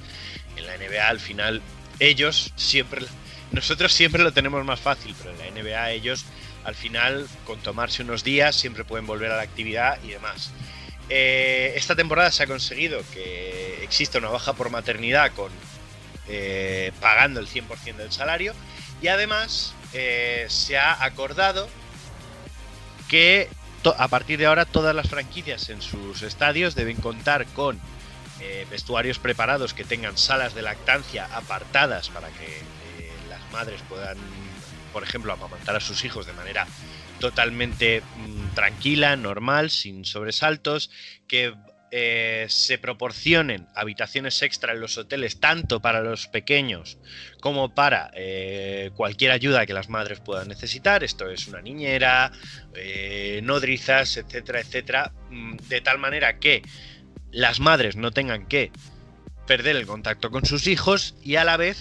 en 0.56 0.66
la 0.66 0.76
NBA 0.78 1.06
al 1.06 1.20
final 1.20 1.60
ellos 2.00 2.52
siempre, 2.56 3.04
nosotros 3.52 3.92
siempre 3.92 4.22
lo 4.22 4.32
tenemos 4.32 4.64
más 4.64 4.80
fácil, 4.80 5.14
pero 5.18 5.34
en 5.34 5.38
la 5.38 5.62
NBA 5.62 5.90
ellos 5.90 6.24
al 6.64 6.74
final 6.74 7.26
con 7.46 7.58
tomarse 7.60 8.02
unos 8.02 8.24
días 8.24 8.56
siempre 8.56 8.84
pueden 8.84 9.06
volver 9.06 9.30
a 9.32 9.36
la 9.36 9.42
actividad 9.42 9.98
y 10.02 10.08
demás. 10.08 10.50
Eh, 11.10 11.74
esta 11.76 11.94
temporada 11.94 12.32
se 12.32 12.44
ha 12.44 12.46
conseguido 12.46 13.02
que 13.12 13.84
exista 13.84 14.18
una 14.18 14.30
baja 14.30 14.54
por 14.54 14.70
maternidad 14.70 15.32
con 15.32 15.52
eh, 16.26 16.90
pagando 17.00 17.40
el 17.40 17.48
100% 17.48 17.96
del 17.96 18.12
salario 18.12 18.54
y 19.02 19.08
además 19.08 19.74
eh, 19.94 20.46
se 20.48 20.76
ha 20.76 21.04
acordado 21.04 21.68
que 23.08 23.48
a 23.96 24.08
partir 24.08 24.38
de 24.38 24.46
ahora 24.46 24.64
todas 24.64 24.94
las 24.94 25.08
franquicias 25.08 25.68
en 25.68 25.82
sus 25.82 26.22
estadios 26.22 26.74
deben 26.74 26.96
contar 26.96 27.46
con 27.46 27.78
eh, 28.40 28.66
vestuarios 28.70 29.18
preparados 29.18 29.74
que 29.74 29.84
tengan 29.84 30.18
salas 30.18 30.54
de 30.54 30.62
lactancia 30.62 31.28
apartadas 31.32 32.08
para 32.08 32.28
que 32.28 32.46
eh, 32.46 33.12
las 33.28 33.40
madres 33.52 33.80
puedan, 33.88 34.18
por 34.92 35.02
ejemplo, 35.02 35.32
amamantar 35.32 35.76
a 35.76 35.80
sus 35.80 36.04
hijos 36.04 36.26
de 36.26 36.32
manera 36.32 36.66
totalmente 37.20 38.02
mm, 38.16 38.54
tranquila, 38.54 39.16
normal, 39.16 39.70
sin 39.70 40.04
sobresaltos, 40.04 40.90
que 41.28 41.54
eh, 41.96 42.46
se 42.48 42.76
proporcionen 42.76 43.68
habitaciones 43.72 44.42
extra 44.42 44.72
en 44.72 44.80
los 44.80 44.98
hoteles 44.98 45.38
tanto 45.38 45.80
para 45.80 46.00
los 46.00 46.26
pequeños 46.26 46.98
como 47.38 47.72
para 47.72 48.10
eh, 48.16 48.90
cualquier 48.96 49.30
ayuda 49.30 49.64
que 49.64 49.74
las 49.74 49.88
madres 49.88 50.18
puedan 50.18 50.48
necesitar. 50.48 51.04
Esto 51.04 51.30
es 51.30 51.46
una 51.46 51.62
niñera, 51.62 52.32
eh, 52.74 53.38
nodrizas, 53.44 54.16
etcétera, 54.16 54.58
etcétera, 54.58 55.12
mm, 55.30 55.56
de 55.68 55.80
tal 55.82 55.98
manera 55.98 56.40
que 56.40 56.62
las 57.30 57.60
madres 57.60 57.94
no 57.94 58.10
tengan 58.10 58.48
que 58.48 58.72
perder 59.46 59.76
el 59.76 59.86
contacto 59.86 60.32
con 60.32 60.44
sus 60.44 60.66
hijos 60.66 61.14
y 61.22 61.36
a 61.36 61.44
la 61.44 61.56
vez 61.56 61.78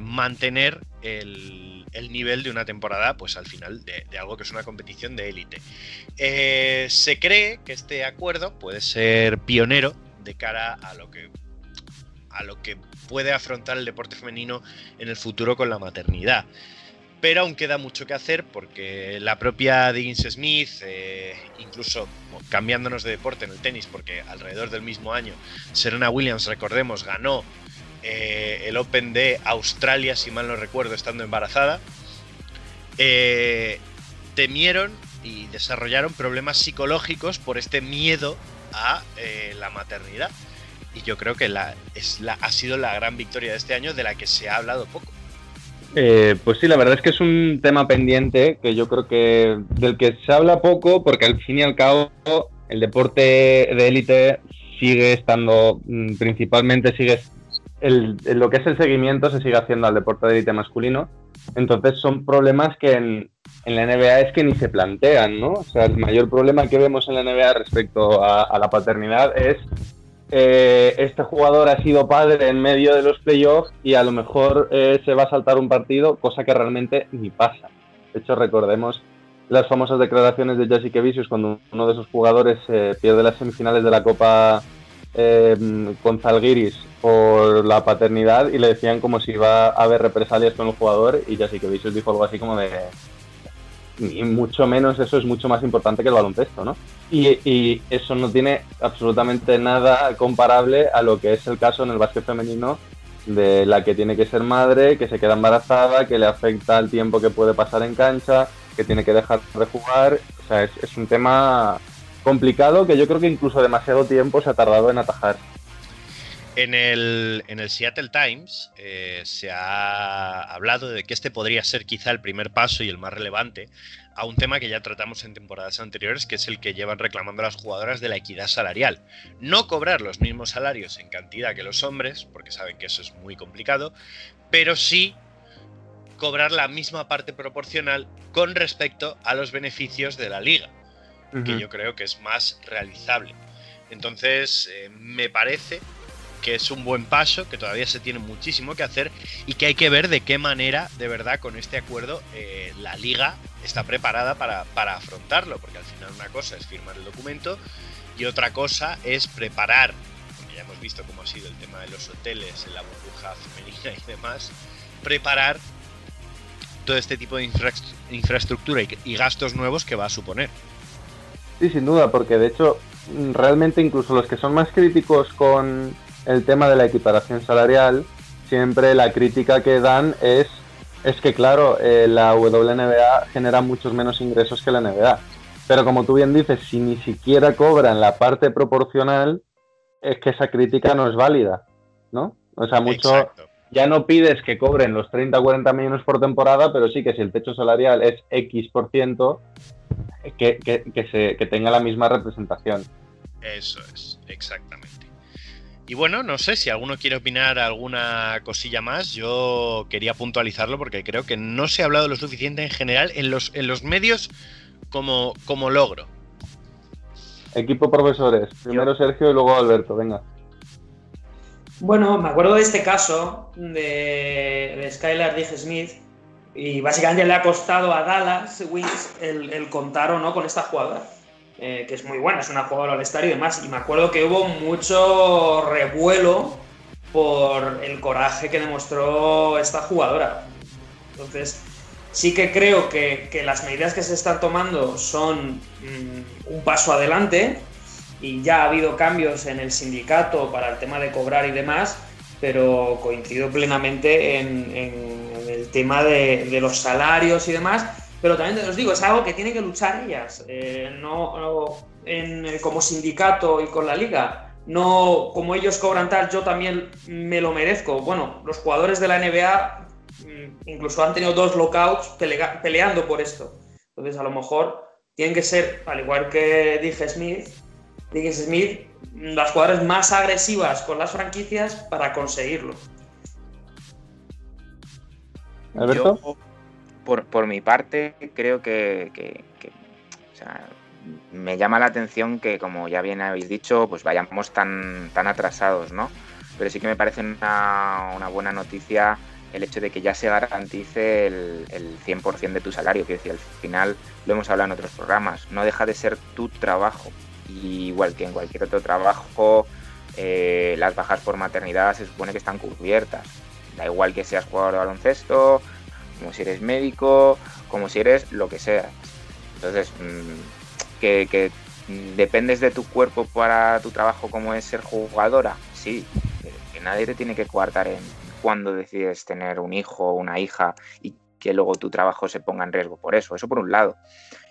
mantener 0.00 0.80
el, 1.02 1.67
el 1.92 2.12
nivel 2.12 2.42
de 2.42 2.50
una 2.50 2.64
temporada, 2.64 3.16
pues 3.16 3.36
al 3.36 3.46
final 3.46 3.84
de, 3.84 4.04
algo 4.18 4.36
que 4.36 4.42
es 4.42 4.50
una 4.50 4.62
competición 4.62 5.16
de 5.16 5.28
élite. 5.28 5.60
Eh, 6.16 6.86
se 6.90 7.18
cree 7.18 7.60
que 7.64 7.72
este 7.72 8.04
acuerdo 8.04 8.58
puede 8.58 8.80
ser 8.80 9.38
pionero 9.38 9.94
de 10.24 10.34
cara 10.34 10.74
a 10.74 10.94
lo 10.94 11.10
que 11.10 11.30
a 12.30 12.44
lo 12.44 12.62
que 12.62 12.76
puede 13.08 13.32
afrontar 13.32 13.78
el 13.78 13.84
deporte 13.84 14.14
femenino 14.14 14.62
en 14.98 15.08
el 15.08 15.16
futuro 15.16 15.56
con 15.56 15.70
la 15.70 15.78
maternidad. 15.78 16.44
Pero 17.20 17.40
aún 17.40 17.56
queda 17.56 17.78
mucho 17.78 18.06
que 18.06 18.14
hacer 18.14 18.44
porque 18.44 19.18
la 19.20 19.40
propia 19.40 19.92
Diggins 19.92 20.22
Smith, 20.30 20.68
eh, 20.82 21.34
incluso 21.58 22.06
cambiándonos 22.48 23.02
de 23.02 23.10
deporte 23.10 23.44
en 23.44 23.50
el 23.50 23.58
tenis, 23.58 23.88
porque 23.90 24.20
alrededor 24.20 24.70
del 24.70 24.82
mismo 24.82 25.12
año 25.12 25.34
Serena 25.72 26.10
Williams, 26.10 26.46
recordemos, 26.46 27.02
ganó 27.02 27.44
eh, 28.02 28.64
el 28.66 28.76
Open 28.76 29.12
de 29.12 29.40
Australia, 29.44 30.16
si 30.16 30.30
mal 30.30 30.48
no 30.48 30.56
recuerdo, 30.56 30.94
estando 30.94 31.24
embarazada, 31.24 31.80
eh, 32.98 33.78
temieron 34.34 34.92
y 35.24 35.46
desarrollaron 35.48 36.12
problemas 36.12 36.58
psicológicos 36.58 37.38
por 37.38 37.58
este 37.58 37.80
miedo 37.80 38.36
a 38.72 39.02
eh, 39.16 39.54
la 39.58 39.70
maternidad. 39.70 40.30
Y 40.94 41.02
yo 41.02 41.16
creo 41.16 41.34
que 41.34 41.48
la, 41.48 41.74
es 41.94 42.20
la, 42.20 42.34
ha 42.40 42.50
sido 42.50 42.76
la 42.76 42.94
gran 42.94 43.16
victoria 43.16 43.52
de 43.52 43.56
este 43.56 43.74
año 43.74 43.94
de 43.94 44.02
la 44.02 44.14
que 44.14 44.26
se 44.26 44.48
ha 44.48 44.56
hablado 44.56 44.86
poco. 44.86 45.12
Eh, 45.94 46.36
pues 46.44 46.58
sí, 46.58 46.68
la 46.68 46.76
verdad 46.76 46.94
es 46.94 47.02
que 47.02 47.10
es 47.10 47.20
un 47.20 47.60
tema 47.62 47.88
pendiente 47.88 48.58
que 48.62 48.74
yo 48.74 48.88
creo 48.88 49.08
que 49.08 49.58
del 49.70 49.96
que 49.96 50.18
se 50.26 50.32
habla 50.32 50.60
poco 50.60 51.02
porque 51.02 51.26
al 51.26 51.40
fin 51.42 51.58
y 51.58 51.62
al 51.62 51.76
cabo 51.76 52.10
el 52.68 52.80
deporte 52.80 53.20
de 53.22 53.88
élite 53.88 54.40
sigue 54.78 55.14
estando 55.14 55.80
mm, 55.86 56.16
principalmente 56.16 56.94
sigue 56.94 57.20
el, 57.80 58.16
lo 58.34 58.50
que 58.50 58.58
es 58.58 58.66
el 58.66 58.76
seguimiento 58.76 59.30
se 59.30 59.38
sigue 59.38 59.56
haciendo 59.56 59.86
al 59.86 59.94
deporte 59.94 60.26
de 60.26 60.34
élite 60.34 60.52
masculino 60.52 61.08
entonces 61.54 61.98
son 61.98 62.24
problemas 62.24 62.76
que 62.78 62.92
en, 62.92 63.30
en, 63.64 63.76
la 63.76 63.86
NBA 63.86 64.20
es 64.20 64.32
que 64.32 64.44
ni 64.44 64.54
se 64.54 64.68
plantean 64.68 65.40
no 65.40 65.52
o 65.52 65.64
sea 65.64 65.86
el 65.86 65.96
mayor 65.96 66.28
problema 66.28 66.66
que 66.66 66.78
vemos 66.78 67.08
en 67.08 67.14
la 67.14 67.22
NBA 67.22 67.52
respecto 67.54 68.22
a, 68.22 68.42
a 68.42 68.58
la 68.58 68.68
paternidad 68.68 69.36
es 69.36 69.58
eh, 70.30 70.94
este 70.98 71.22
jugador 71.22 71.68
ha 71.68 71.82
sido 71.82 72.06
padre 72.06 72.48
en 72.48 72.60
medio 72.60 72.94
de 72.94 73.02
los 73.02 73.18
playoffs 73.20 73.72
y 73.82 73.94
a 73.94 74.02
lo 74.02 74.12
mejor 74.12 74.68
eh, 74.70 75.00
se 75.04 75.14
va 75.14 75.22
a 75.22 75.30
saltar 75.30 75.58
un 75.58 75.68
partido, 75.68 76.16
cosa 76.16 76.44
que 76.44 76.52
realmente 76.52 77.08
ni 77.12 77.30
pasa. 77.30 77.68
De 78.12 78.20
hecho, 78.20 78.34
recordemos 78.34 79.02
las 79.48 79.66
famosas 79.68 79.98
declaraciones 79.98 80.58
de 80.58 80.66
Jessica 80.66 81.00
Vicious 81.00 81.28
cuando 81.28 81.60
uno 81.72 81.86
de 81.86 81.94
sus 81.94 82.06
jugadores 82.08 82.58
eh, 82.68 82.94
pierde 83.00 83.22
las 83.22 83.36
semifinales 83.36 83.82
de 83.82 83.90
la 83.90 84.02
Copa 84.02 84.62
eh, 85.14 85.94
con 86.02 86.20
Zalgiris 86.20 86.76
por 87.00 87.64
la 87.64 87.84
paternidad 87.84 88.48
y 88.48 88.58
le 88.58 88.68
decían 88.68 89.00
como 89.00 89.20
si 89.20 89.32
iba 89.32 89.68
a 89.68 89.70
haber 89.70 90.02
represalias 90.02 90.54
con 90.54 90.68
el 90.68 90.74
jugador 90.74 91.22
y 91.26 91.36
Jessica 91.36 91.68
Vicious 91.68 91.94
dijo 91.94 92.10
algo 92.10 92.24
así 92.24 92.38
como 92.38 92.56
de 92.56 92.70
mucho 93.98 94.66
menos 94.66 94.98
eso 94.98 95.18
es 95.18 95.24
mucho 95.24 95.48
más 95.48 95.62
importante 95.62 96.02
que 96.02 96.08
el 96.08 96.14
baloncesto, 96.14 96.64
¿no? 96.64 96.76
Y, 97.10 97.82
eso 97.90 98.14
no 98.14 98.30
tiene 98.30 98.62
absolutamente 98.80 99.58
nada 99.58 100.14
comparable 100.16 100.88
a 100.92 101.02
lo 101.02 101.18
que 101.20 101.32
es 101.32 101.46
el 101.46 101.58
caso 101.58 101.82
en 101.82 101.90
el 101.90 101.98
básquet 101.98 102.24
femenino 102.24 102.78
de 103.26 103.66
la 103.66 103.82
que 103.82 103.94
tiene 103.94 104.16
que 104.16 104.26
ser 104.26 104.42
madre, 104.42 104.98
que 104.98 105.08
se 105.08 105.18
queda 105.18 105.34
embarazada, 105.34 106.06
que 106.06 106.18
le 106.18 106.26
afecta 106.26 106.78
el 106.78 106.90
tiempo 106.90 107.20
que 107.20 107.30
puede 107.30 107.54
pasar 107.54 107.82
en 107.82 107.94
cancha, 107.94 108.48
que 108.76 108.84
tiene 108.84 109.04
que 109.04 109.12
dejar 109.12 109.40
de 109.40 109.66
jugar. 109.66 110.18
O 110.44 110.48
sea, 110.48 110.64
es 110.64 110.96
un 110.96 111.06
tema 111.06 111.78
complicado 112.28 112.86
que 112.86 112.96
yo 112.96 113.06
creo 113.06 113.20
que 113.20 113.26
incluso 113.26 113.62
demasiado 113.62 114.04
tiempo 114.04 114.40
se 114.40 114.50
ha 114.50 114.54
tardado 114.54 114.90
en 114.90 114.98
atajar. 114.98 115.36
En 116.56 116.74
el, 116.74 117.44
en 117.46 117.60
el, 117.60 117.70
Seattle 117.70 118.08
Times 118.08 118.72
eh, 118.76 119.22
se 119.24 119.50
ha 119.50 120.42
hablado 120.42 120.90
de 120.90 121.04
que 121.04 121.14
este 121.14 121.30
podría 121.30 121.62
ser 121.62 121.86
quizá 121.86 122.10
el 122.10 122.20
primer 122.20 122.50
paso 122.50 122.82
y 122.82 122.88
el 122.88 122.98
más 122.98 123.12
relevante 123.12 123.68
a 124.16 124.26
un 124.26 124.34
tema 124.34 124.58
que 124.58 124.68
ya 124.68 124.80
tratamos 124.80 125.22
en 125.24 125.34
temporadas 125.34 125.78
anteriores, 125.78 126.26
que 126.26 126.34
es 126.34 126.48
el 126.48 126.58
que 126.58 126.74
llevan 126.74 126.98
reclamando 126.98 127.42
las 127.42 127.54
jugadoras 127.54 128.00
de 128.00 128.08
la 128.08 128.16
equidad 128.16 128.48
salarial. 128.48 129.00
No 129.40 129.68
cobrar 129.68 130.00
los 130.00 130.20
mismos 130.20 130.50
salarios 130.50 130.98
en 130.98 131.08
cantidad 131.08 131.54
que 131.54 131.62
los 131.62 131.84
hombres, 131.84 132.24
porque 132.24 132.50
saben 132.50 132.76
que 132.76 132.86
eso 132.86 133.02
es 133.02 133.14
muy 133.14 133.36
complicado, 133.36 133.94
pero 134.50 134.74
sí 134.74 135.14
cobrar 136.16 136.50
la 136.50 136.66
misma 136.66 137.06
parte 137.06 137.32
proporcional 137.32 138.08
con 138.32 138.56
respecto 138.56 139.16
a 139.22 139.34
los 139.34 139.52
beneficios 139.52 140.16
de 140.16 140.28
la 140.28 140.40
liga, 140.40 140.68
uh 141.32 141.36
-huh. 141.38 141.44
que 141.44 141.58
yo 141.58 141.68
creo 141.68 141.94
que 141.94 142.04
es 142.04 142.20
más 142.20 142.58
realizable. 142.66 143.34
Entonces, 143.90 144.68
eh, 144.72 144.90
me 144.90 145.28
parece 145.28 145.80
que 146.42 146.54
es 146.54 146.70
un 146.70 146.84
buen 146.84 147.04
paso, 147.04 147.48
que 147.48 147.58
todavía 147.58 147.86
se 147.86 148.00
tiene 148.00 148.18
muchísimo 148.18 148.74
que 148.74 148.82
hacer 148.82 149.10
y 149.46 149.54
que 149.54 149.66
hay 149.66 149.74
que 149.74 149.90
ver 149.90 150.08
de 150.08 150.20
qué 150.20 150.38
manera, 150.38 150.88
de 150.98 151.08
verdad, 151.08 151.40
con 151.40 151.56
este 151.56 151.76
acuerdo, 151.76 152.22
eh, 152.34 152.72
la 152.78 152.96
liga 152.96 153.36
está 153.64 153.84
preparada 153.84 154.36
para, 154.36 154.64
para, 154.64 154.96
afrontarlo, 154.96 155.58
porque 155.58 155.78
al 155.78 155.84
final 155.84 156.10
una 156.14 156.28
cosa 156.28 156.56
es 156.56 156.66
firmar 156.66 156.96
el 156.96 157.04
documento 157.04 157.58
y 158.16 158.24
otra 158.24 158.52
cosa 158.52 158.98
es 159.04 159.26
preparar, 159.26 159.94
porque 160.38 160.56
ya 160.56 160.62
hemos 160.62 160.80
visto 160.80 161.02
cómo 161.04 161.22
ha 161.22 161.26
sido 161.26 161.48
el 161.48 161.54
tema 161.56 161.80
de 161.80 161.88
los 161.88 162.08
hoteles 162.08 162.66
en 162.66 162.74
la 162.74 162.82
burbuja 162.82 163.34
femenina 163.34 163.92
y 163.92 164.06
demás, 164.06 164.52
preparar 165.02 165.58
todo 166.84 166.96
este 166.96 167.16
tipo 167.16 167.36
de 167.36 167.44
infra 167.44 167.72
infraestructura 168.10 168.82
y 169.04 169.16
gastos 169.16 169.54
nuevos 169.54 169.84
que 169.84 169.94
va 169.94 170.06
a 170.06 170.10
suponer. 170.10 170.48
Sí, 171.58 171.70
sin 171.70 171.84
duda, 171.84 172.10
porque 172.10 172.38
de 172.38 172.46
hecho, 172.46 172.76
realmente 173.32 173.80
incluso 173.80 174.14
los 174.14 174.26
que 174.26 174.36
son 174.36 174.54
más 174.54 174.68
críticos 174.70 175.32
con 175.32 175.94
el 176.26 176.44
tema 176.44 176.68
de 176.68 176.76
la 176.76 176.84
equiparación 176.84 177.40
salarial, 177.40 178.04
siempre 178.48 178.94
la 178.94 179.12
crítica 179.12 179.62
que 179.62 179.80
dan 179.80 180.14
es, 180.22 180.46
es 181.04 181.20
que, 181.20 181.34
claro, 181.34 181.78
eh, 181.80 182.06
la 182.08 182.34
WNBA 182.34 183.26
genera 183.32 183.60
muchos 183.60 183.92
menos 183.92 184.20
ingresos 184.20 184.62
que 184.62 184.70
la 184.70 184.80
NBA. 184.80 185.18
Pero 185.66 185.84
como 185.84 186.04
tú 186.04 186.14
bien 186.14 186.32
dices, 186.32 186.60
si 186.60 186.78
ni 186.78 186.96
siquiera 186.96 187.54
cobran 187.54 188.00
la 188.00 188.16
parte 188.16 188.50
proporcional, 188.50 189.42
es 190.00 190.18
que 190.18 190.30
esa 190.30 190.48
crítica 190.48 190.94
no 190.94 191.08
es 191.08 191.16
válida, 191.16 191.66
¿no? 192.12 192.36
O 192.54 192.66
sea, 192.66 192.80
mucho... 192.80 193.10
Exacto. 193.16 193.44
Ya 193.70 193.86
no 193.86 194.06
pides 194.06 194.42
que 194.44 194.56
cobren 194.56 194.94
los 194.94 195.10
30 195.10 195.38
o 195.38 195.42
40 195.42 195.72
millones 195.74 196.02
por 196.02 196.18
temporada, 196.20 196.72
pero 196.72 196.88
sí 196.88 197.04
que 197.04 197.12
si 197.12 197.20
el 197.20 197.32
techo 197.32 197.52
salarial 197.52 198.02
es 198.02 198.24
X 198.30 198.70
por 198.72 198.90
ciento, 198.90 199.42
que, 200.36 200.58
que, 200.58 200.84
que, 200.92 201.08
se, 201.10 201.36
que 201.36 201.46
tenga 201.46 201.70
la 201.70 201.80
misma 201.80 202.08
representación. 202.08 202.84
Eso 203.40 203.80
es, 203.94 204.18
exactamente. 204.28 205.06
Y 205.86 205.94
bueno, 205.94 206.22
no 206.22 206.36
sé 206.36 206.54
si 206.56 206.68
alguno 206.68 206.98
quiere 206.98 207.16
opinar 207.16 207.58
alguna 207.58 208.42
cosilla 208.44 208.82
más. 208.82 209.12
Yo 209.12 209.86
quería 209.88 210.12
puntualizarlo 210.12 210.76
porque 210.76 211.02
creo 211.02 211.24
que 211.24 211.38
no 211.38 211.66
se 211.66 211.80
ha 211.82 211.86
hablado 211.86 212.08
lo 212.08 212.16
suficiente 212.16 212.62
en 212.62 212.68
general 212.68 213.10
en 213.14 213.30
los, 213.30 213.52
en 213.54 213.66
los 213.66 213.82
medios 213.82 214.30
como, 214.90 215.32
como 215.46 215.70
logro. 215.70 216.06
Equipo 217.54 217.90
profesores. 217.90 218.50
Primero 218.62 218.94
Sergio 218.96 219.30
y 219.30 219.32
luego 219.32 219.56
Alberto, 219.56 219.96
venga. 219.96 220.22
Bueno, 221.80 222.18
me 222.18 222.28
acuerdo 222.28 222.56
de 222.56 222.62
este 222.62 222.82
caso 222.82 223.50
de, 223.56 224.76
de 224.78 224.90
Skylar 224.90 225.36
Dig 225.36 225.46
Smith 225.46 225.90
y 226.54 226.80
básicamente 226.80 227.24
le 227.24 227.34
ha 227.34 227.42
costado 227.42 227.92
a 227.92 228.02
Dallas 228.02 228.62
Wings 228.68 229.10
el, 229.20 229.68
contar 229.68 230.10
o 230.10 230.18
no 230.18 230.32
con 230.34 230.46
esta 230.46 230.62
jugadora 230.62 231.02
eh, 231.60 231.86
que 231.88 231.94
es 231.94 232.04
muy 232.04 232.18
buena, 232.18 232.40
es 232.40 232.50
una 232.50 232.64
jugadora 232.64 232.92
all-star 232.92 233.24
y 233.24 233.28
demás. 233.28 233.62
Y 233.64 233.68
me 233.68 233.76
acuerdo 233.78 234.12
que 234.12 234.24
hubo 234.24 234.44
mucho 234.44 235.68
revuelo 235.68 236.56
por 237.12 237.82
el 237.82 238.00
coraje 238.00 238.48
que 238.48 238.60
demostró 238.60 239.58
esta 239.58 239.82
jugadora. 239.82 240.46
Entonces, 241.12 241.60
sí 242.12 242.32
que 242.32 242.52
creo 242.52 242.88
que, 242.88 243.28
que 243.32 243.42
las 243.42 243.64
medidas 243.64 243.92
que 243.92 244.04
se 244.04 244.14
están 244.14 244.38
tomando 244.38 244.96
son 244.98 245.60
mmm, 245.80 246.54
un 246.54 246.62
paso 246.62 246.92
adelante 246.92 247.58
y 248.20 248.42
ya 248.42 248.62
ha 248.62 248.68
habido 248.68 248.96
cambios 248.96 249.46
en 249.46 249.58
el 249.58 249.72
sindicato 249.72 250.52
para 250.52 250.70
el 250.70 250.78
tema 250.78 251.00
de 251.00 251.10
cobrar 251.10 251.46
y 251.46 251.50
demás, 251.50 251.98
pero 252.40 253.00
coincido 253.02 253.48
plenamente 253.50 254.38
en, 254.38 254.76
en 254.76 255.27
tema 255.70 256.02
de, 256.02 256.58
los 256.60 256.78
salarios 256.78 257.48
y 257.48 257.52
demás 257.52 257.84
pero 258.20 258.36
también 258.36 258.68
os 258.68 258.76
digo, 258.76 258.92
es 258.92 259.02
algo 259.02 259.22
que 259.22 259.32
tienen 259.32 259.52
que 259.52 259.60
luchar 259.60 260.04
ellas, 260.04 260.44
eh, 260.48 260.90
no, 261.00 261.76
como 262.60 262.80
sindicato 262.80 263.60
y 263.60 263.66
con 263.66 263.86
la 263.86 263.94
liga. 263.94 264.56
No, 264.66 265.30
como 265.32 265.54
ellos 265.54 265.78
cobran 265.78 266.10
tal, 266.10 266.28
yo 266.28 266.42
también 266.42 266.90
me 267.06 267.40
lo 267.40 267.52
merezco. 267.52 268.00
Bueno, 268.00 268.42
los 268.44 268.58
jugadores 268.58 269.00
de 269.00 269.08
la 269.08 269.18
NBA 269.18 269.88
mm, 270.26 270.68
incluso 270.68 271.02
han 271.02 271.14
tenido 271.14 271.32
dos 271.32 271.56
lockouts 271.56 272.08
pelea, 272.18 272.60
peleando 272.60 273.06
por 273.06 273.20
esto. 273.20 273.52
Entonces, 273.96 274.20
a 274.20 274.24
lo 274.24 274.30
mejor 274.30 274.84
tienen 275.14 275.34
que 275.34 275.42
ser, 275.42 275.82
al 275.86 276.00
igual 276.00 276.28
que 276.28 276.78
dije 276.82 277.08
Smith, 277.08 277.48
dije 278.12 278.32
Smith, 278.32 278.80
las 279.14 279.52
jugadoras 279.52 279.84
más 279.84 280.12
agresivas 280.12 280.82
con 280.82 280.98
las 280.98 281.12
franquicias 281.12 281.74
para 281.88 282.12
conseguirlo. 282.12 282.74
Alberto. 285.74 286.18
Yo 286.22 286.36
por, 287.04 287.24
por 287.24 287.46
mi 287.46 287.60
parte, 287.62 288.14
creo 288.34 288.60
que, 288.60 289.10
que, 289.14 289.44
que 289.58 289.68
o 289.68 290.36
sea, 290.36 290.68
me 291.32 291.56
llama 291.56 291.78
la 291.78 291.86
atención 291.86 292.38
que, 292.38 292.58
como 292.58 292.86
ya 292.88 293.00
bien 293.00 293.22
habéis 293.22 293.48
dicho, 293.48 293.88
pues 293.88 294.02
vayamos 294.02 294.50
tan, 294.50 295.10
tan 295.14 295.26
atrasados, 295.26 295.90
¿no? 295.92 296.10
Pero 296.58 296.68
sí 296.68 296.80
que 296.80 296.86
me 296.86 296.96
parece 296.96 297.22
una, 297.22 298.12
una 298.14 298.28
buena 298.28 298.52
noticia 298.52 299.16
el 299.52 299.62
hecho 299.62 299.80
de 299.80 299.90
que 299.90 300.02
ya 300.02 300.14
se 300.14 300.28
garantice 300.28 301.26
el, 301.26 301.64
el 301.70 301.98
100% 302.04 302.52
de 302.52 302.60
tu 302.60 302.72
salario. 302.72 303.06
Quiero 303.06 303.22
decir, 303.22 303.32
al 303.32 303.38
final 303.38 303.96
lo 304.26 304.34
hemos 304.34 304.50
hablado 304.50 304.66
en 304.66 304.72
otros 304.72 304.90
programas, 304.90 305.50
no 305.50 305.64
deja 305.64 305.86
de 305.86 305.94
ser 305.94 306.18
tu 306.34 306.48
trabajo. 306.48 307.10
Y 307.48 307.86
igual 307.88 308.14
que 308.14 308.24
en 308.24 308.32
cualquier 308.32 308.64
otro 308.64 308.82
trabajo, 308.82 309.66
eh, 310.16 310.74
las 310.78 310.94
bajas 310.94 311.20
por 311.20 311.36
maternidad 311.36 311.94
se 311.94 312.04
supone 312.04 312.32
que 312.32 312.38
están 312.38 312.58
cubiertas. 312.58 313.26
Da 313.78 313.86
igual 313.86 314.12
que 314.12 314.24
seas 314.24 314.44
jugador 314.44 314.72
de 314.72 314.78
baloncesto, 314.78 315.62
como 316.18 316.32
si 316.32 316.42
eres 316.42 316.60
médico, 316.60 317.38
como 317.68 317.88
si 317.88 318.00
eres 318.00 318.30
lo 318.32 318.48
que 318.48 318.58
seas. 318.58 318.92
Entonces, 319.54 319.94
mmm, 319.98 320.40
que, 321.00 321.52
dependes 321.86 322.60
de 322.60 322.70
tu 322.70 322.84
cuerpo 322.84 323.24
para 323.24 323.80
tu 323.80 323.90
trabajo 323.90 324.28
como 324.28 324.52
es 324.52 324.64
ser 324.64 324.82
jugadora, 324.82 325.56
sí, 325.72 326.06
que 326.72 326.80
nadie 326.80 327.06
te 327.06 327.14
tiene 327.14 327.34
que 327.34 327.46
coartar 327.46 327.88
en 327.88 328.02
cuándo 328.42 328.74
decides 328.74 329.24
tener 329.24 329.58
un 329.58 329.72
hijo 329.72 330.08
o 330.08 330.14
una 330.14 330.38
hija 330.38 330.74
y 331.00 331.14
que 331.38 331.54
luego 331.54 331.76
tu 331.76 331.88
trabajo 331.88 332.28
se 332.28 332.40
ponga 332.40 332.64
en 332.64 332.72
riesgo 332.72 332.96
por 332.96 333.14
eso. 333.14 333.34
Eso 333.34 333.48
por 333.48 333.60
un 333.60 333.70
lado. 333.70 333.96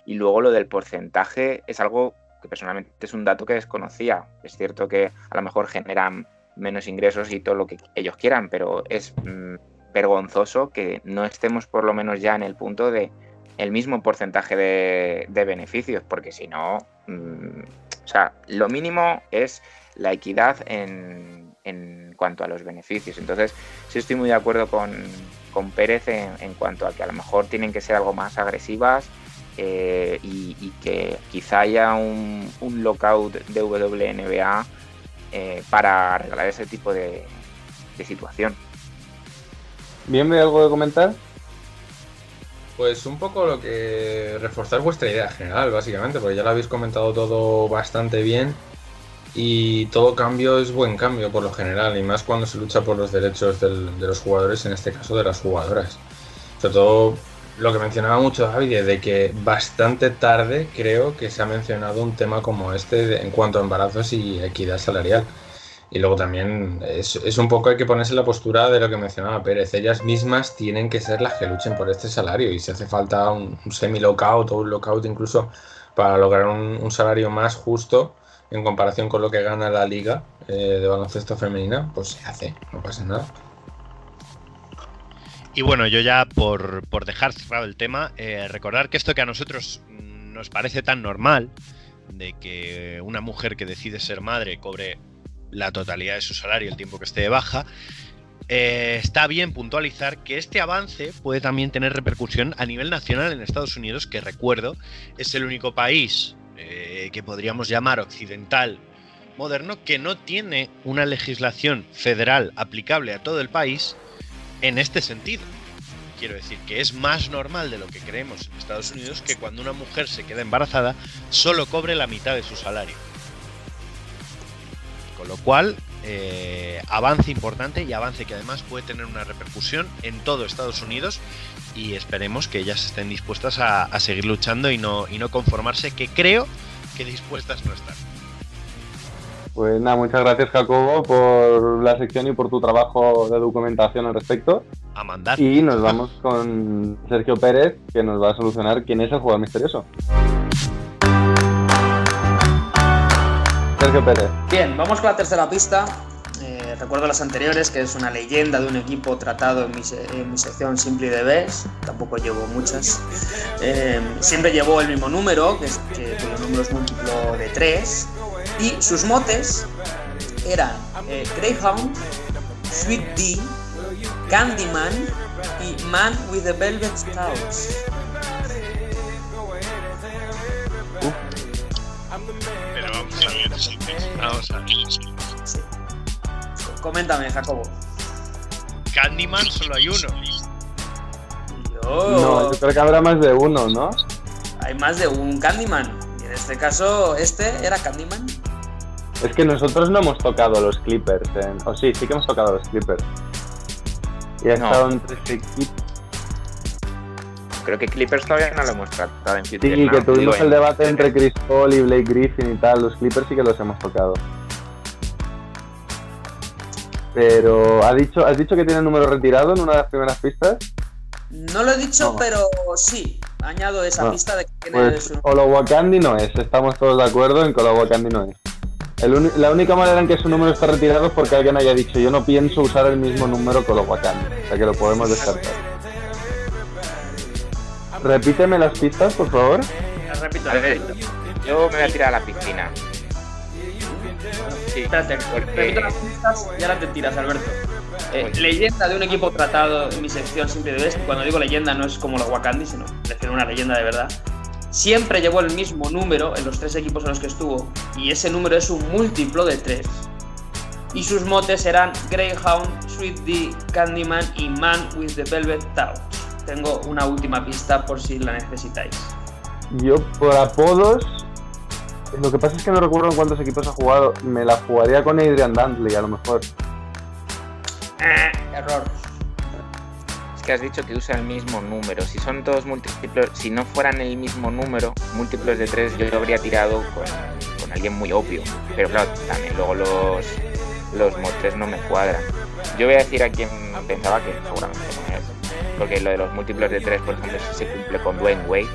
Y 0.05 0.15
luego 0.15 0.41
lo 0.41 0.51
del 0.51 0.67
porcentaje 0.67 1.63
es 1.67 1.79
algo 1.79 2.15
que 2.41 2.47
personalmente 2.47 2.91
es 3.01 3.13
un 3.13 3.25
dato 3.25 3.45
que 3.45 3.53
desconocía. 3.53 4.25
Es 4.43 4.55
cierto 4.57 4.87
que 4.87 5.11
a 5.29 5.35
lo 5.35 5.41
mejor 5.41 5.67
generan 5.67 6.27
menos 6.57 6.87
ingresos 6.87 7.31
y 7.31 7.39
todo 7.39 7.55
lo 7.55 7.67
que 7.67 7.77
ellos 7.95 8.17
quieran, 8.17 8.49
pero 8.49 8.83
es 8.89 9.13
mm, 9.23 9.55
vergonzoso 9.93 10.69
que 10.69 11.01
no 11.03 11.25
estemos 11.25 11.67
por 11.67 11.83
lo 11.83 11.93
menos 11.93 12.21
ya 12.21 12.35
en 12.35 12.43
el 12.43 12.55
punto 12.55 12.91
de 12.91 13.11
el 13.57 13.71
mismo 13.71 14.03
porcentaje 14.03 14.55
de, 14.55 15.45
beneficios, 15.45 16.03
porque 16.07 16.31
si 16.31 16.47
no, 16.47 16.77
mm, 17.07 17.61
o 18.03 18.07
sea, 18.07 18.33
lo 18.47 18.69
mínimo 18.69 19.21
es 19.31 19.63
la 19.95 20.13
equidad 20.13 20.57
en, 20.67 21.55
en 21.63 22.13
cuanto 22.15 22.43
a 22.43 22.47
los 22.47 22.63
beneficios. 22.63 23.17
Entonces, 23.17 23.53
sí 23.89 23.99
estoy 23.99 24.15
muy 24.15 24.29
de 24.29 24.35
acuerdo 24.35 24.67
con, 24.67 24.91
con 25.51 25.71
Pérez 25.71 26.07
en, 26.07 26.53
cuanto 26.53 26.85
a 26.85 26.93
que 26.93 27.03
a 27.03 27.07
lo 27.07 27.13
mejor 27.13 27.47
tienen 27.47 27.73
que 27.73 27.81
ser 27.81 27.95
algo 27.95 28.13
más 28.13 28.37
agresivas 28.37 29.07
eh, 29.57 30.19
y, 30.21 30.55
y 30.59 30.69
que 30.83 31.17
quizá 31.31 31.61
haya 31.61 31.95
un, 31.95 32.49
un 32.61 32.83
lockout 32.83 33.33
de 33.47 33.63
WNBA 33.63 34.65
eh, 35.31 35.63
para 35.69 36.17
regalar 36.17 36.47
ese 36.47 36.65
tipo 36.65 36.93
de, 36.93 37.25
de 37.97 38.05
situación. 38.05 38.55
¿Bien 40.07 40.31
hay 40.31 40.39
algo 40.39 40.63
de 40.63 40.69
comentar? 40.69 41.13
Pues 42.77 43.05
un 43.07 43.17
poco 43.17 43.45
lo 43.45 43.59
que 43.59 44.37
reforzar 44.39 44.81
vuestra 44.81 45.09
idea 45.09 45.29
general, 45.29 45.71
básicamente, 45.71 46.19
porque 46.19 46.35
ya 46.35 46.43
lo 46.43 46.51
habéis 46.51 46.67
comentado 46.67 47.11
todo 47.11 47.67
bastante 47.67 48.21
bien 48.21 48.53
y 49.33 49.87
todo 49.87 50.15
cambio 50.15 50.59
es 50.59 50.71
buen 50.71 50.95
cambio 50.95 51.31
por 51.31 51.43
lo 51.43 51.51
general, 51.51 51.97
y 51.97 52.03
más 52.03 52.23
cuando 52.23 52.45
se 52.45 52.57
lucha 52.57 52.81
por 52.81 52.97
los 52.97 53.11
derechos 53.11 53.59
del- 53.59 53.99
de 53.99 54.07
los 54.07 54.19
jugadores, 54.19 54.65
en 54.65 54.73
este 54.73 54.91
caso 54.93 55.15
de 55.17 55.23
las 55.23 55.41
jugadoras. 55.41 55.97
Sobre 56.61 56.73
todo 56.73 57.17
lo 57.57 57.73
que 57.73 57.79
mencionaba 57.79 58.19
mucho 58.19 58.47
David, 58.47 58.83
de 58.83 59.01
que 59.01 59.31
bastante 59.33 60.11
tarde 60.11 60.69
creo 60.75 61.15
que 61.17 61.29
se 61.29 61.41
ha 61.41 61.45
mencionado 61.45 62.03
un 62.03 62.15
tema 62.15 62.41
como 62.41 62.73
este 62.73 63.21
en 63.21 63.31
cuanto 63.31 63.59
a 63.59 63.63
embarazos 63.63 64.13
y 64.13 64.39
equidad 64.41 64.77
salarial. 64.77 65.25
Y 65.89 65.99
luego 65.99 66.15
también 66.15 66.81
es, 66.85 67.15
es 67.15 67.37
un 67.37 67.47
poco 67.47 67.69
hay 67.69 67.77
que 67.77 67.85
ponerse 67.85 68.13
la 68.13 68.25
postura 68.25 68.69
de 68.69 68.79
lo 68.79 68.89
que 68.89 68.97
mencionaba 68.97 69.41
Pérez. 69.43 69.73
Ellas 69.73 70.03
mismas 70.03 70.55
tienen 70.55 70.89
que 70.89 70.99
ser 70.99 71.21
las 71.21 71.35
que 71.35 71.47
luchen 71.47 71.75
por 71.75 71.89
este 71.89 72.09
salario 72.09 72.51
y 72.51 72.59
si 72.59 72.71
hace 72.71 72.85
falta 72.87 73.31
un, 73.31 73.57
semi-lockout 73.71 74.51
o 74.51 74.57
un 74.57 74.69
lockout 74.69 75.05
incluso 75.05 75.49
para 75.95 76.17
lograr 76.17 76.47
un, 76.47 76.77
un 76.81 76.91
salario 76.91 77.29
más 77.29 77.55
justo 77.55 78.13
en 78.51 78.63
comparación 78.63 79.09
con 79.09 79.21
lo 79.21 79.31
que 79.31 79.41
gana 79.41 79.69
la 79.69 79.85
liga 79.85 80.23
eh, 80.47 80.79
de 80.79 80.87
baloncesto 80.87 81.35
femenina, 81.35 81.91
pues 81.93 82.09
se 82.09 82.25
hace, 82.25 82.55
no 82.71 82.81
pasa 82.81 83.03
nada. 83.03 83.46
Y 85.57 85.63
bueno, 85.63 85.87
yo 85.87 86.01
ya 86.01 86.23
por, 86.25 86.87
por 86.87 87.05
dejar 87.05 87.33
cerrado 87.33 87.65
el 87.65 87.75
tema, 87.75 88.11
eh, 88.15 88.47
recordar 88.47 88.89
que 88.89 88.97
esto 88.97 89.15
que 89.15 89.21
a 89.21 89.25
nosotros 89.25 89.81
nos 89.89 90.51
parece 90.51 90.83
tan 90.83 91.01
normal, 91.01 91.49
de 92.13 92.33
que 92.33 93.01
una 93.03 93.21
mujer 93.21 93.55
que 93.55 93.65
decide 93.65 93.99
ser 93.99 94.21
madre 94.21 94.59
cobre 94.59 94.99
la 95.49 95.71
totalidad 95.71 96.13
de 96.13 96.21
su 96.21 96.35
salario 96.35 96.69
el 96.69 96.77
tiempo 96.77 96.99
que 96.99 97.05
esté 97.05 97.21
de 97.21 97.29
baja, 97.29 97.65
eh, 98.49 98.99
está 99.03 99.25
bien 99.25 99.51
puntualizar 99.51 100.19
que 100.19 100.37
este 100.37 100.61
avance 100.61 101.11
puede 101.23 101.41
también 101.41 101.71
tener 101.71 101.91
repercusión 101.91 102.53
a 102.59 102.67
nivel 102.67 102.91
nacional 102.91 103.33
en 103.33 103.41
Estados 103.41 103.77
Unidos, 103.77 104.05
que 104.05 104.21
recuerdo 104.21 104.77
es 105.17 105.33
el 105.33 105.43
único 105.43 105.73
país 105.73 106.35
eh, 106.55 107.09
que 107.11 107.23
podríamos 107.23 107.67
llamar 107.67 107.99
occidental 107.99 108.77
moderno 109.39 109.83
que 109.83 109.97
no 109.97 110.17
tiene 110.19 110.69
una 110.83 111.07
legislación 111.07 111.83
federal 111.93 112.53
aplicable 112.55 113.15
a 113.15 113.23
todo 113.23 113.41
el 113.41 113.49
país 113.49 113.95
en 114.61 114.77
este 114.77 115.01
sentido. 115.01 115.43
Quiero 116.19 116.33
decir 116.33 116.57
que 116.65 116.81
es 116.81 116.93
más 116.93 117.29
normal 117.29 117.69
de 117.69 117.77
lo 117.77 117.87
que 117.87 117.99
creemos 117.99 118.47
en 118.47 118.57
Estados 118.57 118.91
Unidos 118.91 119.21
que 119.21 119.35
cuando 119.35 119.61
una 119.61 119.73
mujer 119.73 120.07
se 120.07 120.23
queda 120.23 120.41
embarazada 120.41 120.95
solo 121.29 121.67
cobre 121.67 121.95
la 121.95 122.07
mitad 122.07 122.33
de 122.33 122.43
su 122.43 122.55
salario. 122.55 122.95
Con 125.15 125.27
lo 125.27 125.37
cual, 125.37 125.75
eh, 126.03 126.81
avance 126.87 127.29
importante 127.31 127.83
y 127.83 127.93
avance 127.93 128.25
que 128.25 128.33
además 128.33 128.63
puede 128.63 128.85
tener 128.85 129.05
una 129.05 129.23
repercusión 129.23 129.87
en 130.03 130.19
todo 130.19 130.45
Estados 130.45 130.81
Unidos 130.81 131.19
y 131.75 131.93
esperemos 131.93 132.47
que 132.47 132.59
ellas 132.59 132.85
estén 132.85 133.09
dispuestas 133.09 133.59
a, 133.59 133.83
a 133.83 133.99
seguir 133.99 134.25
luchando 134.25 134.71
y 134.71 134.77
no, 134.77 135.07
y 135.07 135.19
no 135.19 135.29
conformarse, 135.29 135.91
que 135.91 136.07
creo 136.07 136.47
que 136.95 137.05
dispuestas 137.05 137.63
no 137.65 137.73
están. 137.73 137.95
Pues 139.57 139.81
nada, 139.81 139.97
muchas 139.97 140.21
gracias 140.21 140.51
Jacobo 140.51 141.01
por 141.01 141.81
la 141.83 141.97
sección 141.97 142.27
y 142.27 142.31
por 142.33 142.47
tu 142.47 142.61
trabajo 142.61 143.27
de 143.27 143.39
documentación 143.39 144.05
al 144.05 144.13
respecto. 144.13 144.61
A 144.93 145.03
mandar. 145.03 145.39
Y 145.39 145.63
nos 145.63 145.81
vamos 145.81 146.11
con 146.21 146.95
Sergio 147.09 147.35
Pérez, 147.37 147.75
que 147.91 148.03
nos 148.03 148.21
va 148.21 148.33
a 148.33 148.35
solucionar 148.35 148.83
quién 148.83 149.01
es 149.01 149.11
el 149.11 149.17
jugador 149.17 149.41
misterioso. 149.41 149.83
Sergio 153.79 154.05
Pérez. 154.05 154.29
Bien, 154.51 154.77
vamos 154.77 154.99
con 155.01 155.09
la 155.09 155.15
tercera 155.15 155.49
pista. 155.49 155.85
Eh, 156.43 156.75
recuerdo 156.79 157.07
las 157.07 157.21
anteriores, 157.21 157.71
que 157.71 157.81
es 157.81 157.95
una 157.95 158.11
leyenda 158.11 158.59
de 158.59 158.67
un 158.67 158.75
equipo 158.75 159.17
tratado 159.17 159.65
en 159.65 159.71
mi, 159.71 159.81
se- 159.81 160.05
en 160.13 160.29
mi 160.29 160.37
sección 160.37 160.77
Simply 160.77 161.09
the 161.09 161.23
Best. 161.23 161.65
Tampoco 161.83 162.17
llevo 162.17 162.45
muchas. 162.53 163.01
Eh, 163.61 163.99
siempre 164.19 164.51
llevó 164.51 164.81
el 164.81 164.87
mismo 164.89 165.09
número, 165.09 165.59
que, 165.59 165.65
es, 165.65 165.79
que 165.95 166.15
cuyo 166.21 166.37
número 166.43 166.61
es 166.61 166.71
múltiplo 166.71 167.37
de 167.39 167.47
3. 167.49 168.07
Y 168.59 168.75
sus 168.81 169.03
motes 169.03 169.65
eran 170.45 170.71
eh, 171.07 171.27
Greyhound, 171.37 171.95
Sweet 172.71 173.01
D, 173.15 173.37
Candyman 174.29 174.91
y 175.61 175.81
Man 175.83 176.17
with 176.31 176.43
the 176.43 176.53
Velvet 176.53 176.91
Touch. 177.13 177.75
Pero 182.73 182.91
vamos 182.93 183.25
a 183.25 183.29
ver, 183.29 183.49
vamos 184.17 184.51
a 184.51 184.57
ver. 184.59 184.65
Coméntame, 186.81 187.29
Jacobo. 187.31 187.63
Candyman 188.93 189.45
solo 189.45 189.75
hay 189.75 189.89
uno. 189.89 189.97
Yo- 189.97 190.11
No, 191.83 192.51
yo 192.51 192.59
creo 192.59 192.73
que 192.73 192.79
habrá 192.79 193.01
más 193.01 193.19
de 193.19 193.33
uno, 193.33 193.67
¿no? 193.67 193.89
Hay 194.65 194.73
más 194.75 194.97
de 194.99 195.07
un 195.07 195.39
Candyman. 195.39 195.99
En 196.27 196.33
este 196.33 196.57
caso, 196.57 197.15
este 197.15 197.65
era 197.65 197.77
Candyman. 197.77 198.25
Es 199.23 199.33
que 199.35 199.45
nosotros 199.45 199.89
no 199.89 199.99
hemos 199.99 200.17
tocado 200.17 200.59
los 200.61 200.77
Clippers. 200.79 201.27
en- 201.35 201.57
O 201.65 201.75
sí, 201.75 201.91
sí 201.95 202.05
que 202.05 202.13
hemos 202.13 202.27
tocado 202.27 202.53
los 202.57 202.67
Clippers. 202.69 203.03
Y 204.43 204.49
ha 204.49 204.57
No. 204.57 204.65
estado 204.65 204.91
en 204.91 204.99
tres 204.99 205.19
equipos. 205.29 205.83
Creo 207.65 207.79
que 207.79 207.87
Clippers 207.87 208.23
todavía 208.25 208.51
no 208.51 208.63
lo 208.63 208.69
hemos 208.71 208.89
tratado 208.91 209.37
en 209.37 209.45
Sí, 209.45 209.57
que 209.59 210.01
tuvimos 210.01 210.37
el 210.37 210.43
en- 210.45 210.49
debate 210.51 210.87
entre 210.87 211.11
Chris 211.11 211.33
Paul 211.47 211.73
y 211.73 211.81
Blake 211.81 212.03
Griffin 212.03 212.53
y 212.53 212.57
tal. 212.57 212.81
Los 212.81 212.95
Clippers 212.97 213.25
sí 213.27 213.35
que 213.35 213.43
los 213.43 213.59
hemos 213.59 213.77
tocado. 213.79 214.13
Pero, 217.13 217.83
¿ha 217.83 217.93
dicho, 217.95 218.25
¿has 218.25 218.37
dicho 218.37 218.55
que 218.55 218.63
tiene 218.63 218.79
el 218.79 218.83
número 218.85 219.07
retirado 219.07 219.53
en 219.55 219.61
una 219.61 219.71
de 219.73 219.77
las 219.79 219.87
primeras 219.89 220.17
pistas? 220.19 220.57
No 221.31 221.63
lo 221.63 221.71
he 221.71 221.77
dicho, 221.77 222.11
No. 222.11 222.15
pero 222.15 222.39
sí. 222.75 223.19
Añado 223.47 223.81
esa 223.85 224.03
No. 224.03 224.11
pista 224.11 224.35
de 224.35 224.43
que 224.45 224.51
tiene 224.69 224.89
Pues 224.91 225.03
su- 225.05 225.19
Olowokandi 225.23 225.99
no 225.99 226.17
es, 226.17 226.31
estamos 226.35 226.77
todos 226.77 226.97
de 226.97 227.03
acuerdo 227.05 227.45
en 227.45 227.53
que 227.53 227.61
Olowokandi 227.61 228.09
no 228.09 228.25
es. 228.25 228.35
El 229.01 229.31
la 229.37 229.51
única 229.51 229.73
manera 229.75 229.99
en 230.01 230.07
que 230.07 230.17
su 230.17 230.27
número 230.27 230.51
está 230.51 230.67
retirado 230.67 231.05
es 231.05 231.11
porque 231.13 231.35
alguien 231.37 231.55
haya 231.55 231.73
dicho 231.73 231.97
yo 231.99 232.11
no 232.11 232.25
pienso 232.25 232.61
usar 232.61 232.87
el 232.87 232.97
mismo 232.97 233.25
número 233.25 233.65
que 233.65 233.71
Olowokandi, 233.71 234.25
o 234.43 234.47
sea 234.49 234.57
que 234.57 234.65
lo 234.65 234.73
podemos 234.73 235.09
descartar. 235.09 235.53
Repíteme 238.03 238.59
las 238.59 238.77
pistas, 238.77 239.13
por 239.13 239.29
favor. 239.31 239.59
Repito, 240.21 240.49
ver, 240.51 240.81
yo 241.45 241.69
me 241.69 241.75
voy 241.77 241.81
a 241.83 241.87
tirar 241.87 242.13
a 242.13 242.19
la 242.19 242.25
piscina. 242.25 242.69
Sí, 244.73 244.81
Espérate, 244.81 245.17
porque- 245.31 245.55
repito 245.55 245.81
las 245.81 245.93
pistas 245.93 246.47
y 246.59 246.63
ahora 246.63 246.79
te 246.79 246.87
tiras, 246.87 247.15
Alberto. 247.17 247.49
Eh, 248.13 248.31
leyenda 248.39 248.87
de 248.87 248.95
un 248.95 249.03
equipo 249.03 249.31
tratado 249.31 249.89
en 249.91 250.01
mi 250.01 250.09
sección 250.09 250.47
siempre 250.47 250.73
de 250.73 250.83
Best. 250.83 250.97
Cuando 251.05 251.23
digo 251.23 251.39
leyenda 251.39 251.73
no 251.73 251.85
es 251.85 251.97
como 251.97 252.17
los 252.17 252.29
Wakandi, 252.29 252.65
sino 252.65 252.85
prefiero 253.03 253.33
una 253.33 253.45
leyenda 253.45 253.77
de 253.77 253.83
verdad. 253.83 254.07
Siempre 254.69 255.21
llevó 255.21 255.39
el 255.39 255.53
mismo 255.53 255.89
número 255.89 256.35
en 256.35 256.45
los 256.45 256.59
tres 256.59 256.75
equipos 256.75 257.03
en 257.03 257.09
los 257.09 257.19
que 257.19 257.27
estuvo. 257.27 257.71
Y 257.97 258.11
ese 258.11 258.29
número 258.29 258.55
es 258.57 258.69
un 258.69 258.87
múltiplo 258.91 259.45
de 259.45 259.57
3. 259.57 259.87
Y 260.93 261.03
sus 261.03 261.25
motes 261.25 261.65
eran 261.65 261.91
Greyhound, 262.09 262.67
Sweet 262.89 263.19
D, 263.19 263.49
Candyman 263.73 264.23
y 264.35 264.49
Man 264.49 264.87
with 264.97 265.15
the 265.15 265.23
Velvet 265.23 265.63
Touch. 265.73 265.97
Tengo 266.45 266.79
una 266.87 267.05
última 267.05 267.45
pista 267.45 267.85
por 267.85 267.99
si 267.99 268.19
la 268.19 268.33
necesitáis. 268.33 268.95
Yo 269.77 269.95
por 270.17 270.35
apodos, 270.35 271.05
lo 272.21 272.31
que 272.31 272.39
pasa 272.39 272.55
es 272.55 272.63
que 272.63 272.71
no 272.71 272.79
recuerdo 272.79 273.09
en 273.09 273.15
cuántos 273.15 273.39
equipos 273.39 273.67
ha 273.67 273.71
jugado, 273.71 274.13
me 274.23 274.45
la 274.45 274.55
jugaría 274.57 275.03
con 275.03 275.19
Adrian 275.19 275.53
Dantley 275.53 275.95
a 275.95 276.01
lo 276.01 276.07
mejor. 276.09 276.41
Error. 277.99 278.83
Es 280.35 280.43
que 280.43 280.53
has 280.53 280.61
dicho 280.61 280.85
que 280.85 280.93
usa 280.95 281.15
el 281.15 281.23
mismo 281.23 281.61
número. 281.61 282.03
Si 282.03 282.19
son 282.19 282.43
todos 282.43 282.65
múltiplos, 282.65 283.29
si 283.33 283.49
no 283.49 283.65
fueran 283.65 283.99
el 284.01 284.17
mismo 284.17 284.51
número, 284.51 284.93
múltiplos 285.15 285.57
de 285.57 285.65
3, 285.65 285.97
yo 285.97 286.09
lo 286.09 286.17
habría 286.17 286.37
tirado 286.37 286.83
con, 286.93 287.71
alguien 287.71 287.93
muy 287.93 288.11
obvio. 288.11 288.41
Pero 288.75 288.89
claro, 288.89 289.09
también 289.27 289.55
luego 289.57 289.75
los, 289.75 290.25
los 290.93 291.55
no 291.55 291.67
me 291.67 291.77
cuadran. 291.89 292.21
Yo 292.77 292.85
voy 292.85 292.95
a 292.95 292.99
decir 292.99 293.23
a 293.23 293.29
quien 293.29 293.49
pensaba 293.87 294.21
que 294.23 294.33
seguramente 294.43 294.79
no 294.79 295.17
es, 295.17 295.23
porque 295.77 295.99
lo 295.99 296.11
de 296.11 296.17
los 296.17 296.33
múltiplos 296.33 296.71
de 296.71 296.79
tres, 296.79 297.01
por 297.01 297.15
ejemplo, 297.15 297.37
sí 297.39 297.57
se 297.57 297.67
cumple 297.67 297.99
con 297.99 298.17
Dwayne 298.17 298.41
Wade, 298.47 298.67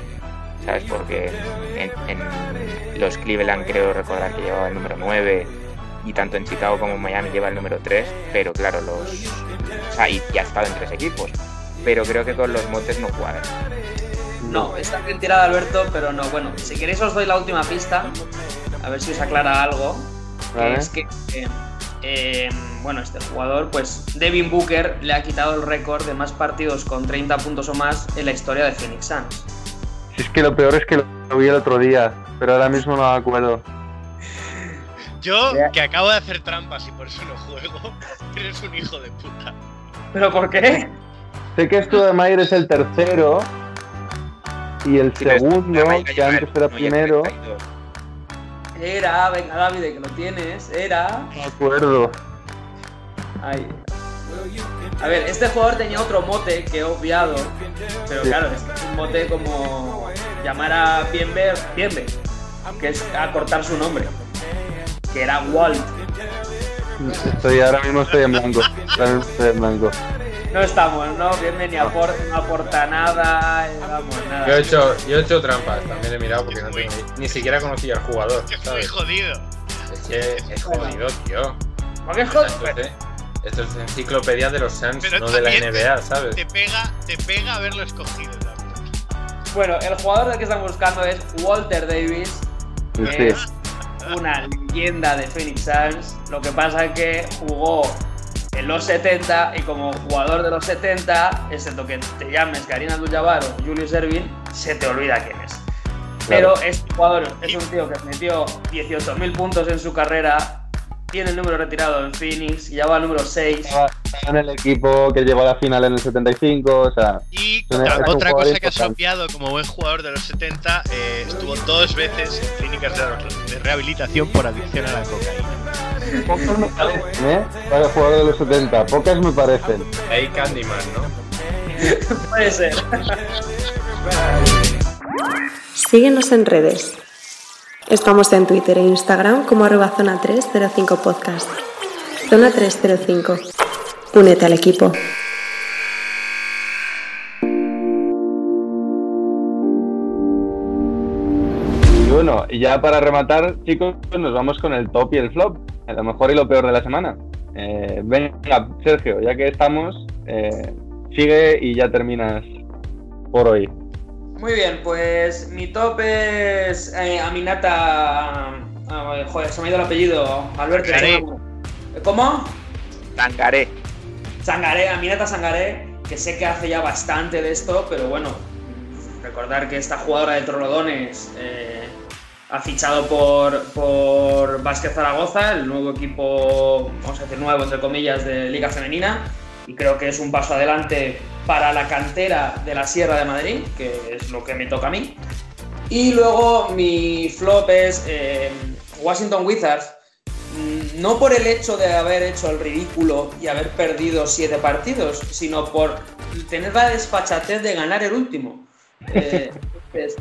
¿sabes? 0.65 0.83
Porque 0.83 1.31
en, 1.75 1.91
en 2.07 2.99
los 2.99 3.17
Cleveland 3.17 3.65
creo 3.65 3.93
recordar 3.93 4.33
que 4.35 4.41
llevaba 4.41 4.67
el 4.67 4.75
número 4.75 4.95
9 4.97 5.62
y 6.05 6.13
tanto 6.13 6.37
en 6.37 6.45
Chicago 6.45 6.79
como 6.79 6.93
en 6.93 7.01
Miami 7.01 7.29
lleva 7.29 7.49
el 7.49 7.55
número 7.55 7.79
3, 7.81 8.07
pero 8.31 8.53
claro, 8.53 8.81
los... 8.81 9.27
O 9.91 9.93
sea, 9.95 10.09
y, 10.09 10.21
y 10.33 10.37
ha 10.37 10.43
estado 10.43 10.67
en 10.67 10.73
tres 10.73 10.91
equipos, 10.91 11.31
pero 11.83 12.03
creo 12.03 12.25
que 12.25 12.35
con 12.35 12.51
los 12.51 12.67
motes 12.69 12.99
no 12.99 13.07
cuadra. 13.09 13.41
No, 14.53 14.77
está 14.77 14.99
bien 14.99 15.19
tirada 15.19 15.45
Alberto, 15.45 15.85
pero 15.91 16.13
no. 16.13 16.23
Bueno, 16.29 16.51
si 16.57 16.75
queréis 16.75 17.01
os 17.01 17.13
doy 17.15 17.25
la 17.25 17.37
última 17.37 17.63
pista, 17.63 18.05
a 18.83 18.89
ver 18.89 19.01
si 19.01 19.11
os 19.11 19.19
aclara 19.19 19.63
algo. 19.63 19.95
que 20.53 20.59
Vale. 20.59 20.75
Es 20.75 20.89
que, 20.89 21.07
eh, 21.33 21.47
eh, 22.03 22.49
bueno, 22.83 23.01
este 23.01 23.19
jugador, 23.19 23.71
pues 23.71 24.05
Devin 24.13 24.51
Booker 24.51 24.97
le 25.01 25.13
ha 25.13 25.23
quitado 25.23 25.55
el 25.55 25.63
récord 25.63 26.05
de 26.05 26.13
más 26.13 26.31
partidos 26.31 26.85
con 26.85 27.07
30 27.07 27.37
puntos 27.37 27.67
o 27.69 27.73
más 27.73 28.05
en 28.15 28.25
la 28.25 28.31
historia 28.31 28.65
de 28.65 28.73
Phoenix 28.73 29.07
Suns. 29.07 29.43
Si 30.15 30.21
es 30.21 30.29
que 30.29 30.43
lo 30.43 30.55
peor 30.55 30.75
es 30.75 30.85
que 30.85 30.97
lo, 30.97 31.05
lo 31.29 31.37
vi 31.37 31.47
el 31.47 31.55
otro 31.55 31.79
día, 31.79 32.13
pero 32.39 32.53
ahora 32.53 32.69
mismo 32.69 32.95
no 32.95 33.11
me 33.11 33.17
acuerdo. 33.17 33.59
Yo, 35.23 35.53
que 35.71 35.81
acabo 35.81 36.09
de 36.09 36.17
hacer 36.17 36.41
trampas 36.41 36.87
y 36.87 36.91
por 36.91 37.07
eso 37.07 37.21
no 37.25 37.35
juego, 37.37 37.93
eres 38.35 38.61
un 38.61 38.75
hijo 38.75 38.99
de 38.99 39.09
puta. 39.11 39.53
¿Pero 40.11 40.31
por 40.31 40.49
qué? 40.49 40.87
Sé 41.55 41.67
que 41.69 41.77
esto 41.77 42.03
de 42.05 42.13
Mayer 42.13 42.41
es 42.41 42.51
el 42.51 42.67
tercero 42.67 43.39
y 44.85 44.97
el 44.99 45.15
Sí, 45.15 45.23
segundo, 45.25 45.83
que 46.03 46.23
antes 46.23 46.49
era 46.53 46.67
primero. 46.67 47.21
32. 47.23 47.63
Era, 48.81 49.29
venga 49.29 49.55
David, 49.55 49.81
que 49.81 49.99
lo 50.01 50.09
tienes, 50.09 50.69
era. 50.71 51.07
No 51.09 51.27
me 51.33 51.43
acuerdo. 51.45 52.11
Ay. 53.41 53.65
A 55.01 55.07
ver, 55.07 55.23
este 55.27 55.47
jugador 55.49 55.75
tenía 55.77 56.01
otro 56.01 56.21
mote 56.21 56.65
que 56.65 56.79
he 56.79 56.83
obviado, 56.83 57.35
pero 58.07 58.23
Sí. 58.23 58.29
claro, 58.29 58.47
es 58.47 58.63
un 58.89 58.95
mote 58.97 59.27
como 59.27 60.09
llamar 60.43 60.71
a 60.71 61.03
Bienve, 61.11 61.53
Bienve, 61.75 62.05
que 62.79 62.89
es 62.89 63.05
acortar 63.17 63.63
su 63.63 63.77
nombre, 63.77 64.05
que 65.13 65.21
era 65.23 65.39
Walt. 65.51 65.79
Estoy 67.35 67.59
ahora 67.61 67.81
mismo 67.83 68.01
estoy 68.01 68.23
en 68.23 68.31
blanco. 68.31 68.61
Ahora 68.97 69.05
mismo 69.13 69.21
estoy 69.31 69.49
en 69.49 69.59
blanco. 69.59 69.91
No 70.53 70.61
estamos, 70.61 71.07
¿no? 71.17 71.35
Bienve 71.37 71.67
ni 71.67 71.77
aporta, 71.77 72.13
no 72.29 72.35
aporta 72.35 72.85
nada, 72.85 73.67
eh, 73.67 73.77
vamos, 73.79 74.15
nada. 74.29 74.47
Yo 74.47 74.53
he 74.53 74.59
hecho, 74.59 74.95
yo 75.07 75.17
he 75.17 75.21
hecho 75.21 75.41
trampas, 75.41 75.83
también 75.85 76.13
he 76.13 76.19
mirado 76.19 76.45
porque 76.45 76.61
no 76.61 76.69
tengo 76.69 76.93
ni, 77.17 77.21
ni 77.21 77.27
siquiera 77.27 77.59
conocía 77.59 77.95
al 77.95 78.03
jugador, 78.03 78.45
Que 78.45 78.53
es 78.55 78.59
muy 78.59 78.67
¿sabes? 78.67 78.91
jodido. 78.91 79.33
Es 79.91 79.99
que 80.07 80.37
es 80.53 80.63
jodido, 80.63 81.07
tío. 81.25 81.55
¿Por 82.05 82.15
qué 82.15 82.21
es, 82.21 82.29
esto 83.45 83.63
es 83.63 83.75
enciclopedia 83.75 84.51
de 84.51 84.59
los 84.59 84.73
Suns, 84.73 85.03
no 85.19 85.27
de 85.31 85.41
la 85.41 85.49
NBA, 85.49 86.01
¿sabes? 86.03 86.35
Te 86.35 86.45
pega, 86.45 86.91
te 87.07 87.17
pega 87.17 87.55
haberlo 87.55 87.81
escogido 87.81 88.31
también. 88.33 88.91
Bueno, 89.55 89.77
el 89.81 89.95
jugador 89.95 90.29
del 90.29 90.37
que 90.37 90.43
están 90.43 90.61
buscando 90.61 91.03
es 91.03 91.17
Walter 91.41 91.87
Davis, 91.87 92.31
Sí. 92.95 93.29
Una 94.15 94.47
leyenda 94.47 95.15
de 95.15 95.27
Phoenix 95.27 95.61
Suns. 95.61 96.15
Lo 96.29 96.41
que 96.41 96.51
pasa 96.51 96.85
es 96.85 96.91
que 96.91 97.25
jugó 97.39 97.83
en 98.57 98.67
los 98.67 98.83
70 98.83 99.53
y 99.57 99.61
como 99.61 99.93
jugador 99.93 100.43
de 100.43 100.49
los 100.49 100.65
70, 100.65 101.49
excepto 101.51 101.85
que 101.85 101.99
te 102.19 102.31
llames 102.31 102.61
Karina 102.61 102.95
Abdul-Jabbar 102.95 103.43
o 103.43 103.63
Julius 103.63 103.93
Erving, 103.93 104.29
se 104.53 104.75
te 104.75 104.87
olvida 104.87 105.23
quién 105.23 105.39
es. 105.41 105.59
Pero 106.27 106.55
este 106.61 106.93
jugador 106.93 107.23
es 107.41 107.53
un 107.53 107.65
tío 107.69 107.89
que 107.89 107.99
metió 108.05 108.45
18.000 108.71 109.35
puntos 109.35 109.67
en 109.67 109.79
su 109.79 109.91
carrera, 109.93 110.62
tiene 111.13 111.29
el 111.29 111.35
número 111.35 111.57
retirado 111.57 112.03
en 112.03 112.11
Phoenix, 112.11 112.71
y 112.71 112.77
ya 112.77 112.87
va 112.87 112.95
al 112.95 113.03
número 113.03 113.23
6. 113.23 113.59
Estaba 113.59 113.85
estaba 114.03 114.29
en 114.31 114.35
el 114.37 114.49
equipo 114.49 115.13
que 115.13 115.21
llegó 115.21 115.43
a 115.43 115.45
la 115.45 115.55
final 115.55 115.83
en 115.83 115.93
el 115.93 115.99
75, 115.99 116.79
o 116.79 116.91
sea, 116.91 117.19
Y 117.29 117.63
otra, 118.07 118.31
cosa 118.31 118.59
que 118.59 118.67
has 118.67 118.81
obviado 118.81 119.27
como 119.31 119.51
buen 119.51 119.63
jugador 119.63 120.01
de 120.01 120.11
los 120.11 120.23
70, 120.23 120.81
eh, 120.91 121.25
estuvo 121.27 121.55
dos 121.55 121.93
veces 121.95 122.41
en 122.41 122.57
clínicas 122.57 122.97
de, 122.97 123.53
de 123.53 123.59
rehabilitación 123.59 124.27
por 124.29 124.47
adicción 124.47 124.87
a 124.87 124.91
la 124.91 125.03
cocaína. 125.03 126.25
pocos 126.25 126.57
me 126.57 126.67
parecen, 126.69 127.29
¿eh? 127.29 127.41
Para 127.69 127.85
el 127.85 127.91
jugador 127.91 128.17
de 128.17 128.23
los 128.25 128.37
70, 128.39 128.85
pocas 128.87 129.19
me 129.19 129.31
parecen. 129.31 129.83
Hay 130.09 130.27
Candyman, 130.29 130.79
¿no? 130.95 132.29
Puede 132.29 132.49
ser. 132.49 132.73
Síguenos 135.75 136.31
en 136.31 136.45
redes. 136.47 136.97
Estamos 137.93 138.33
en 138.33 138.47
Twitter 138.47 138.79
e 138.79 138.81
Instagram 138.81 139.45
como 139.45 139.65
arroba 139.65 139.89
zona 139.89 140.19
305 140.19 140.97
podcast. 141.03 141.47
Zona 142.27 142.49
305. 142.49 143.35
Únete 144.15 144.47
al 144.47 144.53
equipo. 144.53 144.91
Y 152.07 152.11
bueno, 152.11 152.45
y 152.49 152.57
ya 152.57 152.81
para 152.81 152.99
rematar, 152.99 153.63
chicos, 153.63 153.93
nos 154.17 154.33
vamos 154.33 154.57
con 154.57 154.73
el 154.73 154.89
top 154.89 155.13
y 155.13 155.17
el 155.17 155.31
flop, 155.31 155.57
lo 155.87 156.03
mejor 156.03 156.31
y 156.31 156.33
lo 156.33 156.47
peor 156.47 156.65
de 156.65 156.71
la 156.71 156.81
semana. 156.81 157.15
Eh, 157.53 158.01
venga, 158.03 158.69
Sergio, 158.83 159.21
ya 159.21 159.35
que 159.35 159.49
estamos, 159.49 159.95
eh, 160.25 160.73
sigue 161.15 161.59
y 161.61 161.75
ya 161.75 161.91
terminas 161.91 162.43
por 163.31 163.49
hoy. 163.49 163.69
Muy 164.33 164.53
bien, 164.53 164.81
pues 164.83 165.47
mi 165.49 165.67
top 165.67 165.99
es 166.01 166.93
eh, 166.93 167.19
Aminata. 167.19 168.51
ah, 168.89 169.23
joder, 169.27 169.49
se 169.51 169.61
me 169.61 169.67
ha 169.67 169.69
ido 169.69 169.79
el 169.79 169.85
apellido. 169.85 170.49
Alberto. 170.57 170.89
Sangaré. 170.89 171.23
¿Cómo? 172.03 172.43
Tangaré. 173.15 173.67
Sangaré, 174.43 174.89
Aminata 174.89 175.25
Sangaré, 175.25 175.87
que 176.09 176.17
sé 176.17 176.37
que 176.37 176.45
hace 176.45 176.67
ya 176.67 176.81
bastante 176.81 177.41
de 177.41 177.51
esto, 177.51 177.85
pero 177.89 178.07
bueno, 178.09 178.29
recordar 179.21 179.69
que 179.69 179.77
esta 179.77 179.97
jugadora 179.99 180.33
de 180.33 180.41
Torredones 180.41 181.31
eh, 181.37 181.87
ha 182.49 182.59
fichado 182.59 183.07
por, 183.07 183.63
por 183.71 184.61
Vázquez 184.61 184.93
Zaragoza, 184.93 185.53
el 185.53 185.67
nuevo 185.67 185.91
equipo, 185.91 186.91
vamos 187.03 187.19
a 187.19 187.23
decir 187.23 187.37
nuevo 187.37 187.63
entre 187.63 187.79
comillas, 187.79 188.25
de 188.25 188.49
Liga 188.49 188.67
Femenina, 188.69 189.21
y 189.67 189.75
creo 189.75 189.97
que 189.97 190.09
es 190.09 190.19
un 190.19 190.31
paso 190.31 190.53
adelante 190.53 191.19
para 191.45 191.73
la 191.73 191.87
cantera 191.87 192.61
de 192.65 192.75
la 192.75 192.87
Sierra 192.87 193.17
de 193.17 193.25
Madrid, 193.25 193.59
que 193.77 194.17
es 194.19 194.29
lo 194.29 194.43
que 194.43 194.55
me 194.55 194.65
toca 194.65 194.87
a 194.87 194.89
mí. 194.89 195.15
Y 195.89 196.13
luego 196.13 196.69
mi 196.69 197.29
flop 197.29 197.69
es 197.69 198.03
eh, 198.07 198.49
Washington 199.01 199.45
Wizards, 199.45 199.93
Mm, 200.55 201.01
no 201.01 201.17
por 201.17 201.33
el 201.33 201.47
hecho 201.47 201.77
de 201.77 201.91
haber 201.91 202.21
hecho 202.21 202.49
el 202.51 202.59
ridículo 202.59 203.31
y 203.41 203.47
haber 203.47 203.69
perdido 203.71 204.27
siete 204.27 204.57
partidos, 204.57 205.19
sino 205.31 205.65
por 205.71 205.95
tener 206.49 206.73
la 206.75 206.89
desfachatez 206.89 207.63
de 207.63 207.73
ganar 207.73 208.03
el 208.03 208.13
último. 208.13 208.63
Eh, 209.13 209.51
entonces, 209.51 210.15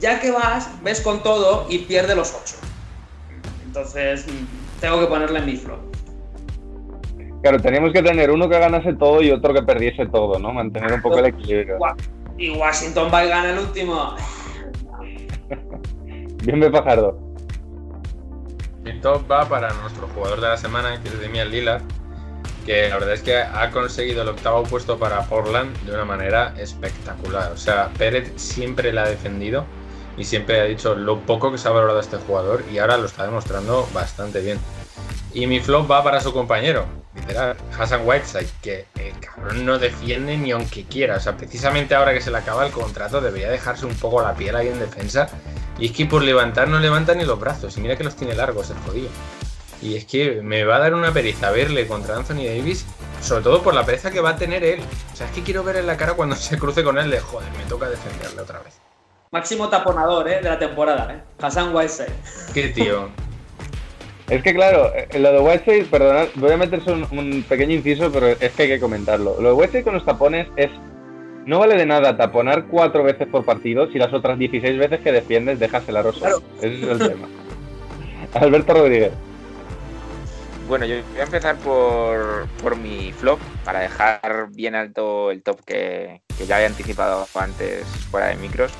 ya 0.00 0.20
que 0.20 0.32
vas, 0.32 0.68
ves 0.82 1.00
con 1.00 1.22
todo 1.22 1.66
y 1.70 1.78
pierde 1.78 2.16
los 2.16 2.34
ocho. 2.34 2.56
Entonces, 3.64 4.26
mm, 4.26 4.80
tengo 4.80 4.98
que 4.98 5.06
ponerle 5.06 5.38
en 5.38 5.46
mi 5.46 5.56
flop. 5.56 5.78
Claro, 7.42 7.60
teníamos 7.60 7.92
que 7.92 8.02
tener 8.02 8.30
uno 8.30 8.48
que 8.48 8.58
ganase 8.58 8.94
todo 8.94 9.22
y 9.22 9.30
otro 9.30 9.54
que 9.54 9.62
perdiese 9.62 10.06
todo, 10.06 10.38
¿no? 10.38 10.52
Mantener 10.52 10.92
un 10.92 11.02
poco 11.02 11.18
el 11.18 11.26
equilibrio. 11.26 11.78
Y 12.36 12.50
Washington 12.50 13.10
va 13.12 13.24
y 13.24 13.28
gana 13.28 13.50
el 13.50 13.58
último. 13.58 14.14
Bien 16.44 16.60
de 16.60 16.70
Fajardo. 16.70 17.18
Mi 18.82 18.98
top 19.00 19.30
va 19.30 19.48
para 19.48 19.72
nuestro 19.74 20.08
jugador 20.08 20.40
de 20.40 20.48
la 20.48 20.56
semana, 20.56 21.00
que 21.02 21.08
es 21.08 21.20
Demian 21.20 21.50
Lillard, 21.50 21.82
que 22.64 22.88
la 22.88 22.96
verdad 22.96 23.14
es 23.14 23.22
que 23.22 23.36
ha 23.36 23.70
conseguido 23.70 24.22
el 24.22 24.28
octavo 24.28 24.62
puesto 24.64 24.98
para 24.98 25.22
Portland 25.24 25.76
de 25.84 25.92
una 25.92 26.04
manera 26.04 26.54
espectacular. 26.58 27.52
O 27.52 27.56
sea, 27.56 27.90
Pérez 27.98 28.32
siempre 28.36 28.92
la 28.92 29.02
ha 29.02 29.08
defendido 29.08 29.64
y 30.16 30.24
siempre 30.24 30.60
ha 30.60 30.64
dicho 30.64 30.94
lo 30.94 31.20
poco 31.20 31.52
que 31.52 31.58
se 31.58 31.68
ha 31.68 31.70
valorado 31.70 31.98
a 31.98 32.02
este 32.02 32.16
jugador 32.16 32.64
y 32.72 32.78
ahora 32.78 32.96
lo 32.96 33.06
está 33.06 33.24
demostrando 33.24 33.88
bastante 33.92 34.40
bien. 34.40 34.58
Y 35.34 35.46
mi 35.46 35.60
flop 35.60 35.90
va 35.90 36.02
para 36.02 36.20
su 36.20 36.32
compañero, 36.32 36.86
literal, 37.20 37.56
Hassan 37.78 38.02
Whiteside, 38.04 38.48
que 38.62 38.86
el 38.98 39.18
cabrón 39.20 39.64
no 39.64 39.78
defiende 39.78 40.36
ni 40.36 40.50
aunque 40.52 40.84
quiera. 40.84 41.16
O 41.16 41.20
sea, 41.20 41.36
precisamente 41.36 41.94
ahora 41.94 42.12
que 42.12 42.20
se 42.20 42.30
le 42.30 42.38
acaba 42.38 42.66
el 42.66 42.72
contrato 42.72 43.20
debería 43.20 43.50
dejarse 43.50 43.86
un 43.86 43.94
poco 43.94 44.22
la 44.22 44.34
piel 44.34 44.56
ahí 44.56 44.68
en 44.68 44.78
defensa. 44.78 45.28
Y 45.78 45.86
es 45.86 45.92
que 45.92 46.06
por 46.06 46.22
levantar 46.22 46.68
no 46.68 46.78
levanta 46.78 47.14
ni 47.14 47.24
los 47.24 47.38
brazos. 47.38 47.76
Y 47.76 47.80
mira 47.80 47.96
que 47.96 48.04
los 48.04 48.16
tiene 48.16 48.34
largos 48.34 48.70
el 48.70 48.76
jodido. 48.78 49.08
Y 49.80 49.96
es 49.96 50.04
que 50.04 50.42
me 50.42 50.64
va 50.64 50.76
a 50.76 50.78
dar 50.80 50.94
una 50.94 51.12
pereza 51.12 51.50
verle 51.50 51.86
contra 51.86 52.16
Anthony 52.16 52.44
Davis, 52.44 52.84
sobre 53.22 53.42
todo 53.42 53.62
por 53.62 53.74
la 53.74 53.84
pereza 53.84 54.10
que 54.10 54.20
va 54.20 54.30
a 54.30 54.36
tener 54.36 54.64
él. 54.64 54.80
O 55.12 55.16
sea, 55.16 55.26
es 55.26 55.32
que 55.32 55.42
quiero 55.42 55.62
ver 55.62 55.76
en 55.76 55.86
la 55.86 55.96
cara 55.96 56.14
cuando 56.14 56.34
se 56.36 56.58
cruce 56.58 56.82
con 56.82 56.98
él 56.98 57.10
de 57.10 57.20
joder, 57.20 57.50
me 57.52 57.64
toca 57.64 57.88
defenderle 57.88 58.42
otra 58.42 58.60
vez. 58.60 58.80
Máximo 59.30 59.68
taponador 59.68 60.28
¿eh? 60.28 60.40
de 60.42 60.48
la 60.48 60.58
temporada, 60.58 61.12
¿eh? 61.12 61.22
Hassan 61.40 61.74
Whiteside. 61.74 62.12
Qué 62.54 62.68
tío. 62.68 63.10
Es 64.30 64.42
que 64.42 64.54
claro, 64.54 64.92
eh, 64.94 65.18
lo 65.18 65.32
de 65.32 65.40
Whiteside, 65.40 65.86
perdonad, 65.86 66.26
voy 66.34 66.52
a 66.52 66.56
meterse 66.58 66.92
un, 66.92 67.06
un 67.10 67.42
pequeño 67.48 67.74
inciso, 67.74 68.12
pero 68.12 68.28
es 68.28 68.52
que 68.52 68.64
hay 68.64 68.68
que 68.68 68.80
comentarlo. 68.80 69.40
Lo 69.40 69.48
de 69.48 69.54
Whiteside 69.54 69.84
con 69.84 69.94
los 69.94 70.04
tapones 70.04 70.46
es. 70.56 70.70
No 71.46 71.60
vale 71.60 71.76
de 71.76 71.86
nada 71.86 72.14
taponar 72.14 72.66
cuatro 72.66 73.02
veces 73.02 73.26
por 73.26 73.42
partido 73.42 73.90
si 73.90 73.98
las 73.98 74.12
otras 74.12 74.38
16 74.38 74.78
veces 74.78 75.00
que 75.00 75.12
defiendes 75.12 75.58
dejas 75.58 75.88
el 75.88 75.96
aro. 75.96 76.12
Claro. 76.12 76.42
Ese 76.60 76.74
es 76.74 76.82
el 76.82 76.98
tema. 76.98 77.26
Alberto 78.34 78.74
Rodríguez. 78.74 79.12
bueno, 80.68 80.84
yo 80.84 80.96
voy 81.12 81.20
a 81.20 81.24
empezar 81.24 81.56
por, 81.56 82.46
por 82.62 82.76
mi 82.76 83.12
flop, 83.12 83.40
para 83.64 83.80
dejar 83.80 84.48
bien 84.50 84.74
alto 84.74 85.30
el 85.30 85.42
top 85.42 85.64
que, 85.64 86.20
que 86.36 86.44
ya 86.44 86.56
había 86.56 86.66
anticipado 86.66 87.26
antes 87.34 87.86
fuera 88.10 88.26
de 88.26 88.36
micros. 88.36 88.70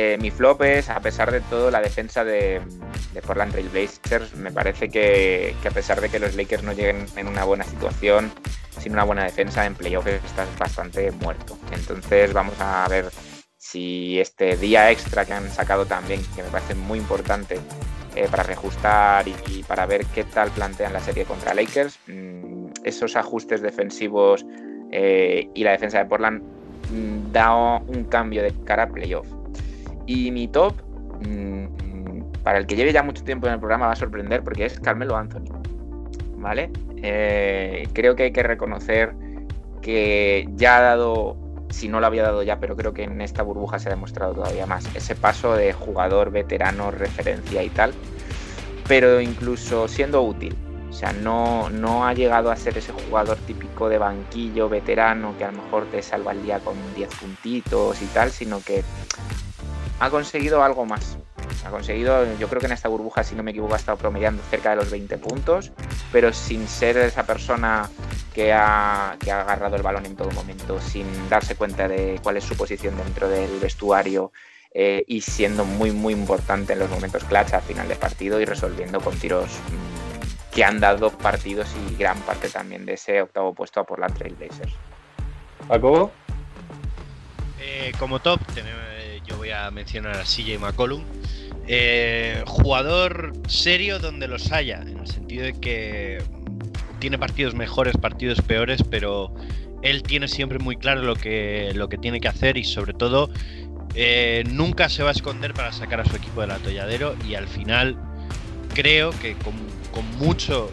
Eh, 0.00 0.16
mi 0.20 0.30
flop 0.30 0.62
es, 0.62 0.90
a 0.90 1.00
pesar 1.00 1.32
de 1.32 1.40
todo, 1.40 1.72
la 1.72 1.80
defensa 1.80 2.22
de, 2.22 2.60
Portland 3.26 3.50
Trail 3.50 3.68
Blazers. 3.68 4.32
Me 4.36 4.52
parece 4.52 4.88
que, 4.88 5.56
a 5.66 5.70
pesar 5.72 6.00
de 6.00 6.08
que 6.08 6.20
los 6.20 6.36
Lakers 6.36 6.62
no 6.62 6.72
lleguen 6.72 7.06
en 7.16 7.26
una 7.26 7.42
buena 7.42 7.64
situación, 7.64 8.30
sin 8.78 8.92
una 8.92 9.02
buena 9.02 9.24
defensa 9.24 9.66
en 9.66 9.74
playoffs 9.74 10.06
estás 10.24 10.48
bastante 10.56 11.10
muerto. 11.10 11.58
Entonces 11.72 12.32
vamos 12.32 12.54
a 12.60 12.86
ver 12.88 13.06
si 13.56 14.20
este 14.20 14.56
día 14.56 14.88
extra 14.92 15.24
que 15.24 15.32
han 15.32 15.50
sacado 15.50 15.84
también, 15.84 16.22
que 16.36 16.44
me 16.44 16.48
parece 16.48 16.76
muy 16.76 17.00
importante 17.00 17.58
eh, 18.14 18.28
para 18.30 18.44
reajustar 18.44 19.26
y, 19.26 19.64
para 19.64 19.84
ver 19.86 20.06
qué 20.14 20.22
tal 20.22 20.52
plantean 20.52 20.92
la 20.92 21.00
serie 21.00 21.24
contra 21.24 21.54
Lakers, 21.54 21.98
mmm, 22.06 22.68
esos 22.84 23.16
ajustes 23.16 23.62
defensivos 23.62 24.46
eh, 24.92 25.48
y 25.54 25.64
la 25.64 25.72
defensa 25.72 25.98
de 25.98 26.04
Portland 26.04 26.40
mmm, 26.92 27.32
da 27.32 27.52
un 27.52 28.04
cambio 28.04 28.44
de 28.44 28.54
cara 28.64 28.84
a 28.84 28.88
playoff. 28.88 29.37
Y 30.08 30.30
mi 30.30 30.48
top, 30.48 30.72
mmm, 31.20 31.66
para 32.42 32.58
el 32.58 32.66
que 32.66 32.76
lleve 32.76 32.94
ya 32.94 33.02
mucho 33.02 33.22
tiempo 33.22 33.46
en 33.46 33.52
el 33.52 33.58
programa, 33.58 33.86
va 33.86 33.92
a 33.92 33.96
sorprender 33.96 34.42
porque 34.42 34.64
es 34.64 34.80
Carmelo 34.80 35.14
Anthony. 35.14 35.44
¿Vale? 36.38 36.70
Eh, 36.96 37.86
creo 37.92 38.16
que 38.16 38.22
hay 38.22 38.32
que 38.32 38.42
reconocer 38.42 39.14
que 39.82 40.48
ya 40.56 40.78
ha 40.78 40.80
dado, 40.80 41.36
si 41.68 41.88
no 41.88 42.00
lo 42.00 42.06
había 42.06 42.22
dado 42.22 42.42
ya, 42.42 42.58
pero 42.58 42.74
creo 42.74 42.94
que 42.94 43.04
en 43.04 43.20
esta 43.20 43.42
burbuja 43.42 43.78
se 43.78 43.90
ha 43.90 43.92
demostrado 43.92 44.32
todavía 44.32 44.64
más, 44.64 44.88
ese 44.96 45.14
paso 45.14 45.54
de 45.54 45.74
jugador 45.74 46.30
veterano, 46.30 46.90
referencia 46.90 47.62
y 47.62 47.68
tal, 47.68 47.92
pero 48.88 49.20
incluso 49.20 49.88
siendo 49.88 50.22
útil. 50.22 50.56
O 50.88 50.92
sea, 50.94 51.12
no, 51.12 51.68
no 51.68 52.06
ha 52.06 52.14
llegado 52.14 52.50
a 52.50 52.56
ser 52.56 52.78
ese 52.78 52.92
jugador 52.92 53.36
típico 53.46 53.90
de 53.90 53.98
banquillo, 53.98 54.70
veterano, 54.70 55.36
que 55.36 55.44
a 55.44 55.52
lo 55.52 55.62
mejor 55.62 55.84
te 55.90 56.00
salva 56.00 56.32
el 56.32 56.42
día 56.42 56.60
con 56.60 56.76
10 56.96 57.14
puntitos 57.14 58.00
y 58.00 58.06
tal, 58.06 58.30
sino 58.30 58.60
que 58.60 58.82
ha 60.00 60.10
conseguido 60.10 60.62
algo 60.62 60.84
más. 60.84 61.18
Ha 61.64 61.70
conseguido, 61.70 62.24
yo 62.38 62.48
creo 62.48 62.60
que 62.60 62.66
en 62.66 62.72
esta 62.72 62.88
burbuja, 62.88 63.24
si 63.24 63.34
no 63.34 63.42
me 63.42 63.50
equivoco, 63.50 63.74
ha 63.74 63.78
estado 63.78 63.98
promediando 63.98 64.42
cerca 64.50 64.70
de 64.70 64.76
los 64.76 64.90
20 64.90 65.18
puntos, 65.18 65.72
pero 66.12 66.32
sin 66.32 66.68
ser 66.68 66.96
esa 66.98 67.26
persona 67.26 67.88
que 68.32 68.52
ha, 68.52 69.16
que 69.18 69.32
ha 69.32 69.40
agarrado 69.40 69.76
el 69.76 69.82
balón 69.82 70.06
en 70.06 70.16
todo 70.16 70.30
momento, 70.30 70.80
sin 70.80 71.06
darse 71.28 71.56
cuenta 71.56 71.88
de 71.88 72.20
cuál 72.22 72.36
es 72.36 72.44
su 72.44 72.56
posición 72.56 72.96
dentro 72.96 73.28
del 73.28 73.58
vestuario 73.58 74.32
eh, 74.72 75.04
y 75.08 75.22
siendo 75.22 75.64
muy, 75.64 75.90
muy 75.90 76.12
importante 76.12 76.74
en 76.74 76.78
los 76.78 76.90
momentos 76.90 77.24
clutch 77.24 77.54
al 77.54 77.62
final 77.62 77.88
del 77.88 77.98
partido 77.98 78.40
y 78.40 78.44
resolviendo 78.44 79.00
con 79.00 79.18
tiros 79.18 79.48
mmm, 79.48 80.54
que 80.54 80.62
han 80.62 80.78
dado 80.78 81.10
partidos 81.10 81.74
y 81.74 81.96
gran 81.96 82.18
parte 82.20 82.48
también 82.48 82.86
de 82.86 82.94
ese 82.94 83.22
octavo 83.22 83.54
puesto 83.54 83.80
a 83.80 83.84
por 83.84 83.98
la 83.98 84.08
Trailblazers. 84.08 84.74
¿Jacobo? 85.68 86.12
Eh, 87.60 87.92
como 87.98 88.20
top, 88.20 88.40
yo 89.28 89.36
voy 89.36 89.50
a 89.50 89.70
mencionar 89.70 90.16
a 90.16 90.24
CJ 90.24 90.58
McCollum. 90.58 91.02
Eh, 91.66 92.42
jugador 92.46 93.32
serio 93.46 93.98
donde 93.98 94.26
los 94.26 94.52
haya, 94.52 94.80
en 94.80 94.98
el 94.98 95.06
sentido 95.06 95.44
de 95.44 95.52
que 95.52 96.22
tiene 96.98 97.18
partidos 97.18 97.54
mejores, 97.54 97.96
partidos 97.96 98.40
peores, 98.40 98.82
pero 98.88 99.34
él 99.82 100.02
tiene 100.02 100.28
siempre 100.28 100.58
muy 100.58 100.76
claro 100.76 101.02
lo 101.02 101.14
que, 101.14 101.72
lo 101.74 101.88
que 101.88 101.98
tiene 101.98 102.20
que 102.20 102.28
hacer 102.28 102.56
y 102.56 102.64
sobre 102.64 102.94
todo 102.94 103.30
eh, 103.94 104.44
nunca 104.50 104.88
se 104.88 105.02
va 105.02 105.10
a 105.10 105.12
esconder 105.12 105.54
para 105.54 105.72
sacar 105.72 106.00
a 106.00 106.04
su 106.04 106.16
equipo 106.16 106.40
del 106.40 106.52
atolladero 106.52 107.14
y 107.28 107.34
al 107.34 107.46
final 107.46 107.96
creo 108.74 109.10
que 109.20 109.34
con, 109.34 109.54
con 109.92 110.10
mucho, 110.18 110.70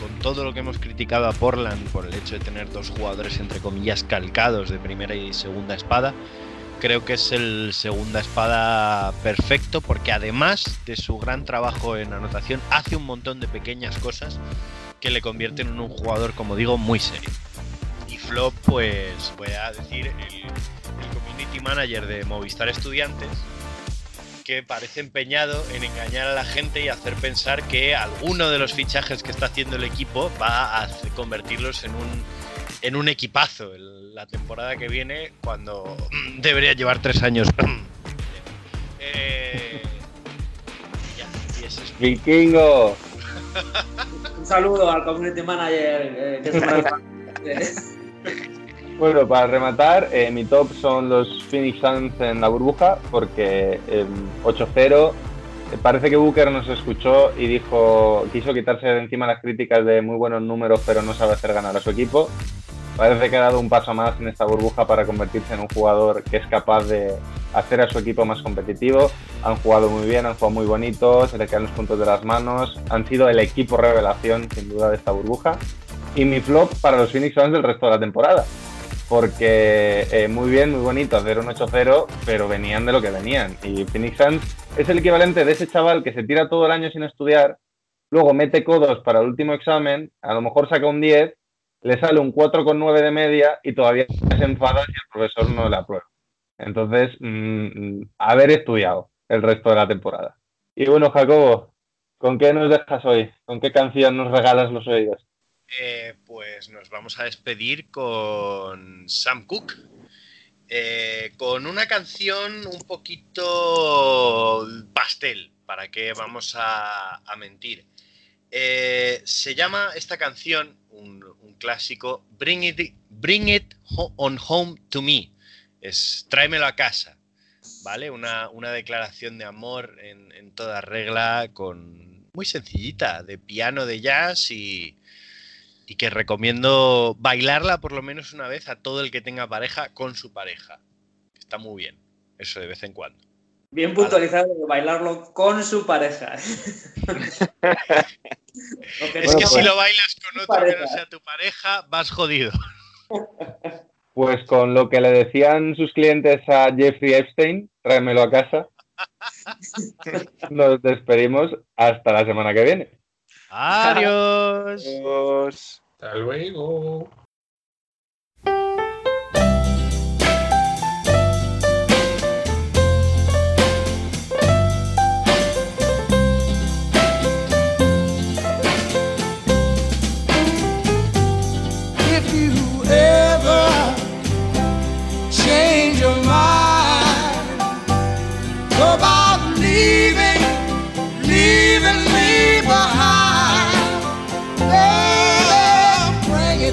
con 0.00 0.18
todo 0.20 0.44
lo 0.44 0.52
que 0.52 0.60
hemos 0.60 0.78
criticado 0.78 1.26
a 1.26 1.32
Portland 1.32 1.88
por 1.88 2.06
el 2.06 2.14
hecho 2.14 2.38
de 2.38 2.44
tener 2.44 2.70
dos 2.70 2.90
jugadores 2.90 3.40
entre 3.40 3.60
comillas 3.60 4.04
calcados 4.04 4.68
de 4.68 4.78
primera 4.78 5.14
y 5.14 5.32
segunda 5.32 5.74
espada, 5.74 6.14
creo 6.80 7.04
que 7.04 7.14
es 7.14 7.32
el 7.32 7.72
segunda 7.72 8.20
espada 8.20 9.12
perfecto 9.22 9.80
porque 9.80 10.12
además 10.12 10.78
de 10.86 10.96
su 10.96 11.18
gran 11.18 11.44
trabajo 11.44 11.96
en 11.96 12.12
anotación 12.12 12.60
hace 12.70 12.96
un 12.96 13.04
montón 13.04 13.40
de 13.40 13.48
pequeñas 13.48 13.98
cosas 13.98 14.38
que 15.00 15.10
le 15.10 15.20
convierten 15.20 15.68
en 15.68 15.80
un 15.80 15.88
jugador, 15.88 16.34
como 16.34 16.56
digo, 16.56 16.76
muy 16.76 16.98
serio. 16.98 17.30
Y 18.08 18.16
Flop, 18.16 18.54
pues 18.64 19.32
voy 19.36 19.52
a 19.52 19.70
decir, 19.72 20.06
el, 20.06 20.34
el 20.34 21.08
community 21.14 21.60
manager 21.60 22.06
de 22.06 22.24
Movistar 22.24 22.68
Estudiantes, 22.68 23.28
que 24.44 24.62
parece 24.62 25.00
empeñado 25.00 25.62
en 25.74 25.84
engañar 25.84 26.26
a 26.28 26.34
la 26.34 26.44
gente 26.44 26.82
y 26.82 26.88
hacer 26.88 27.14
pensar 27.14 27.62
que 27.64 27.94
alguno 27.94 28.48
de 28.48 28.58
los 28.58 28.72
fichajes 28.72 29.22
que 29.22 29.30
está 29.30 29.46
haciendo 29.46 29.76
el 29.76 29.84
equipo 29.84 30.32
va 30.40 30.82
a 30.82 30.88
convertirlos 31.14 31.84
en 31.84 31.94
un, 31.94 32.24
en 32.82 32.96
un 32.96 33.08
equipazo 33.08 33.74
la 34.18 34.26
temporada 34.26 34.74
que 34.74 34.88
viene 34.88 35.30
cuando 35.44 35.96
debería 36.38 36.72
llevar 36.72 37.00
tres 37.00 37.22
años. 37.22 37.48
eh, 39.00 39.80
ya, 41.16 41.26
y 41.60 41.64
ese 41.64 41.84
es... 41.84 41.98
¡Vikingo! 42.00 42.96
Un 44.36 44.44
saludo 44.44 44.90
al 44.90 45.04
community 45.04 45.40
manager. 45.42 46.14
Eh, 46.18 46.40
que 46.42 47.58
bueno, 48.98 49.28
para 49.28 49.46
rematar, 49.46 50.08
eh, 50.10 50.32
mi 50.32 50.44
top 50.44 50.72
son 50.72 51.08
los 51.08 51.44
Phoenix 51.44 51.78
Suns 51.78 52.20
en 52.20 52.40
la 52.40 52.48
burbuja, 52.48 52.98
porque 53.12 53.78
eh, 53.86 54.04
8-0. 54.42 55.12
Parece 55.80 56.10
que 56.10 56.16
Booker 56.16 56.50
nos 56.50 56.68
escuchó 56.68 57.30
y 57.38 57.46
dijo, 57.46 58.26
quiso 58.32 58.52
quitarse 58.52 58.84
de 58.84 58.98
encima 58.98 59.28
las 59.28 59.40
críticas 59.40 59.84
de 59.84 60.02
muy 60.02 60.16
buenos 60.16 60.42
números, 60.42 60.82
pero 60.84 61.02
no 61.02 61.14
sabe 61.14 61.34
hacer 61.34 61.52
ganar 61.52 61.76
a 61.76 61.80
su 61.80 61.90
equipo. 61.90 62.28
Parece 62.98 63.30
que 63.30 63.36
ha 63.36 63.42
dado 63.42 63.60
un 63.60 63.68
paso 63.68 63.94
más 63.94 64.20
en 64.20 64.26
esta 64.26 64.44
burbuja 64.44 64.84
para 64.84 65.06
convertirse 65.06 65.54
en 65.54 65.60
un 65.60 65.68
jugador 65.68 66.24
que 66.24 66.38
es 66.38 66.46
capaz 66.48 66.82
de 66.86 67.14
hacer 67.54 67.80
a 67.80 67.88
su 67.88 68.00
equipo 68.00 68.24
más 68.24 68.42
competitivo. 68.42 69.08
Han 69.44 69.54
jugado 69.54 69.88
muy 69.88 70.08
bien, 70.08 70.26
han 70.26 70.34
jugado 70.34 70.50
muy 70.50 70.66
bonito, 70.66 71.24
se 71.28 71.38
le 71.38 71.46
quedan 71.46 71.62
los 71.62 71.70
puntos 71.70 71.96
de 71.96 72.06
las 72.06 72.24
manos. 72.24 72.76
Han 72.90 73.06
sido 73.06 73.28
el 73.28 73.38
equipo 73.38 73.76
revelación, 73.76 74.50
sin 74.50 74.68
duda, 74.68 74.90
de 74.90 74.96
esta 74.96 75.12
burbuja. 75.12 75.56
Y 76.16 76.24
mi 76.24 76.40
flop 76.40 76.72
para 76.80 76.96
los 76.96 77.12
Phoenix 77.12 77.34
Suns 77.34 77.52
del 77.52 77.62
resto 77.62 77.86
de 77.86 77.92
la 77.92 78.00
temporada. 78.00 78.44
Porque 79.08 80.08
eh, 80.10 80.26
muy 80.26 80.50
bien, 80.50 80.72
muy 80.72 80.80
bonito 80.80 81.16
hacer 81.16 81.38
un 81.38 81.46
8-0, 81.46 82.06
pero 82.26 82.48
venían 82.48 82.84
de 82.84 82.90
lo 82.90 83.00
que 83.00 83.12
venían. 83.12 83.56
Y 83.62 83.84
Phoenix 83.84 84.16
Suns 84.16 84.42
es 84.76 84.88
el 84.88 84.98
equivalente 84.98 85.44
de 85.44 85.52
ese 85.52 85.68
chaval 85.68 86.02
que 86.02 86.12
se 86.12 86.24
tira 86.24 86.48
todo 86.48 86.66
el 86.66 86.72
año 86.72 86.90
sin 86.90 87.04
estudiar, 87.04 87.58
luego 88.10 88.34
mete 88.34 88.64
codos 88.64 89.04
para 89.04 89.20
el 89.20 89.26
último 89.26 89.54
examen, 89.54 90.10
a 90.20 90.34
lo 90.34 90.42
mejor 90.42 90.68
saca 90.68 90.88
un 90.88 91.00
10 91.00 91.37
le 91.82 92.00
sale 92.00 92.20
un 92.20 92.32
4,9 92.32 93.02
de 93.02 93.10
media 93.10 93.60
y 93.62 93.74
todavía 93.74 94.06
se 94.08 94.44
enfada 94.44 94.84
si 94.84 94.92
el 94.92 95.08
profesor 95.12 95.50
no 95.50 95.68
le 95.68 95.76
aprueba. 95.76 96.06
Entonces, 96.58 97.16
mmm, 97.20 98.02
haber 98.18 98.50
estudiado 98.50 99.10
el 99.28 99.42
resto 99.42 99.70
de 99.70 99.76
la 99.76 99.88
temporada. 99.88 100.36
Y 100.74 100.86
bueno, 100.86 101.10
Jacobo, 101.10 101.74
¿con 102.18 102.38
qué 102.38 102.52
nos 102.52 102.70
dejas 102.70 103.04
hoy? 103.04 103.32
¿Con 103.44 103.60
qué 103.60 103.72
canción 103.72 104.16
nos 104.16 104.30
regalas 104.32 104.72
los 104.72 104.86
oídos? 104.86 105.24
Eh, 105.80 106.14
pues 106.24 106.70
nos 106.70 106.88
vamos 106.88 107.20
a 107.20 107.24
despedir 107.24 107.90
con 107.90 109.08
Sam 109.08 109.46
Cooke. 109.46 109.74
Eh, 110.70 111.32
con 111.38 111.66
una 111.66 111.86
canción 111.86 112.66
un 112.66 112.82
poquito 112.82 114.66
pastel, 114.92 115.50
¿para 115.64 115.90
qué 115.90 116.12
vamos 116.12 116.54
a, 116.56 117.16
a 117.16 117.36
mentir? 117.36 117.86
Eh, 118.50 119.22
se 119.24 119.54
llama 119.54 119.90
esta 119.94 120.18
canción, 120.18 120.77
un, 120.98 121.54
clásico, 121.58 122.24
Bring 122.38 122.62
It, 122.62 122.94
Bring 123.10 123.48
It 123.48 123.74
On 123.88 124.38
Home 124.48 124.80
to 124.90 125.02
Me. 125.02 125.32
Es 125.80 126.26
tráemelo 126.28 126.66
a 126.66 126.76
casa, 126.76 127.18
¿vale? 127.82 128.10
Una, 128.10 128.48
una 128.50 128.70
declaración 128.70 129.38
de 129.38 129.44
amor 129.44 129.98
en, 130.00 130.30
en, 130.32 130.52
toda 130.52 130.80
regla, 130.80 131.50
con 131.52 132.28
muy 132.32 132.44
sencillita, 132.44 133.22
de 133.22 133.38
piano 133.38 133.86
de 133.86 134.00
jazz 134.00 134.50
y, 134.50 134.96
y 135.86 135.96
que 135.96 136.10
recomiendo 136.10 137.16
bailarla 137.18 137.80
por 137.80 137.92
lo 137.92 138.02
menos 138.02 138.32
una 138.32 138.46
vez 138.46 138.68
a 138.68 138.76
todo 138.76 139.00
el 139.00 139.10
que 139.10 139.20
tenga 139.20 139.48
pareja 139.48 139.94
con 139.94 140.14
su 140.14 140.32
pareja. 140.32 140.80
Está 141.38 141.58
muy 141.58 141.82
bien, 141.82 141.98
eso 142.38 142.60
de 142.60 142.66
vez 142.66 142.82
en 142.82 142.92
cuando. 142.92 143.27
Bien 143.70 143.92
puntualizado 143.92 144.54
de 144.54 144.66
bailarlo 144.66 145.32
con 145.34 145.62
su 145.62 145.84
pareja. 145.84 146.34
es 146.34 146.50
que 149.36 149.46
si 149.46 149.62
lo 149.62 149.76
bailas 149.76 150.16
con 150.22 150.40
otro 150.40 150.54
pareja. 150.54 150.76
que 150.76 150.80
no 150.80 150.88
sea 150.88 151.06
tu 151.06 151.20
pareja, 151.20 151.86
vas 151.88 152.10
jodido. 152.10 152.50
Pues 154.14 154.44
con 154.46 154.74
lo 154.74 154.88
que 154.88 155.00
le 155.00 155.10
decían 155.10 155.76
sus 155.76 155.92
clientes 155.92 156.40
a 156.48 156.74
Jeffrey 156.74 157.12
Epstein, 157.14 157.70
tráemelo 157.82 158.22
a 158.22 158.30
casa. 158.30 158.66
Nos 160.50 160.82
despedimos 160.82 161.52
hasta 161.76 162.12
la 162.12 162.24
semana 162.24 162.52
que 162.54 162.64
viene. 162.64 162.98
Adiós. 163.50 164.84
Adiós. 164.86 165.82
Hasta 165.92 166.14
luego. 166.16 167.08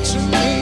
to 0.05 0.19
me. 0.19 0.54